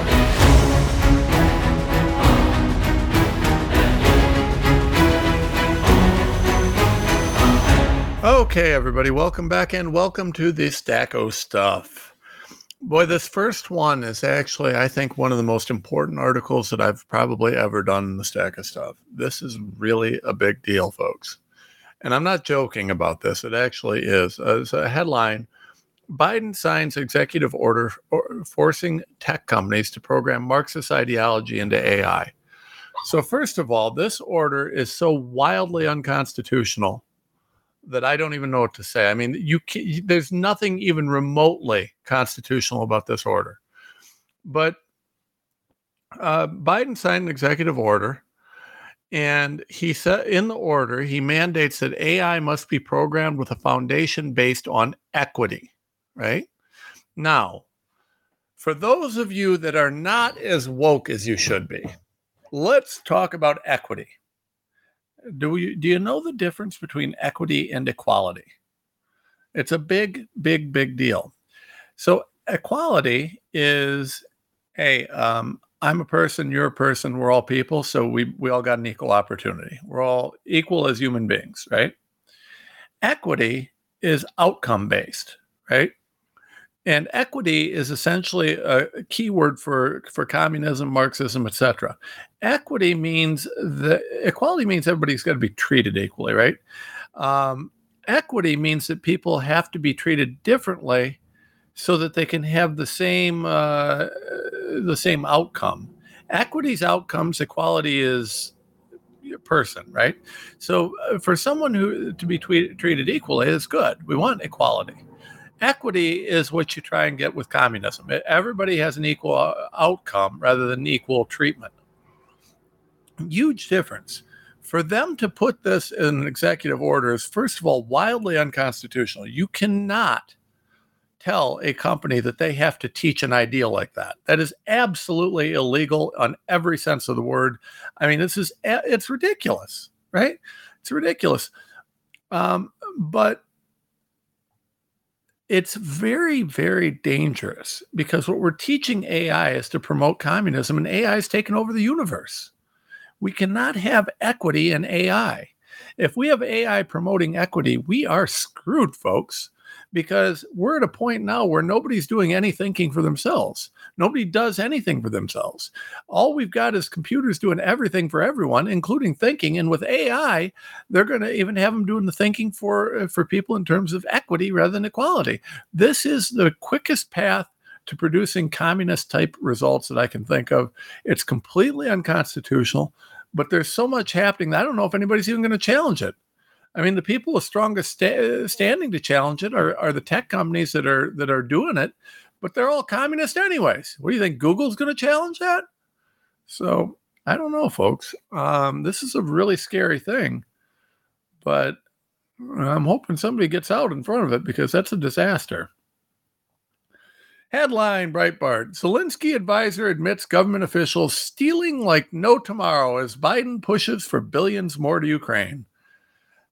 Okay, 8.23 8.71
everybody, 8.71 9.09
welcome 9.09 9.49
back 9.49 9.73
and 9.73 9.91
welcome 9.91 10.31
to 10.33 10.51
the 10.51 10.69
stack 10.69 11.15
of 11.15 11.33
stuff. 11.33 12.15
Boy, 12.79 13.07
this 13.07 13.27
first 13.27 13.71
one 13.71 14.03
is 14.03 14.23
actually, 14.23 14.75
I 14.75 14.87
think, 14.89 15.17
one 15.17 15.31
of 15.31 15.39
the 15.39 15.43
most 15.43 15.71
important 15.71 16.19
articles 16.19 16.69
that 16.69 16.79
I've 16.79 17.07
probably 17.09 17.55
ever 17.55 17.81
done 17.81 18.03
in 18.03 18.17
the 18.17 18.23
stack 18.23 18.59
of 18.59 18.67
stuff. 18.67 18.95
This 19.11 19.41
is 19.41 19.57
really 19.75 20.21
a 20.23 20.35
big 20.35 20.61
deal, 20.61 20.91
folks. 20.91 21.39
And 22.01 22.13
I'm 22.13 22.23
not 22.23 22.43
joking 22.43 22.91
about 22.91 23.21
this. 23.21 23.43
It 23.43 23.55
actually 23.55 24.03
is. 24.03 24.39
Uh, 24.39 24.61
it's 24.61 24.73
a 24.73 24.87
headline 24.87 25.47
Biden 26.07 26.55
signs 26.55 26.97
executive 26.97 27.55
order 27.55 27.91
forcing 28.45 29.01
tech 29.19 29.47
companies 29.47 29.89
to 29.91 29.99
program 29.99 30.43
Marxist 30.43 30.91
ideology 30.91 31.59
into 31.59 31.83
AI. 31.83 32.31
So, 33.05 33.23
first 33.23 33.57
of 33.57 33.71
all, 33.71 33.89
this 33.89 34.21
order 34.21 34.69
is 34.69 34.93
so 34.93 35.11
wildly 35.11 35.87
unconstitutional 35.87 37.03
that 37.87 38.05
I 38.05 38.15
don't 38.17 38.33
even 38.33 38.51
know 38.51 38.61
what 38.61 38.73
to 38.75 38.83
say. 38.83 39.09
I 39.09 39.13
mean, 39.13 39.33
you 39.33 39.59
can, 39.59 40.01
there's 40.05 40.31
nothing 40.31 40.79
even 40.79 41.09
remotely 41.09 41.91
constitutional 42.05 42.83
about 42.83 43.05
this 43.05 43.25
order. 43.25 43.59
But 44.45 44.75
uh, 46.19 46.47
Biden 46.47 46.97
signed 46.97 47.25
an 47.25 47.31
executive 47.31 47.79
order, 47.79 48.23
and 49.11 49.63
he 49.69 49.93
said 49.93 50.27
in 50.27 50.47
the 50.47 50.55
order 50.55 51.01
he 51.01 51.19
mandates 51.19 51.79
that 51.79 51.99
AI 51.99 52.39
must 52.39 52.69
be 52.69 52.79
programmed 52.79 53.37
with 53.37 53.51
a 53.51 53.55
foundation 53.55 54.33
based 54.33 54.67
on 54.67 54.95
equity. 55.13 55.71
Right 56.15 56.47
now, 57.15 57.63
for 58.57 58.73
those 58.73 59.17
of 59.17 59.31
you 59.31 59.57
that 59.57 59.75
are 59.75 59.91
not 59.91 60.37
as 60.37 60.69
woke 60.69 61.09
as 61.09 61.25
you 61.25 61.37
should 61.37 61.67
be, 61.67 61.83
let's 62.51 63.01
talk 63.01 63.33
about 63.33 63.61
equity 63.65 64.07
do 65.37 65.55
you 65.57 65.75
do 65.75 65.87
you 65.87 65.99
know 65.99 66.21
the 66.21 66.33
difference 66.33 66.77
between 66.77 67.15
equity 67.19 67.71
and 67.71 67.87
equality? 67.87 68.45
It's 69.53 69.71
a 69.71 69.79
big, 69.79 70.27
big, 70.41 70.71
big 70.71 70.95
deal. 70.95 71.33
So 71.95 72.23
equality 72.47 73.41
is, 73.53 74.23
hey, 74.73 75.07
um, 75.07 75.59
I'm 75.81 76.01
a 76.01 76.05
person, 76.05 76.51
you're 76.51 76.67
a 76.67 76.71
person, 76.71 77.17
we're 77.17 77.31
all 77.31 77.41
people, 77.41 77.83
so 77.83 78.07
we 78.07 78.33
we 78.37 78.49
all 78.49 78.61
got 78.61 78.79
an 78.79 78.85
equal 78.85 79.11
opportunity. 79.11 79.79
We're 79.85 80.01
all 80.01 80.35
equal 80.45 80.87
as 80.87 80.99
human 80.99 81.27
beings, 81.27 81.67
right? 81.71 81.93
Equity 83.01 83.71
is 84.01 84.25
outcome 84.37 84.87
based, 84.87 85.37
right? 85.69 85.91
And 86.85 87.07
equity 87.13 87.71
is 87.71 87.91
essentially 87.91 88.53
a 88.55 88.87
keyword 89.09 89.59
for, 89.59 90.03
for 90.11 90.25
communism, 90.25 90.89
Marxism, 90.89 91.45
etc. 91.45 91.95
Equity 92.41 92.95
means 92.95 93.43
the 93.43 94.01
equality 94.23 94.65
means 94.65 94.87
everybody's 94.87 95.21
got 95.21 95.33
to 95.33 95.39
be 95.39 95.49
treated 95.49 95.95
equally, 95.95 96.33
right? 96.33 96.55
Um, 97.13 97.71
equity 98.07 98.55
means 98.55 98.87
that 98.87 99.03
people 99.03 99.39
have 99.39 99.69
to 99.71 99.79
be 99.79 99.93
treated 99.93 100.41
differently 100.41 101.19
so 101.75 101.97
that 101.97 102.15
they 102.15 102.25
can 102.25 102.41
have 102.43 102.75
the 102.77 102.87
same 102.87 103.45
uh, 103.45 104.07
the 104.83 104.97
same 104.97 105.23
outcome. 105.25 105.87
Equity's 106.31 106.81
outcomes, 106.81 107.41
equality 107.41 108.01
is 108.01 108.53
person, 109.45 109.83
right? 109.91 110.15
So 110.59 110.93
uh, 111.11 111.19
for 111.19 111.35
someone 111.35 111.73
who 111.73 112.13
to 112.13 112.25
be 112.25 112.37
tweet, 112.37 112.77
treated 112.77 113.09
equally 113.09 113.47
is 113.47 113.67
good. 113.67 114.05
We 114.07 114.15
want 114.15 114.41
equality 114.41 114.95
equity 115.61 116.27
is 116.27 116.51
what 116.51 116.75
you 116.75 116.81
try 116.81 117.05
and 117.05 117.17
get 117.17 117.33
with 117.33 117.49
communism. 117.49 118.09
Everybody 118.25 118.77
has 118.77 118.97
an 118.97 119.05
equal 119.05 119.35
uh, 119.35 119.53
outcome 119.77 120.39
rather 120.39 120.67
than 120.67 120.87
equal 120.87 121.25
treatment. 121.25 121.73
Huge 123.29 123.67
difference. 123.67 124.23
For 124.61 124.83
them 124.83 125.17
to 125.17 125.29
put 125.29 125.63
this 125.63 125.91
in 125.91 126.25
executive 126.25 126.81
order 126.81 127.13
is, 127.13 127.25
first 127.25 127.59
of 127.59 127.65
all, 127.65 127.83
wildly 127.83 128.37
unconstitutional. 128.37 129.27
You 129.27 129.47
cannot 129.47 130.35
tell 131.19 131.59
a 131.61 131.73
company 131.73 132.19
that 132.19 132.39
they 132.39 132.53
have 132.53 132.79
to 132.79 132.89
teach 132.89 133.21
an 133.21 133.33
idea 133.33 133.67
like 133.69 133.93
that. 133.93 134.15
That 134.25 134.39
is 134.39 134.53
absolutely 134.67 135.53
illegal 135.53 136.13
on 136.17 136.35
every 136.49 136.77
sense 136.77 137.09
of 137.09 137.15
the 137.15 137.21
word. 137.21 137.57
I 137.97 138.07
mean, 138.07 138.19
this 138.19 138.37
is 138.37 138.51
it's 138.63 139.09
ridiculous, 139.09 139.89
right? 140.11 140.39
It's 140.79 140.91
ridiculous. 140.91 141.51
Um, 142.31 142.71
but 142.97 143.43
it's 145.51 145.75
very, 145.75 146.43
very 146.43 146.91
dangerous 146.91 147.83
because 147.95 148.27
what 148.27 148.39
we're 148.39 148.51
teaching 148.51 149.05
AI 149.05 149.51
is 149.53 149.69
to 149.71 149.81
promote 149.81 150.19
communism, 150.19 150.77
and 150.77 150.87
AI 150.87 151.15
has 151.15 151.29
taken 151.29 151.55
over 151.55 151.73
the 151.73 151.83
universe. 151.83 152.51
We 153.21 153.31
cannot 153.33 153.77
have 153.77 154.09
equity 154.21 154.71
in 154.71 154.85
AI. 154.85 155.49
If 155.97 156.17
we 156.17 156.29
have 156.29 156.43
AI 156.43 156.83
promoting 156.83 157.37
equity, 157.37 157.77
we 157.77 158.05
are 158.05 158.27
screwed, 158.27 158.95
folks. 158.95 159.49
because 159.93 160.45
we're 160.53 160.77
at 160.77 160.83
a 160.83 160.87
point 160.87 161.23
now 161.23 161.45
where 161.45 161.63
nobody's 161.63 162.07
doing 162.07 162.33
any 162.33 162.51
thinking 162.51 162.91
for 162.91 163.01
themselves. 163.01 163.71
Nobody 163.97 164.25
does 164.25 164.59
anything 164.59 165.01
for 165.01 165.09
themselves. 165.09 165.71
All 166.07 166.33
we've 166.33 166.51
got 166.51 166.75
is 166.75 166.89
computers 166.89 167.39
doing 167.39 167.59
everything 167.59 168.09
for 168.09 168.21
everyone, 168.21 168.67
including 168.67 169.15
thinking. 169.15 169.57
And 169.57 169.69
with 169.69 169.83
AI, 169.83 170.51
they're 170.89 171.03
going 171.03 171.21
to 171.21 171.33
even 171.33 171.55
have 171.55 171.73
them 171.73 171.85
doing 171.85 172.05
the 172.05 172.11
thinking 172.11 172.51
for 172.51 172.97
uh, 172.97 173.07
for 173.07 173.25
people 173.25 173.55
in 173.55 173.65
terms 173.65 173.93
of 173.93 174.05
equity 174.09 174.51
rather 174.51 174.71
than 174.71 174.85
equality. 174.85 175.41
This 175.73 176.05
is 176.05 176.29
the 176.29 176.51
quickest 176.59 177.11
path 177.11 177.47
to 177.87 177.95
producing 177.95 178.49
communist 178.49 179.09
type 179.09 179.35
results 179.41 179.87
that 179.87 179.97
I 179.97 180.07
can 180.07 180.23
think 180.23 180.51
of. 180.51 180.71
It's 181.03 181.23
completely 181.23 181.89
unconstitutional, 181.89 182.93
but 183.33 183.49
there's 183.49 183.73
so 183.73 183.87
much 183.87 184.11
happening 184.11 184.53
I 184.53 184.63
don't 184.63 184.75
know 184.75 184.85
if 184.85 184.95
anybody's 184.95 185.29
even 185.29 185.41
going 185.41 185.51
to 185.51 185.57
challenge 185.57 186.01
it. 186.01 186.15
I 186.73 186.81
mean, 186.81 186.95
the 186.95 187.01
people 187.01 187.33
with 187.33 187.43
strongest 187.43 187.91
sta- 187.91 188.47
standing 188.47 188.91
to 188.91 188.99
challenge 188.99 189.43
it 189.43 189.53
are, 189.53 189.77
are 189.77 189.91
the 189.91 189.99
tech 190.01 190.29
companies 190.29 190.71
that 190.71 190.87
are 190.87 191.11
that 191.17 191.29
are 191.29 191.41
doing 191.41 191.77
it, 191.77 191.93
but 192.41 192.53
they're 192.53 192.69
all 192.69 192.83
communist 192.83 193.37
anyways. 193.37 193.95
What 193.99 194.11
do 194.11 194.15
you 194.15 194.21
think? 194.21 194.39
Google's 194.39 194.75
going 194.75 194.93
to 194.93 194.99
challenge 194.99 195.39
that? 195.39 195.63
So 196.47 196.97
I 197.25 197.37
don't 197.37 197.51
know, 197.51 197.69
folks. 197.69 198.15
Um, 198.31 198.83
this 198.83 199.03
is 199.03 199.15
a 199.15 199.21
really 199.21 199.55
scary 199.55 199.99
thing, 199.99 200.43
but 201.43 201.75
I'm 202.39 202.85
hoping 202.85 203.17
somebody 203.17 203.47
gets 203.47 203.69
out 203.69 203.91
in 203.91 204.03
front 204.03 204.25
of 204.25 204.33
it 204.33 204.43
because 204.43 204.71
that's 204.71 204.91
a 204.91 204.97
disaster. 204.97 205.69
Headline 207.49 208.13
Breitbart 208.13 208.79
Zelensky 208.79 209.35
advisor 209.35 209.87
admits 209.87 210.25
government 210.25 210.63
officials 210.63 211.15
stealing 211.15 211.83
like 211.83 212.11
no 212.13 212.39
tomorrow 212.39 212.97
as 212.97 213.17
Biden 213.17 213.61
pushes 213.61 214.05
for 214.05 214.21
billions 214.21 214.79
more 214.79 215.01
to 215.01 215.07
Ukraine. 215.07 215.65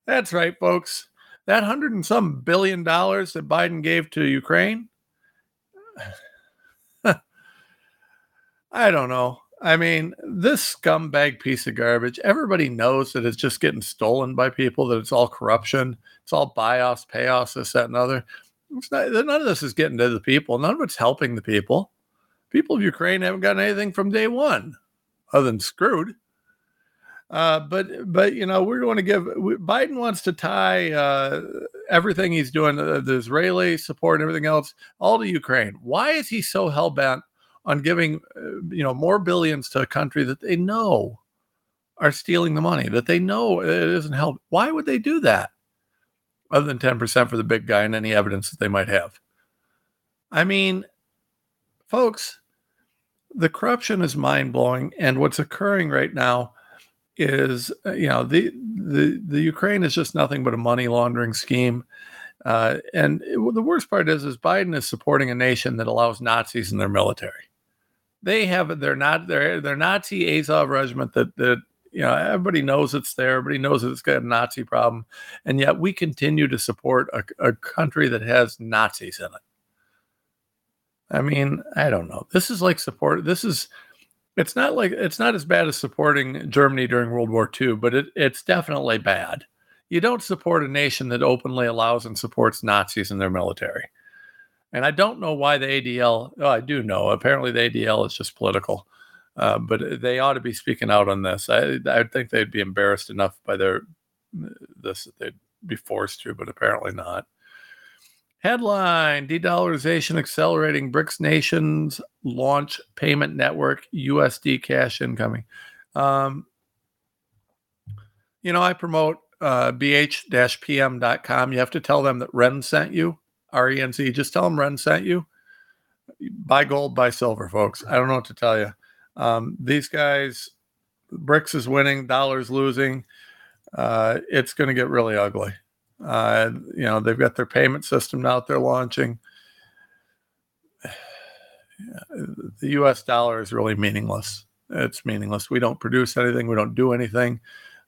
That's 0.06 0.34
right, 0.34 0.60
folks. 0.60 1.08
That 1.46 1.64
hundred 1.64 1.94
and 1.94 2.06
some 2.06 2.42
billion 2.42 2.84
dollars 2.84 3.32
that 3.34 3.48
Biden 3.48 3.82
gave 3.82 4.10
to 4.12 4.26
Ukraine. 4.26 4.89
I 8.72 8.92
don't 8.92 9.10
know. 9.10 9.40
I 9.62 9.76
mean, 9.76 10.14
this 10.24 10.76
scumbag 10.76 11.40
piece 11.40 11.68
of 11.68 11.76
garbage, 11.76 12.20
everybody 12.20 12.70
knows 12.70 13.12
that 13.14 13.26
it's 13.26 13.36
just 13.36 13.60
getting 13.60 13.82
stolen 13.82 14.34
by 14.34 14.50
people, 14.50 14.88
that 14.88 15.00
it's 15.00 15.12
all 15.12 15.28
corruption, 15.28 15.98
it's 16.24 16.32
all 16.32 16.54
buy-offs, 16.56 17.06
payoffs, 17.14 17.56
this, 17.56 17.74
that, 17.74 17.86
and 17.86 17.96
other. 17.96 18.24
Not, 18.92 19.12
none 19.12 19.30
of 19.30 19.46
this 19.46 19.64
is 19.64 19.74
getting 19.74 19.98
to 19.98 20.10
the 20.10 20.22
people. 20.22 20.60
None 20.60 20.76
of 20.76 20.82
it's 20.82 20.96
helping 20.96 21.36
the 21.36 21.42
people. 21.42 21.92
People 22.52 22.76
of 22.78 22.82
Ukraine 22.82 23.22
haven't 23.22 23.42
gotten 23.42 23.62
anything 23.62 23.92
from 23.92 24.12
day 24.12 24.28
one, 24.28 24.76
other 25.34 25.46
than 25.46 25.60
screwed. 25.60 26.16
Uh, 27.30 27.60
but 27.60 28.12
but 28.12 28.34
you 28.34 28.46
know 28.46 28.64
we're 28.64 28.80
going 28.80 28.98
to 28.98 29.04
give 29.04 29.24
Biden 29.24 29.98
wants 29.98 30.22
to 30.24 30.34
tie 30.34 30.92
uh, 30.92 31.42
everything 31.90 32.32
he's 32.32 32.52
doing, 32.52 32.80
uh, 32.80 33.02
the 33.02 33.16
Israeli 33.16 33.78
support 33.78 34.22
and 34.22 34.30
everything 34.30 34.46
else, 34.46 34.74
all 35.00 35.20
to 35.20 35.28
Ukraine. 35.28 35.76
Why 35.82 36.12
is 36.12 36.30
he 36.30 36.42
so 36.42 36.70
hell 36.70 36.90
bent 36.90 37.24
on 37.66 37.82
giving 37.82 38.22
uh, 38.36 38.62
you 38.70 38.84
know 38.84 38.94
more 38.94 39.20
billions 39.20 39.70
to 39.70 39.82
a 39.82 39.86
country 39.86 40.24
that 40.24 40.42
they 40.42 40.56
know 40.56 41.20
are 41.98 42.12
stealing 42.12 42.56
the 42.56 42.62
money, 42.62 42.88
that 42.88 43.08
they 43.08 43.20
know 43.20 43.62
it 43.62 43.70
isn't 43.70 44.14
help? 44.14 44.42
Why 44.50 44.72
would 44.72 44.86
they 44.86 45.00
do 45.00 45.20
that? 45.22 45.52
Other 46.52 46.66
than 46.66 46.80
ten 46.80 46.98
percent 46.98 47.30
for 47.30 47.38
the 47.38 47.44
big 47.44 47.68
guy 47.68 47.84
and 47.84 47.94
any 47.96 48.14
evidence 48.14 48.50
that 48.50 48.60
they 48.60 48.70
might 48.70 48.88
have. 48.88 49.20
I 50.32 50.44
mean, 50.44 50.86
folks, 51.88 52.40
the 53.34 53.50
corruption 53.50 54.02
is 54.02 54.16
mind 54.16 54.54
blowing, 54.54 54.94
and 55.00 55.20
what's 55.20 55.40
occurring 55.40 55.90
right 55.90 56.14
now 56.14 56.54
is 57.20 57.72
uh, 57.86 57.92
you 57.92 58.08
know 58.08 58.24
the 58.24 58.52
the 58.76 59.22
the 59.26 59.42
Ukraine 59.42 59.84
is 59.84 59.94
just 59.94 60.16
nothing 60.16 60.44
but 60.44 60.54
a 60.54 60.58
money 60.58 60.88
laundering 60.88 61.34
scheme. 61.34 61.84
Uh, 62.46 62.78
and 62.94 63.22
it, 63.24 63.38
the 63.54 63.62
worst 63.62 63.90
part 63.90 64.08
is, 64.08 64.24
is 64.24 64.38
Biden 64.38 64.74
is 64.76 64.88
supporting 64.88 65.30
a 65.30 65.36
nation 65.36 65.76
that 65.76 65.88
allows 65.88 66.22
Nazis 66.22 66.72
in 66.72 66.78
their 66.78 66.88
military. 66.88 67.50
They 68.24 68.46
have 68.46 68.80
they're 68.80 68.96
not 68.96 69.28
they're 69.28 69.60
they're 69.60 69.76
Nazi 69.76 70.40
Azov 70.40 70.70
regiment 70.70 71.14
that 71.14 71.36
that 71.36 71.62
you 71.92 72.02
know 72.02 72.16
everybody 72.16 72.62
knows 72.62 72.96
it's 72.96 73.14
there. 73.14 73.38
Everybody 73.38 73.58
knows 73.58 73.82
that 73.82 73.92
it's 73.92 74.02
got 74.02 74.24
a 74.24 74.26
Nazi 74.26 74.64
problem, 74.64 75.06
and 75.46 75.60
yet 75.60 75.80
we 75.80 75.92
continue 75.92 76.48
to 76.48 76.58
support 76.58 77.10
a, 77.14 77.24
a 77.46 77.54
country 77.54 78.08
that 78.08 78.22
has 78.22 78.60
Nazis 78.60 79.20
in 79.20 79.26
it. 79.26 79.42
I 81.12 81.22
mean, 81.22 81.64
I 81.76 81.90
don't 81.90 82.08
know. 82.08 82.28
This 82.32 82.50
is 82.50 82.62
like 82.62 82.80
support. 82.80 83.26
This 83.26 83.44
is 83.44 83.68
it's 84.40 84.56
not 84.56 84.74
like 84.74 84.94
it's 84.94 85.20
not 85.20 85.36
as 85.36 85.44
bad 85.44 85.68
as 85.68 85.76
supporting 85.76 86.50
Germany 86.50 86.88
during 86.88 87.12
World 87.12 87.30
War 87.30 87.52
II, 87.60 87.76
but 87.76 87.94
it, 87.94 88.06
it's 88.16 88.42
definitely 88.42 88.98
bad. 88.98 89.44
You 89.90 90.00
don't 90.00 90.24
support 90.24 90.64
a 90.64 90.68
nation 90.70 91.10
that 91.10 91.22
openly 91.22 91.66
allows 91.66 92.06
and 92.06 92.18
supports 92.18 92.64
Nazis 92.64 93.12
in 93.12 93.18
their 93.18 93.30
military. 93.30 93.90
And 94.72 94.86
I 94.86 94.92
don't 94.92 95.20
know 95.20 95.34
why 95.34 95.58
the 95.58 95.66
ADL, 95.66 96.32
oh, 96.40 96.48
I 96.48 96.62
do 96.62 96.82
know. 96.82 97.10
Apparently, 97.10 97.52
the 97.52 97.70
ADL 97.70 98.06
is 98.06 98.14
just 98.14 98.38
political, 98.38 98.88
uh, 99.36 99.60
but 99.60 100.00
they 100.02 100.20
ought 100.20 100.34
to 100.34 100.40
be 100.40 100.54
speaking 100.54 100.90
out 100.90 101.10
on 101.10 101.22
this. 101.22 101.50
I, 101.50 101.80
I 101.86 102.04
think 102.04 102.30
they'd 102.30 102.50
be 102.50 102.62
embarrassed 102.62 103.10
enough 103.10 103.38
by 103.46 103.58
their 103.58 103.82
this 104.82 105.04
that 105.04 105.18
they'd 105.20 105.40
be 105.66 105.76
forced 105.76 106.22
to, 106.22 106.34
but 106.34 106.48
apparently 106.48 106.94
not. 106.94 107.28
Headline 108.40 109.28
De-dollarization 109.28 110.18
accelerating 110.18 110.92
BRICS 110.92 111.20
nations 111.20 112.02
launch 112.24 112.80
payment 112.96 113.36
network 113.36 113.86
USD 113.94 114.64
cash 114.64 115.02
incoming. 115.02 115.44
Um, 115.94 116.46
you 118.42 118.54
know, 118.54 118.62
I 118.62 118.72
promote 118.72 119.18
uh, 119.42 119.74
bh-pm.com. 119.74 121.52
You 121.52 121.60
have 121.60 121.72
to 121.72 121.82
tell 121.82 122.02
them 122.02 122.20
that 122.20 122.32
Renz 122.32 122.64
sent 122.64 122.94
you, 122.94 123.20
R-E-N-Z. 123.52 124.12
Just 124.12 124.32
tell 124.32 124.44
them 124.44 124.56
Renz 124.56 124.80
sent 124.80 125.06
you. 125.06 125.26
Buy 126.46 126.64
gold, 126.64 126.96
buy 126.96 127.10
silver, 127.10 127.50
folks. 127.50 127.84
I 127.88 127.96
don't 127.96 128.08
know 128.08 128.16
what 128.16 128.26
to 128.26 128.34
tell 128.34 128.58
you. 128.58 128.74
Um, 129.18 129.58
these 129.60 129.90
guys, 129.90 130.50
BRICS 131.12 131.56
is 131.56 131.68
winning, 131.68 132.08
dollars 132.08 132.50
losing. 132.50 133.04
Uh, 133.74 134.20
it's 134.30 134.54
going 134.54 134.70
to 134.70 134.74
get 134.74 134.88
really 134.88 135.18
ugly. 135.18 135.54
Uh, 136.04 136.52
you 136.76 136.84
know, 136.84 137.00
they've 137.00 137.18
got 137.18 137.36
their 137.36 137.46
payment 137.46 137.86
system 137.86 138.22
now 138.22 138.40
that 138.40 138.48
they're 138.48 138.60
launching. 138.60 139.20
The 142.10 142.70
US 142.70 143.04
dollar 143.04 143.42
is 143.42 143.54
really 143.54 143.76
meaningless. 143.76 144.46
It's 144.70 145.06
meaningless. 145.06 145.50
We 145.50 145.60
don't 145.60 145.80
produce 145.80 146.18
anything, 146.18 146.48
we 146.48 146.56
don't 146.56 146.76
do 146.76 146.94
anything. 146.94 147.40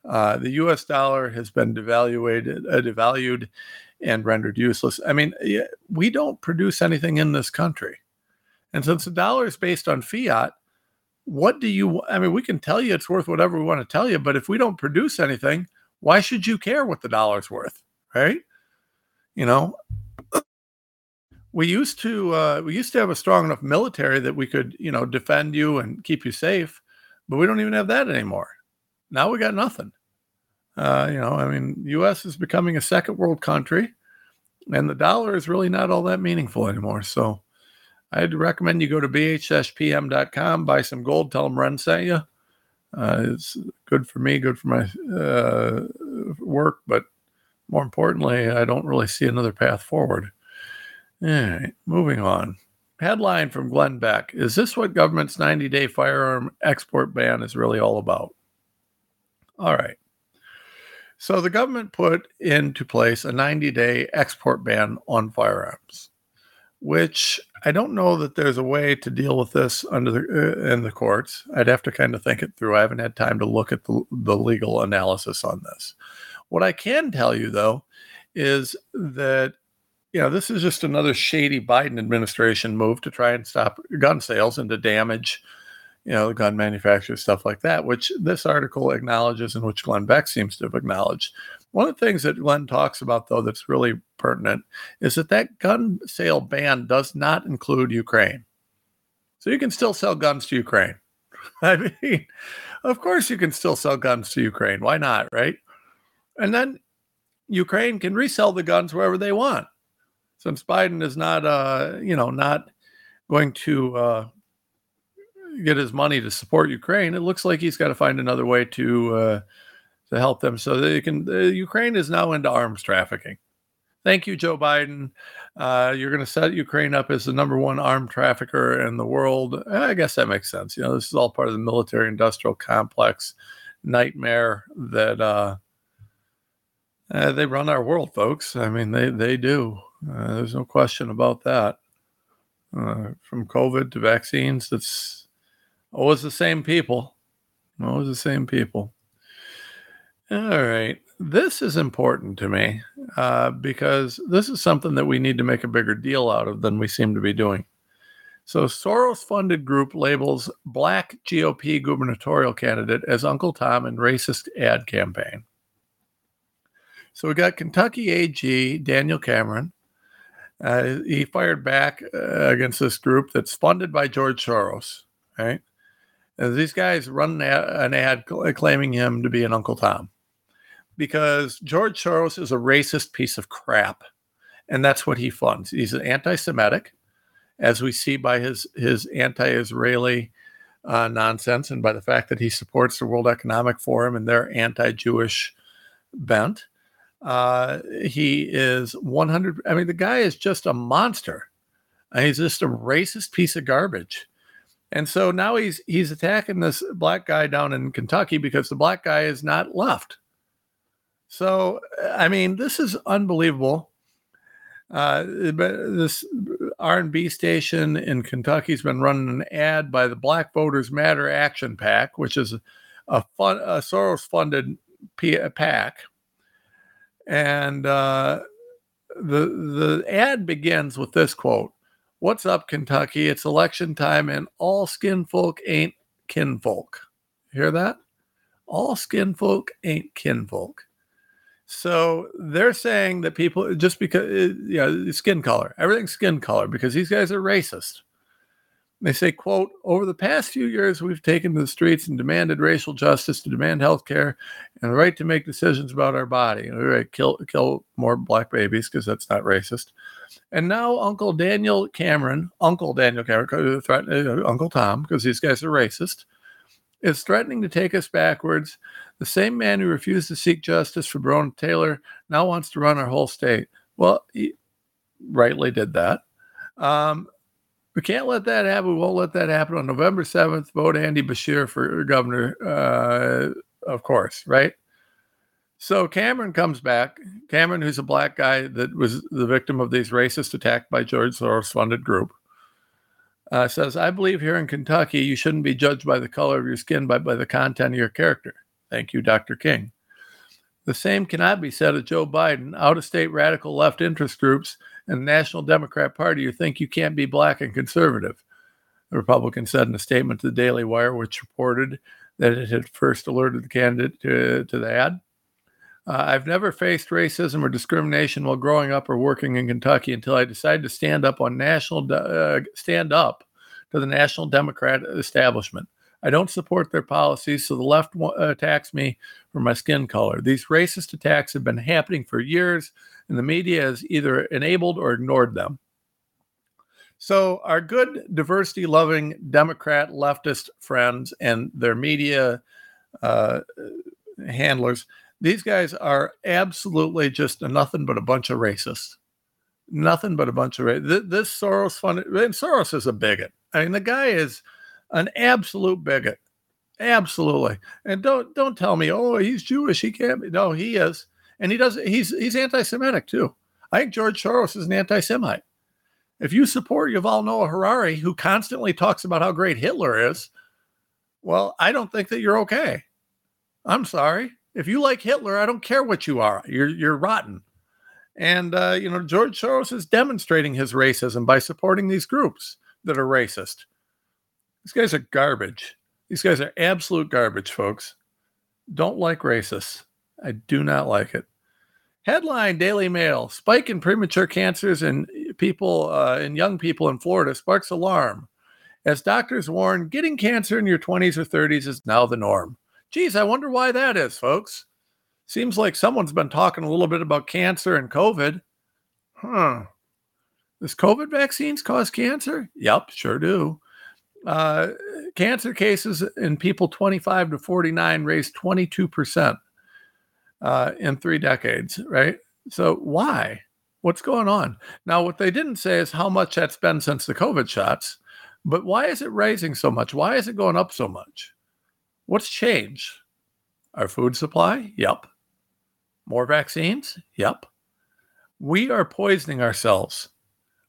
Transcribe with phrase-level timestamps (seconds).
[0.04, 3.48] Uh, the US dollar has been devalued, uh, devalued
[4.02, 5.00] and rendered useless.
[5.06, 5.34] I mean,
[5.90, 8.00] we don't produce anything in this country.
[8.74, 10.54] And since the dollar is based on fiat,
[11.26, 13.92] what do you I mean, we can tell you it's worth whatever we want to
[13.92, 15.68] tell you, but if we don't produce anything,
[16.00, 17.84] why should you care what the dollar's worth?
[18.14, 18.40] Right?
[19.36, 19.76] You know,
[21.54, 24.76] we used to uh, we used to have a strong enough military that we could
[24.80, 26.82] you know defend you and keep you safe,
[27.30, 28.50] but we don't even have that anymore.
[29.10, 29.92] Now we got nothing.
[30.78, 32.26] Uh, you know, I mean, U.S.
[32.26, 33.94] is becoming a second world country,
[34.74, 37.02] and the dollar is really not all that meaningful anymore.
[37.02, 37.42] So,
[38.14, 42.20] I'd recommend you go to bhspm.com, buy some gold, tell them Renz sent you.
[42.98, 45.88] Uh, it's good for me, good for my uh,
[46.40, 47.06] work, but
[47.72, 50.32] more importantly, I don't really see another path forward.
[51.24, 52.58] All right, moving on.
[53.00, 57.80] Headline from Glenn Beck Is this what government's 90 day firearm export ban is really
[57.80, 58.36] all about?
[59.58, 59.98] All right.
[61.18, 66.10] So the government put into place a 90 day export ban on firearms,
[66.80, 70.74] which I don't know that there's a way to deal with this under the uh,
[70.74, 71.44] in the courts.
[71.56, 72.76] I'd have to kind of think it through.
[72.76, 75.94] I haven't had time to look at the, the legal analysis on this.
[76.52, 77.86] What I can tell you, though,
[78.36, 79.54] is that
[80.12, 84.20] you know this is just another shady Biden administration move to try and stop gun
[84.20, 85.42] sales and to damage,
[86.04, 90.06] you know, the gun manufacturers, stuff like that, which this article acknowledges and which Glenn
[90.06, 91.34] Beck seems to have acknowledged.
[91.72, 94.64] One of the things that Glenn talks about, though, that's really pertinent
[95.00, 98.44] is that that gun sale ban does not include Ukraine.
[99.40, 100.96] So you can still sell guns to Ukraine.
[101.62, 102.28] I mean,
[102.84, 104.82] of course you can still sell guns to Ukraine.
[104.82, 105.56] Why not, right?
[106.42, 106.80] And then
[107.48, 109.68] Ukraine can resell the guns wherever they want.
[110.38, 112.72] Since Biden is not, uh, you know, not
[113.30, 114.28] going to uh,
[115.64, 118.66] get his money to support Ukraine, it looks like he's got to find another way
[118.66, 119.40] to uh,
[120.10, 120.58] to help them.
[120.58, 121.30] So they can.
[121.30, 123.38] Uh, Ukraine is now into arms trafficking.
[124.04, 125.12] Thank you, Joe Biden.
[125.56, 129.06] Uh, you're going to set Ukraine up as the number one armed trafficker in the
[129.06, 129.62] world.
[129.70, 130.76] I guess that makes sense.
[130.76, 133.36] You know, this is all part of the military-industrial complex
[133.84, 135.22] nightmare that
[137.12, 138.56] uh, they run our world, folks.
[138.56, 139.78] I mean, they they do.
[140.10, 141.80] Uh, there's no question about that.
[142.76, 145.28] Uh, from COVID to vaccines, it's
[145.92, 147.16] always the same people.
[147.84, 148.94] Always the same people.
[150.32, 151.02] All right.
[151.20, 152.82] This is important to me
[153.18, 156.62] uh, because this is something that we need to make a bigger deal out of
[156.62, 157.66] than we seem to be doing.
[158.46, 164.88] So, Soros funded group labels black GOP gubernatorial candidate as Uncle Tom in racist ad
[164.88, 165.44] campaign.
[167.14, 169.74] So, we got Kentucky AG Daniel Cameron.
[170.64, 175.02] Uh, he fired back uh, against this group that's funded by George Soros,
[175.38, 175.62] right?
[176.38, 180.10] And these guys run an ad claiming him to be an Uncle Tom
[180.98, 184.04] because George Soros is a racist piece of crap.
[184.70, 185.72] And that's what he funds.
[185.72, 186.94] He's an anti Semitic,
[187.60, 190.32] as we see by his, his anti Israeli
[190.86, 194.56] uh, nonsense and by the fact that he supports the World Economic Forum and their
[194.56, 195.54] anti Jewish
[196.14, 196.66] bent.
[197.22, 199.62] Uh, he is 100.
[199.66, 201.50] I mean, the guy is just a monster.
[202.16, 204.28] He's just a racist piece of garbage.
[204.92, 209.04] And so now he's he's attacking this black guy down in Kentucky because the black
[209.04, 210.18] guy is not left.
[211.30, 211.80] So,
[212.14, 213.92] I mean, this is unbelievable.
[214.90, 216.26] Uh, this
[216.78, 222.18] R&B station in Kentucky's been running an ad by the Black Voters Matter Action PAC,
[222.18, 222.54] which is
[223.08, 224.78] a, fun, a Soros-funded
[225.56, 226.00] PAC,
[227.32, 228.42] and uh,
[229.16, 231.72] the the ad begins with this quote:
[232.20, 233.30] "What's up, Kentucky?
[233.30, 235.94] It's election time, and all skin folk ain't
[236.28, 237.00] kinfolk."
[237.54, 237.98] Hear that?
[238.68, 240.84] All skin folk ain't kinfolk.
[241.68, 246.68] So they're saying that people just because uh, you know skin color, everything's skin color
[246.68, 248.02] because these guys are racist.
[249.04, 252.60] They say, quote, over the past few years, we've taken to the streets and demanded
[252.60, 254.38] racial justice to demand health care
[254.82, 256.70] and the right to make decisions about our body.
[256.70, 259.92] All right, kill kill more black babies because that's not racist.
[260.52, 265.70] And now Uncle Daniel Cameron, Uncle Daniel Cameron, uh, Uncle Tom, because these guys are
[265.72, 266.26] racist,
[267.02, 268.78] is threatening to take us backwards
[269.22, 272.98] the same man who refused to seek justice for Breonna Taylor now wants to run
[272.98, 273.68] our whole state.
[273.96, 274.54] Well, he
[275.30, 276.22] rightly did that.
[276.76, 277.28] Um,
[277.96, 278.96] we can't let that happen.
[278.96, 279.78] We won't let that happen.
[279.78, 283.50] On November 7th, vote Andy Beshear for governor, uh,
[283.88, 284.74] of course, right?
[285.78, 287.18] So Cameron comes back.
[287.50, 291.38] Cameron, who's a black guy that was the victim of these racist attacks by George
[291.38, 292.32] Soros funded group,
[293.52, 296.66] uh, says, I believe here in Kentucky, you shouldn't be judged by the color of
[296.66, 298.54] your skin, but by the content of your character.
[298.90, 299.56] Thank you, Dr.
[299.56, 299.92] King.
[300.86, 304.78] The same cannot be said of Joe Biden, out of state radical left interest groups,
[305.08, 308.44] and the National Democrat Party who think you can't be black and conservative.
[309.10, 312.00] The Republican said in a statement to the Daily Wire, which reported
[312.42, 315.22] that it had first alerted the candidate to, to the ad.
[316.08, 320.36] Uh, I've never faced racism or discrimination while growing up or working in Kentucky until
[320.36, 323.44] I decided to stand up on national uh, stand up
[323.92, 325.88] to the National Democrat establishment.
[326.24, 329.20] I don't support their policies, so the left attacks me
[329.52, 330.42] for my skin color.
[330.42, 332.92] These racist attacks have been happening for years,
[333.30, 335.78] and the media has either enabled or ignored them.
[337.24, 342.64] So, our good diversity loving Democrat leftist friends and their media
[343.22, 343.60] uh,
[344.48, 345.06] handlers,
[345.40, 349.18] these guys are absolutely just nothing but a bunch of racists.
[349.88, 351.30] Nothing but a bunch of racists.
[351.30, 353.54] This Soros funded, and Soros is a bigot.
[353.72, 354.64] I mean, the guy is
[355.12, 356.40] an absolute bigot.
[357.00, 357.78] Absolutely.
[358.04, 360.02] And don't don't tell me, oh, he's Jewish.
[360.02, 360.50] He can't be.
[360.50, 361.28] No, he is.
[361.60, 363.56] And he does he's he's anti-Semitic too.
[363.92, 365.62] I think George Soros is an anti-Semite.
[366.42, 370.50] If you support Yuval Noah Harari, who constantly talks about how great Hitler is,
[371.44, 373.04] well, I don't think that you're okay.
[373.86, 374.52] I'm sorry.
[374.74, 376.64] If you like Hitler, I don't care what you are.
[376.66, 377.62] You're you're rotten.
[378.38, 383.20] And uh, you know, George Soros is demonstrating his racism by supporting these groups that
[383.20, 383.86] are racist.
[384.84, 385.96] These guys are garbage.
[386.30, 388.16] These guys are absolute garbage, folks.
[388.92, 390.06] Don't like racists.
[390.44, 391.46] I do not like it.
[392.24, 395.26] Headline Daily Mail Spike in premature cancers in
[395.62, 398.50] people, uh, in young people in Florida sparks alarm.
[399.06, 402.78] As doctors warn, getting cancer in your 20s or 30s is now the norm.
[403.12, 404.86] Geez, I wonder why that is, folks.
[405.46, 408.62] Seems like someone's been talking a little bit about cancer and COVID.
[409.34, 409.84] Huh.
[410.82, 412.70] Does COVID vaccines cause cancer?
[412.76, 413.80] Yep, sure do.
[414.48, 414.90] Uh,
[415.36, 419.58] cancer cases in people 25 to 49 raised 22%
[420.62, 422.38] uh, in three decades, right?
[422.70, 423.62] So, why?
[424.02, 424.78] What's going on?
[425.06, 428.18] Now, what they didn't say is how much that's been since the COVID shots,
[428.66, 430.14] but why is it rising so much?
[430.14, 431.54] Why is it going up so much?
[432.26, 433.12] What's changed?
[433.94, 434.94] Our food supply?
[434.98, 435.28] Yep.
[436.26, 437.18] More vaccines?
[437.36, 437.66] Yep.
[438.60, 440.30] We are poisoning ourselves.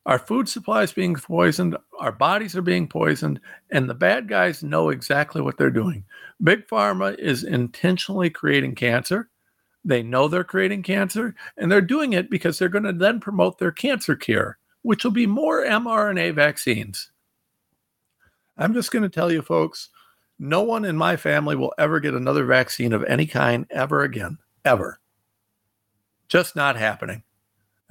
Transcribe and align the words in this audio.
Our 0.04 0.18
food 0.18 0.48
supply 0.48 0.82
is 0.82 0.92
being 0.92 1.14
poisoned, 1.14 1.76
our 2.00 2.12
bodies 2.12 2.56
are 2.56 2.62
being 2.62 2.88
poisoned, 2.88 3.40
and 3.70 3.88
the 3.88 3.94
bad 3.94 4.28
guys 4.28 4.62
know 4.62 4.88
exactly 4.88 5.40
what 5.40 5.56
they're 5.56 5.70
doing. 5.70 6.04
Big 6.42 6.66
Pharma 6.66 7.16
is 7.18 7.44
intentionally 7.44 8.28
creating 8.28 8.74
cancer. 8.74 9.30
They 9.84 10.02
know 10.02 10.28
they're 10.28 10.44
creating 10.44 10.82
cancer, 10.82 11.34
and 11.56 11.70
they're 11.70 11.80
doing 11.80 12.12
it 12.12 12.30
because 12.30 12.58
they're 12.58 12.68
going 12.68 12.84
to 12.84 12.92
then 12.92 13.20
promote 13.20 13.58
their 13.58 13.72
cancer 13.72 14.14
cure, 14.14 14.58
which 14.82 15.04
will 15.04 15.10
be 15.10 15.26
more 15.26 15.64
mRNA 15.64 16.34
vaccines. 16.34 17.10
I'm 18.56 18.74
just 18.74 18.92
going 18.92 19.02
to 19.02 19.08
tell 19.08 19.32
you, 19.32 19.42
folks, 19.42 19.88
no 20.38 20.62
one 20.62 20.84
in 20.84 20.96
my 20.96 21.16
family 21.16 21.56
will 21.56 21.74
ever 21.78 22.00
get 22.00 22.14
another 22.14 22.44
vaccine 22.44 22.92
of 22.92 23.04
any 23.04 23.26
kind 23.26 23.66
ever 23.70 24.02
again, 24.02 24.38
ever. 24.64 25.00
Just 26.28 26.54
not 26.56 26.76
happening. 26.76 27.22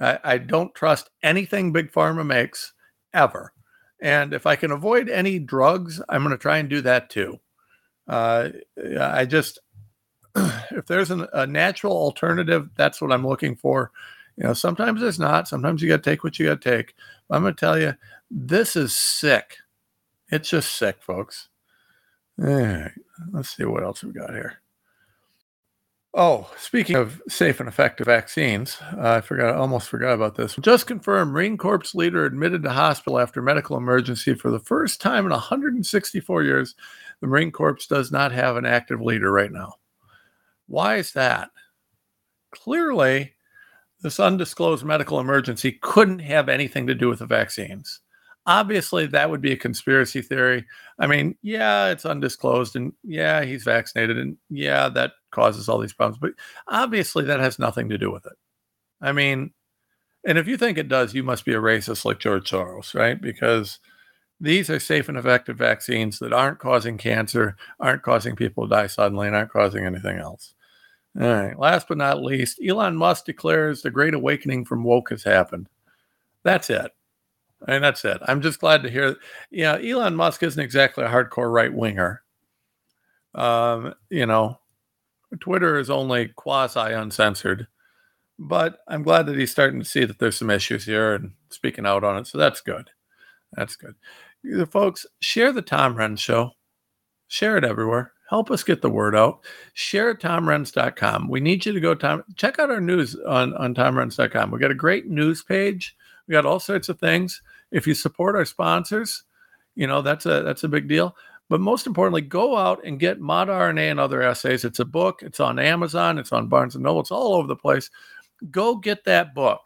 I, 0.00 0.18
I 0.24 0.38
don't 0.38 0.74
trust 0.74 1.10
anything 1.22 1.72
Big 1.72 1.92
Pharma 1.92 2.26
makes 2.26 2.72
ever. 3.14 3.52
And 4.00 4.32
if 4.34 4.46
I 4.46 4.56
can 4.56 4.72
avoid 4.72 5.08
any 5.08 5.38
drugs, 5.38 6.02
I'm 6.08 6.22
going 6.22 6.32
to 6.32 6.38
try 6.38 6.58
and 6.58 6.68
do 6.68 6.80
that 6.80 7.08
too. 7.08 7.38
Uh, 8.08 8.48
I 8.98 9.24
just, 9.26 9.60
if 10.70 10.86
there's 10.86 11.10
an, 11.10 11.26
a 11.32 11.46
natural 11.46 11.92
alternative, 11.92 12.70
that's 12.76 13.00
what 13.00 13.12
I'm 13.12 13.26
looking 13.26 13.56
for. 13.56 13.90
You 14.36 14.44
know, 14.44 14.54
sometimes 14.54 15.00
there's 15.00 15.18
not. 15.18 15.48
Sometimes 15.48 15.82
you 15.82 15.88
got 15.88 16.02
to 16.02 16.10
take 16.10 16.24
what 16.24 16.38
you 16.38 16.46
got 16.46 16.62
to 16.62 16.70
take. 16.70 16.94
But 17.28 17.36
I'm 17.36 17.42
going 17.42 17.54
to 17.54 17.60
tell 17.60 17.78
you, 17.78 17.94
this 18.30 18.76
is 18.76 18.94
sick. 18.96 19.56
It's 20.30 20.48
just 20.48 20.74
sick, 20.74 21.02
folks. 21.02 21.48
All 22.42 22.46
right, 22.46 22.92
let's 23.32 23.54
see 23.54 23.64
what 23.64 23.82
else 23.82 24.02
we 24.02 24.12
got 24.12 24.30
here. 24.30 24.62
Oh, 26.14 26.50
speaking 26.58 26.96
of 26.96 27.22
safe 27.26 27.58
and 27.58 27.68
effective 27.68 28.06
vaccines, 28.06 28.78
uh, 28.98 29.12
I 29.12 29.20
forgot, 29.22 29.54
almost 29.54 29.88
forgot 29.88 30.12
about 30.12 30.34
this. 30.34 30.56
Just 30.56 30.86
confirmed, 30.86 31.32
Marine 31.32 31.56
Corps 31.56 31.94
leader 31.94 32.26
admitted 32.26 32.62
to 32.64 32.70
hospital 32.70 33.18
after 33.18 33.40
medical 33.40 33.78
emergency 33.78 34.34
for 34.34 34.50
the 34.50 34.58
first 34.58 35.00
time 35.00 35.24
in 35.24 35.30
164 35.30 36.42
years. 36.42 36.74
The 37.20 37.28
Marine 37.28 37.50
Corps 37.50 37.86
does 37.88 38.12
not 38.12 38.30
have 38.32 38.56
an 38.56 38.66
active 38.66 39.00
leader 39.00 39.32
right 39.32 39.50
now. 39.50 39.74
Why 40.72 40.96
is 40.96 41.12
that? 41.12 41.50
Clearly, 42.50 43.34
this 44.00 44.18
undisclosed 44.18 44.86
medical 44.86 45.20
emergency 45.20 45.78
couldn't 45.82 46.20
have 46.20 46.48
anything 46.48 46.86
to 46.86 46.94
do 46.94 47.10
with 47.10 47.18
the 47.18 47.26
vaccines. 47.26 48.00
Obviously, 48.46 49.04
that 49.08 49.28
would 49.28 49.42
be 49.42 49.52
a 49.52 49.56
conspiracy 49.56 50.22
theory. 50.22 50.64
I 50.98 51.06
mean, 51.06 51.36
yeah, 51.42 51.88
it's 51.90 52.06
undisclosed, 52.06 52.74
and 52.74 52.94
yeah, 53.04 53.44
he's 53.44 53.64
vaccinated, 53.64 54.16
and 54.16 54.38
yeah, 54.48 54.88
that 54.88 55.12
causes 55.30 55.68
all 55.68 55.78
these 55.78 55.92
problems. 55.92 56.16
But 56.18 56.32
obviously, 56.68 57.24
that 57.24 57.40
has 57.40 57.58
nothing 57.58 57.90
to 57.90 57.98
do 57.98 58.10
with 58.10 58.24
it. 58.24 58.38
I 59.02 59.12
mean, 59.12 59.52
and 60.26 60.38
if 60.38 60.48
you 60.48 60.56
think 60.56 60.78
it 60.78 60.88
does, 60.88 61.12
you 61.12 61.22
must 61.22 61.44
be 61.44 61.52
a 61.52 61.60
racist 61.60 62.06
like 62.06 62.18
George 62.18 62.50
Soros, 62.50 62.94
right? 62.94 63.20
Because 63.20 63.78
these 64.40 64.70
are 64.70 64.80
safe 64.80 65.10
and 65.10 65.18
effective 65.18 65.58
vaccines 65.58 66.18
that 66.20 66.32
aren't 66.32 66.60
causing 66.60 66.96
cancer, 66.96 67.56
aren't 67.78 68.02
causing 68.02 68.36
people 68.36 68.66
to 68.66 68.74
die 68.74 68.86
suddenly, 68.86 69.26
and 69.26 69.36
aren't 69.36 69.52
causing 69.52 69.84
anything 69.84 70.16
else. 70.16 70.54
All 71.20 71.26
right. 71.26 71.58
Last 71.58 71.88
but 71.88 71.98
not 71.98 72.22
least, 72.22 72.60
Elon 72.66 72.96
Musk 72.96 73.26
declares 73.26 73.82
the 73.82 73.90
great 73.90 74.14
awakening 74.14 74.64
from 74.64 74.84
woke 74.84 75.10
has 75.10 75.22
happened. 75.22 75.68
That's 76.42 76.70
it. 76.70 76.90
Mean, 77.68 77.82
that's 77.82 78.04
it. 78.04 78.18
I'm 78.26 78.40
just 78.40 78.58
glad 78.60 78.82
to 78.82 78.90
hear. 78.90 79.16
You 79.50 79.64
know, 79.64 79.74
Elon 79.74 80.16
Musk 80.16 80.42
isn't 80.42 80.62
exactly 80.62 81.04
a 81.04 81.08
hardcore 81.08 81.52
right 81.52 81.72
winger. 81.72 82.22
Um, 83.34 83.94
you 84.10 84.26
know, 84.26 84.58
Twitter 85.40 85.78
is 85.78 85.88
only 85.90 86.28
quasi 86.28 86.80
uncensored, 86.92 87.68
but 88.38 88.78
I'm 88.88 89.02
glad 89.02 89.26
that 89.26 89.38
he's 89.38 89.52
starting 89.52 89.78
to 89.78 89.86
see 89.86 90.04
that 90.04 90.18
there's 90.18 90.36
some 90.36 90.50
issues 90.50 90.84
here 90.84 91.14
and 91.14 91.32
speaking 91.50 91.86
out 91.86 92.04
on 92.04 92.18
it. 92.18 92.26
So 92.26 92.36
that's 92.36 92.60
good. 92.60 92.90
That's 93.52 93.76
good. 93.76 93.94
Folks, 94.70 95.06
share 95.20 95.52
the 95.52 95.62
Tom 95.62 95.94
Renz 95.94 96.18
show. 96.18 96.52
Share 97.28 97.56
it 97.56 97.64
everywhere. 97.64 98.12
Help 98.32 98.50
us 98.50 98.64
get 98.64 98.80
the 98.80 98.88
word 98.88 99.14
out. 99.14 99.40
Share 99.74 100.08
at 100.08 100.18
tomrenz.com. 100.18 101.28
We 101.28 101.38
need 101.38 101.66
you 101.66 101.72
to 101.74 101.80
go 101.80 101.94
Tom. 101.94 102.24
Check 102.34 102.58
out 102.58 102.70
our 102.70 102.80
news 102.80 103.14
on, 103.26 103.52
on 103.58 103.74
tomrenz.com. 103.74 104.50
We 104.50 104.58
got 104.58 104.70
a 104.70 104.74
great 104.74 105.06
news 105.06 105.42
page. 105.42 105.94
We 106.26 106.32
got 106.32 106.46
all 106.46 106.58
sorts 106.58 106.88
of 106.88 106.98
things. 106.98 107.42
If 107.72 107.86
you 107.86 107.92
support 107.92 108.34
our 108.34 108.46
sponsors, 108.46 109.24
you 109.74 109.86
know, 109.86 110.00
that's 110.00 110.24
a 110.24 110.42
that's 110.44 110.64
a 110.64 110.68
big 110.68 110.88
deal. 110.88 111.14
But 111.50 111.60
most 111.60 111.86
importantly, 111.86 112.22
go 112.22 112.56
out 112.56 112.82
and 112.86 112.98
get 112.98 113.20
Mod 113.20 113.48
RNA 113.48 113.90
and 113.90 114.00
other 114.00 114.22
essays. 114.22 114.64
It's 114.64 114.80
a 114.80 114.86
book. 114.86 115.22
It's 115.22 115.38
on 115.38 115.58
Amazon. 115.58 116.16
It's 116.18 116.32
on 116.32 116.48
Barnes 116.48 116.74
and 116.74 116.84
Noble. 116.84 117.02
It's 117.02 117.10
all 117.10 117.34
over 117.34 117.46
the 117.46 117.54
place. 117.54 117.90
Go 118.50 118.76
get 118.76 119.04
that 119.04 119.34
book. 119.34 119.60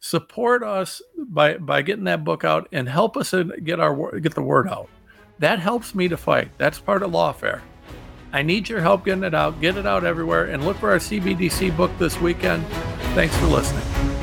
Support 0.00 0.64
us 0.64 1.00
by 1.16 1.58
by 1.58 1.82
getting 1.82 2.06
that 2.06 2.24
book 2.24 2.42
out 2.42 2.68
and 2.72 2.88
help 2.88 3.16
us 3.16 3.32
get 3.62 3.78
our 3.78 4.18
get 4.18 4.34
the 4.34 4.42
word 4.42 4.68
out. 4.68 4.88
That 5.38 5.60
helps 5.60 5.94
me 5.94 6.08
to 6.08 6.16
fight. 6.16 6.50
That's 6.58 6.80
part 6.80 7.04
of 7.04 7.12
lawfare. 7.12 7.62
I 8.36 8.42
need 8.42 8.68
your 8.68 8.82
help 8.82 9.06
getting 9.06 9.24
it 9.24 9.32
out. 9.32 9.62
Get 9.62 9.78
it 9.78 9.86
out 9.86 10.04
everywhere 10.04 10.44
and 10.44 10.62
look 10.62 10.76
for 10.76 10.90
our 10.90 10.98
CBDC 10.98 11.74
book 11.74 11.90
this 11.98 12.20
weekend. 12.20 12.66
Thanks 13.14 13.34
for 13.38 13.46
listening. 13.46 14.15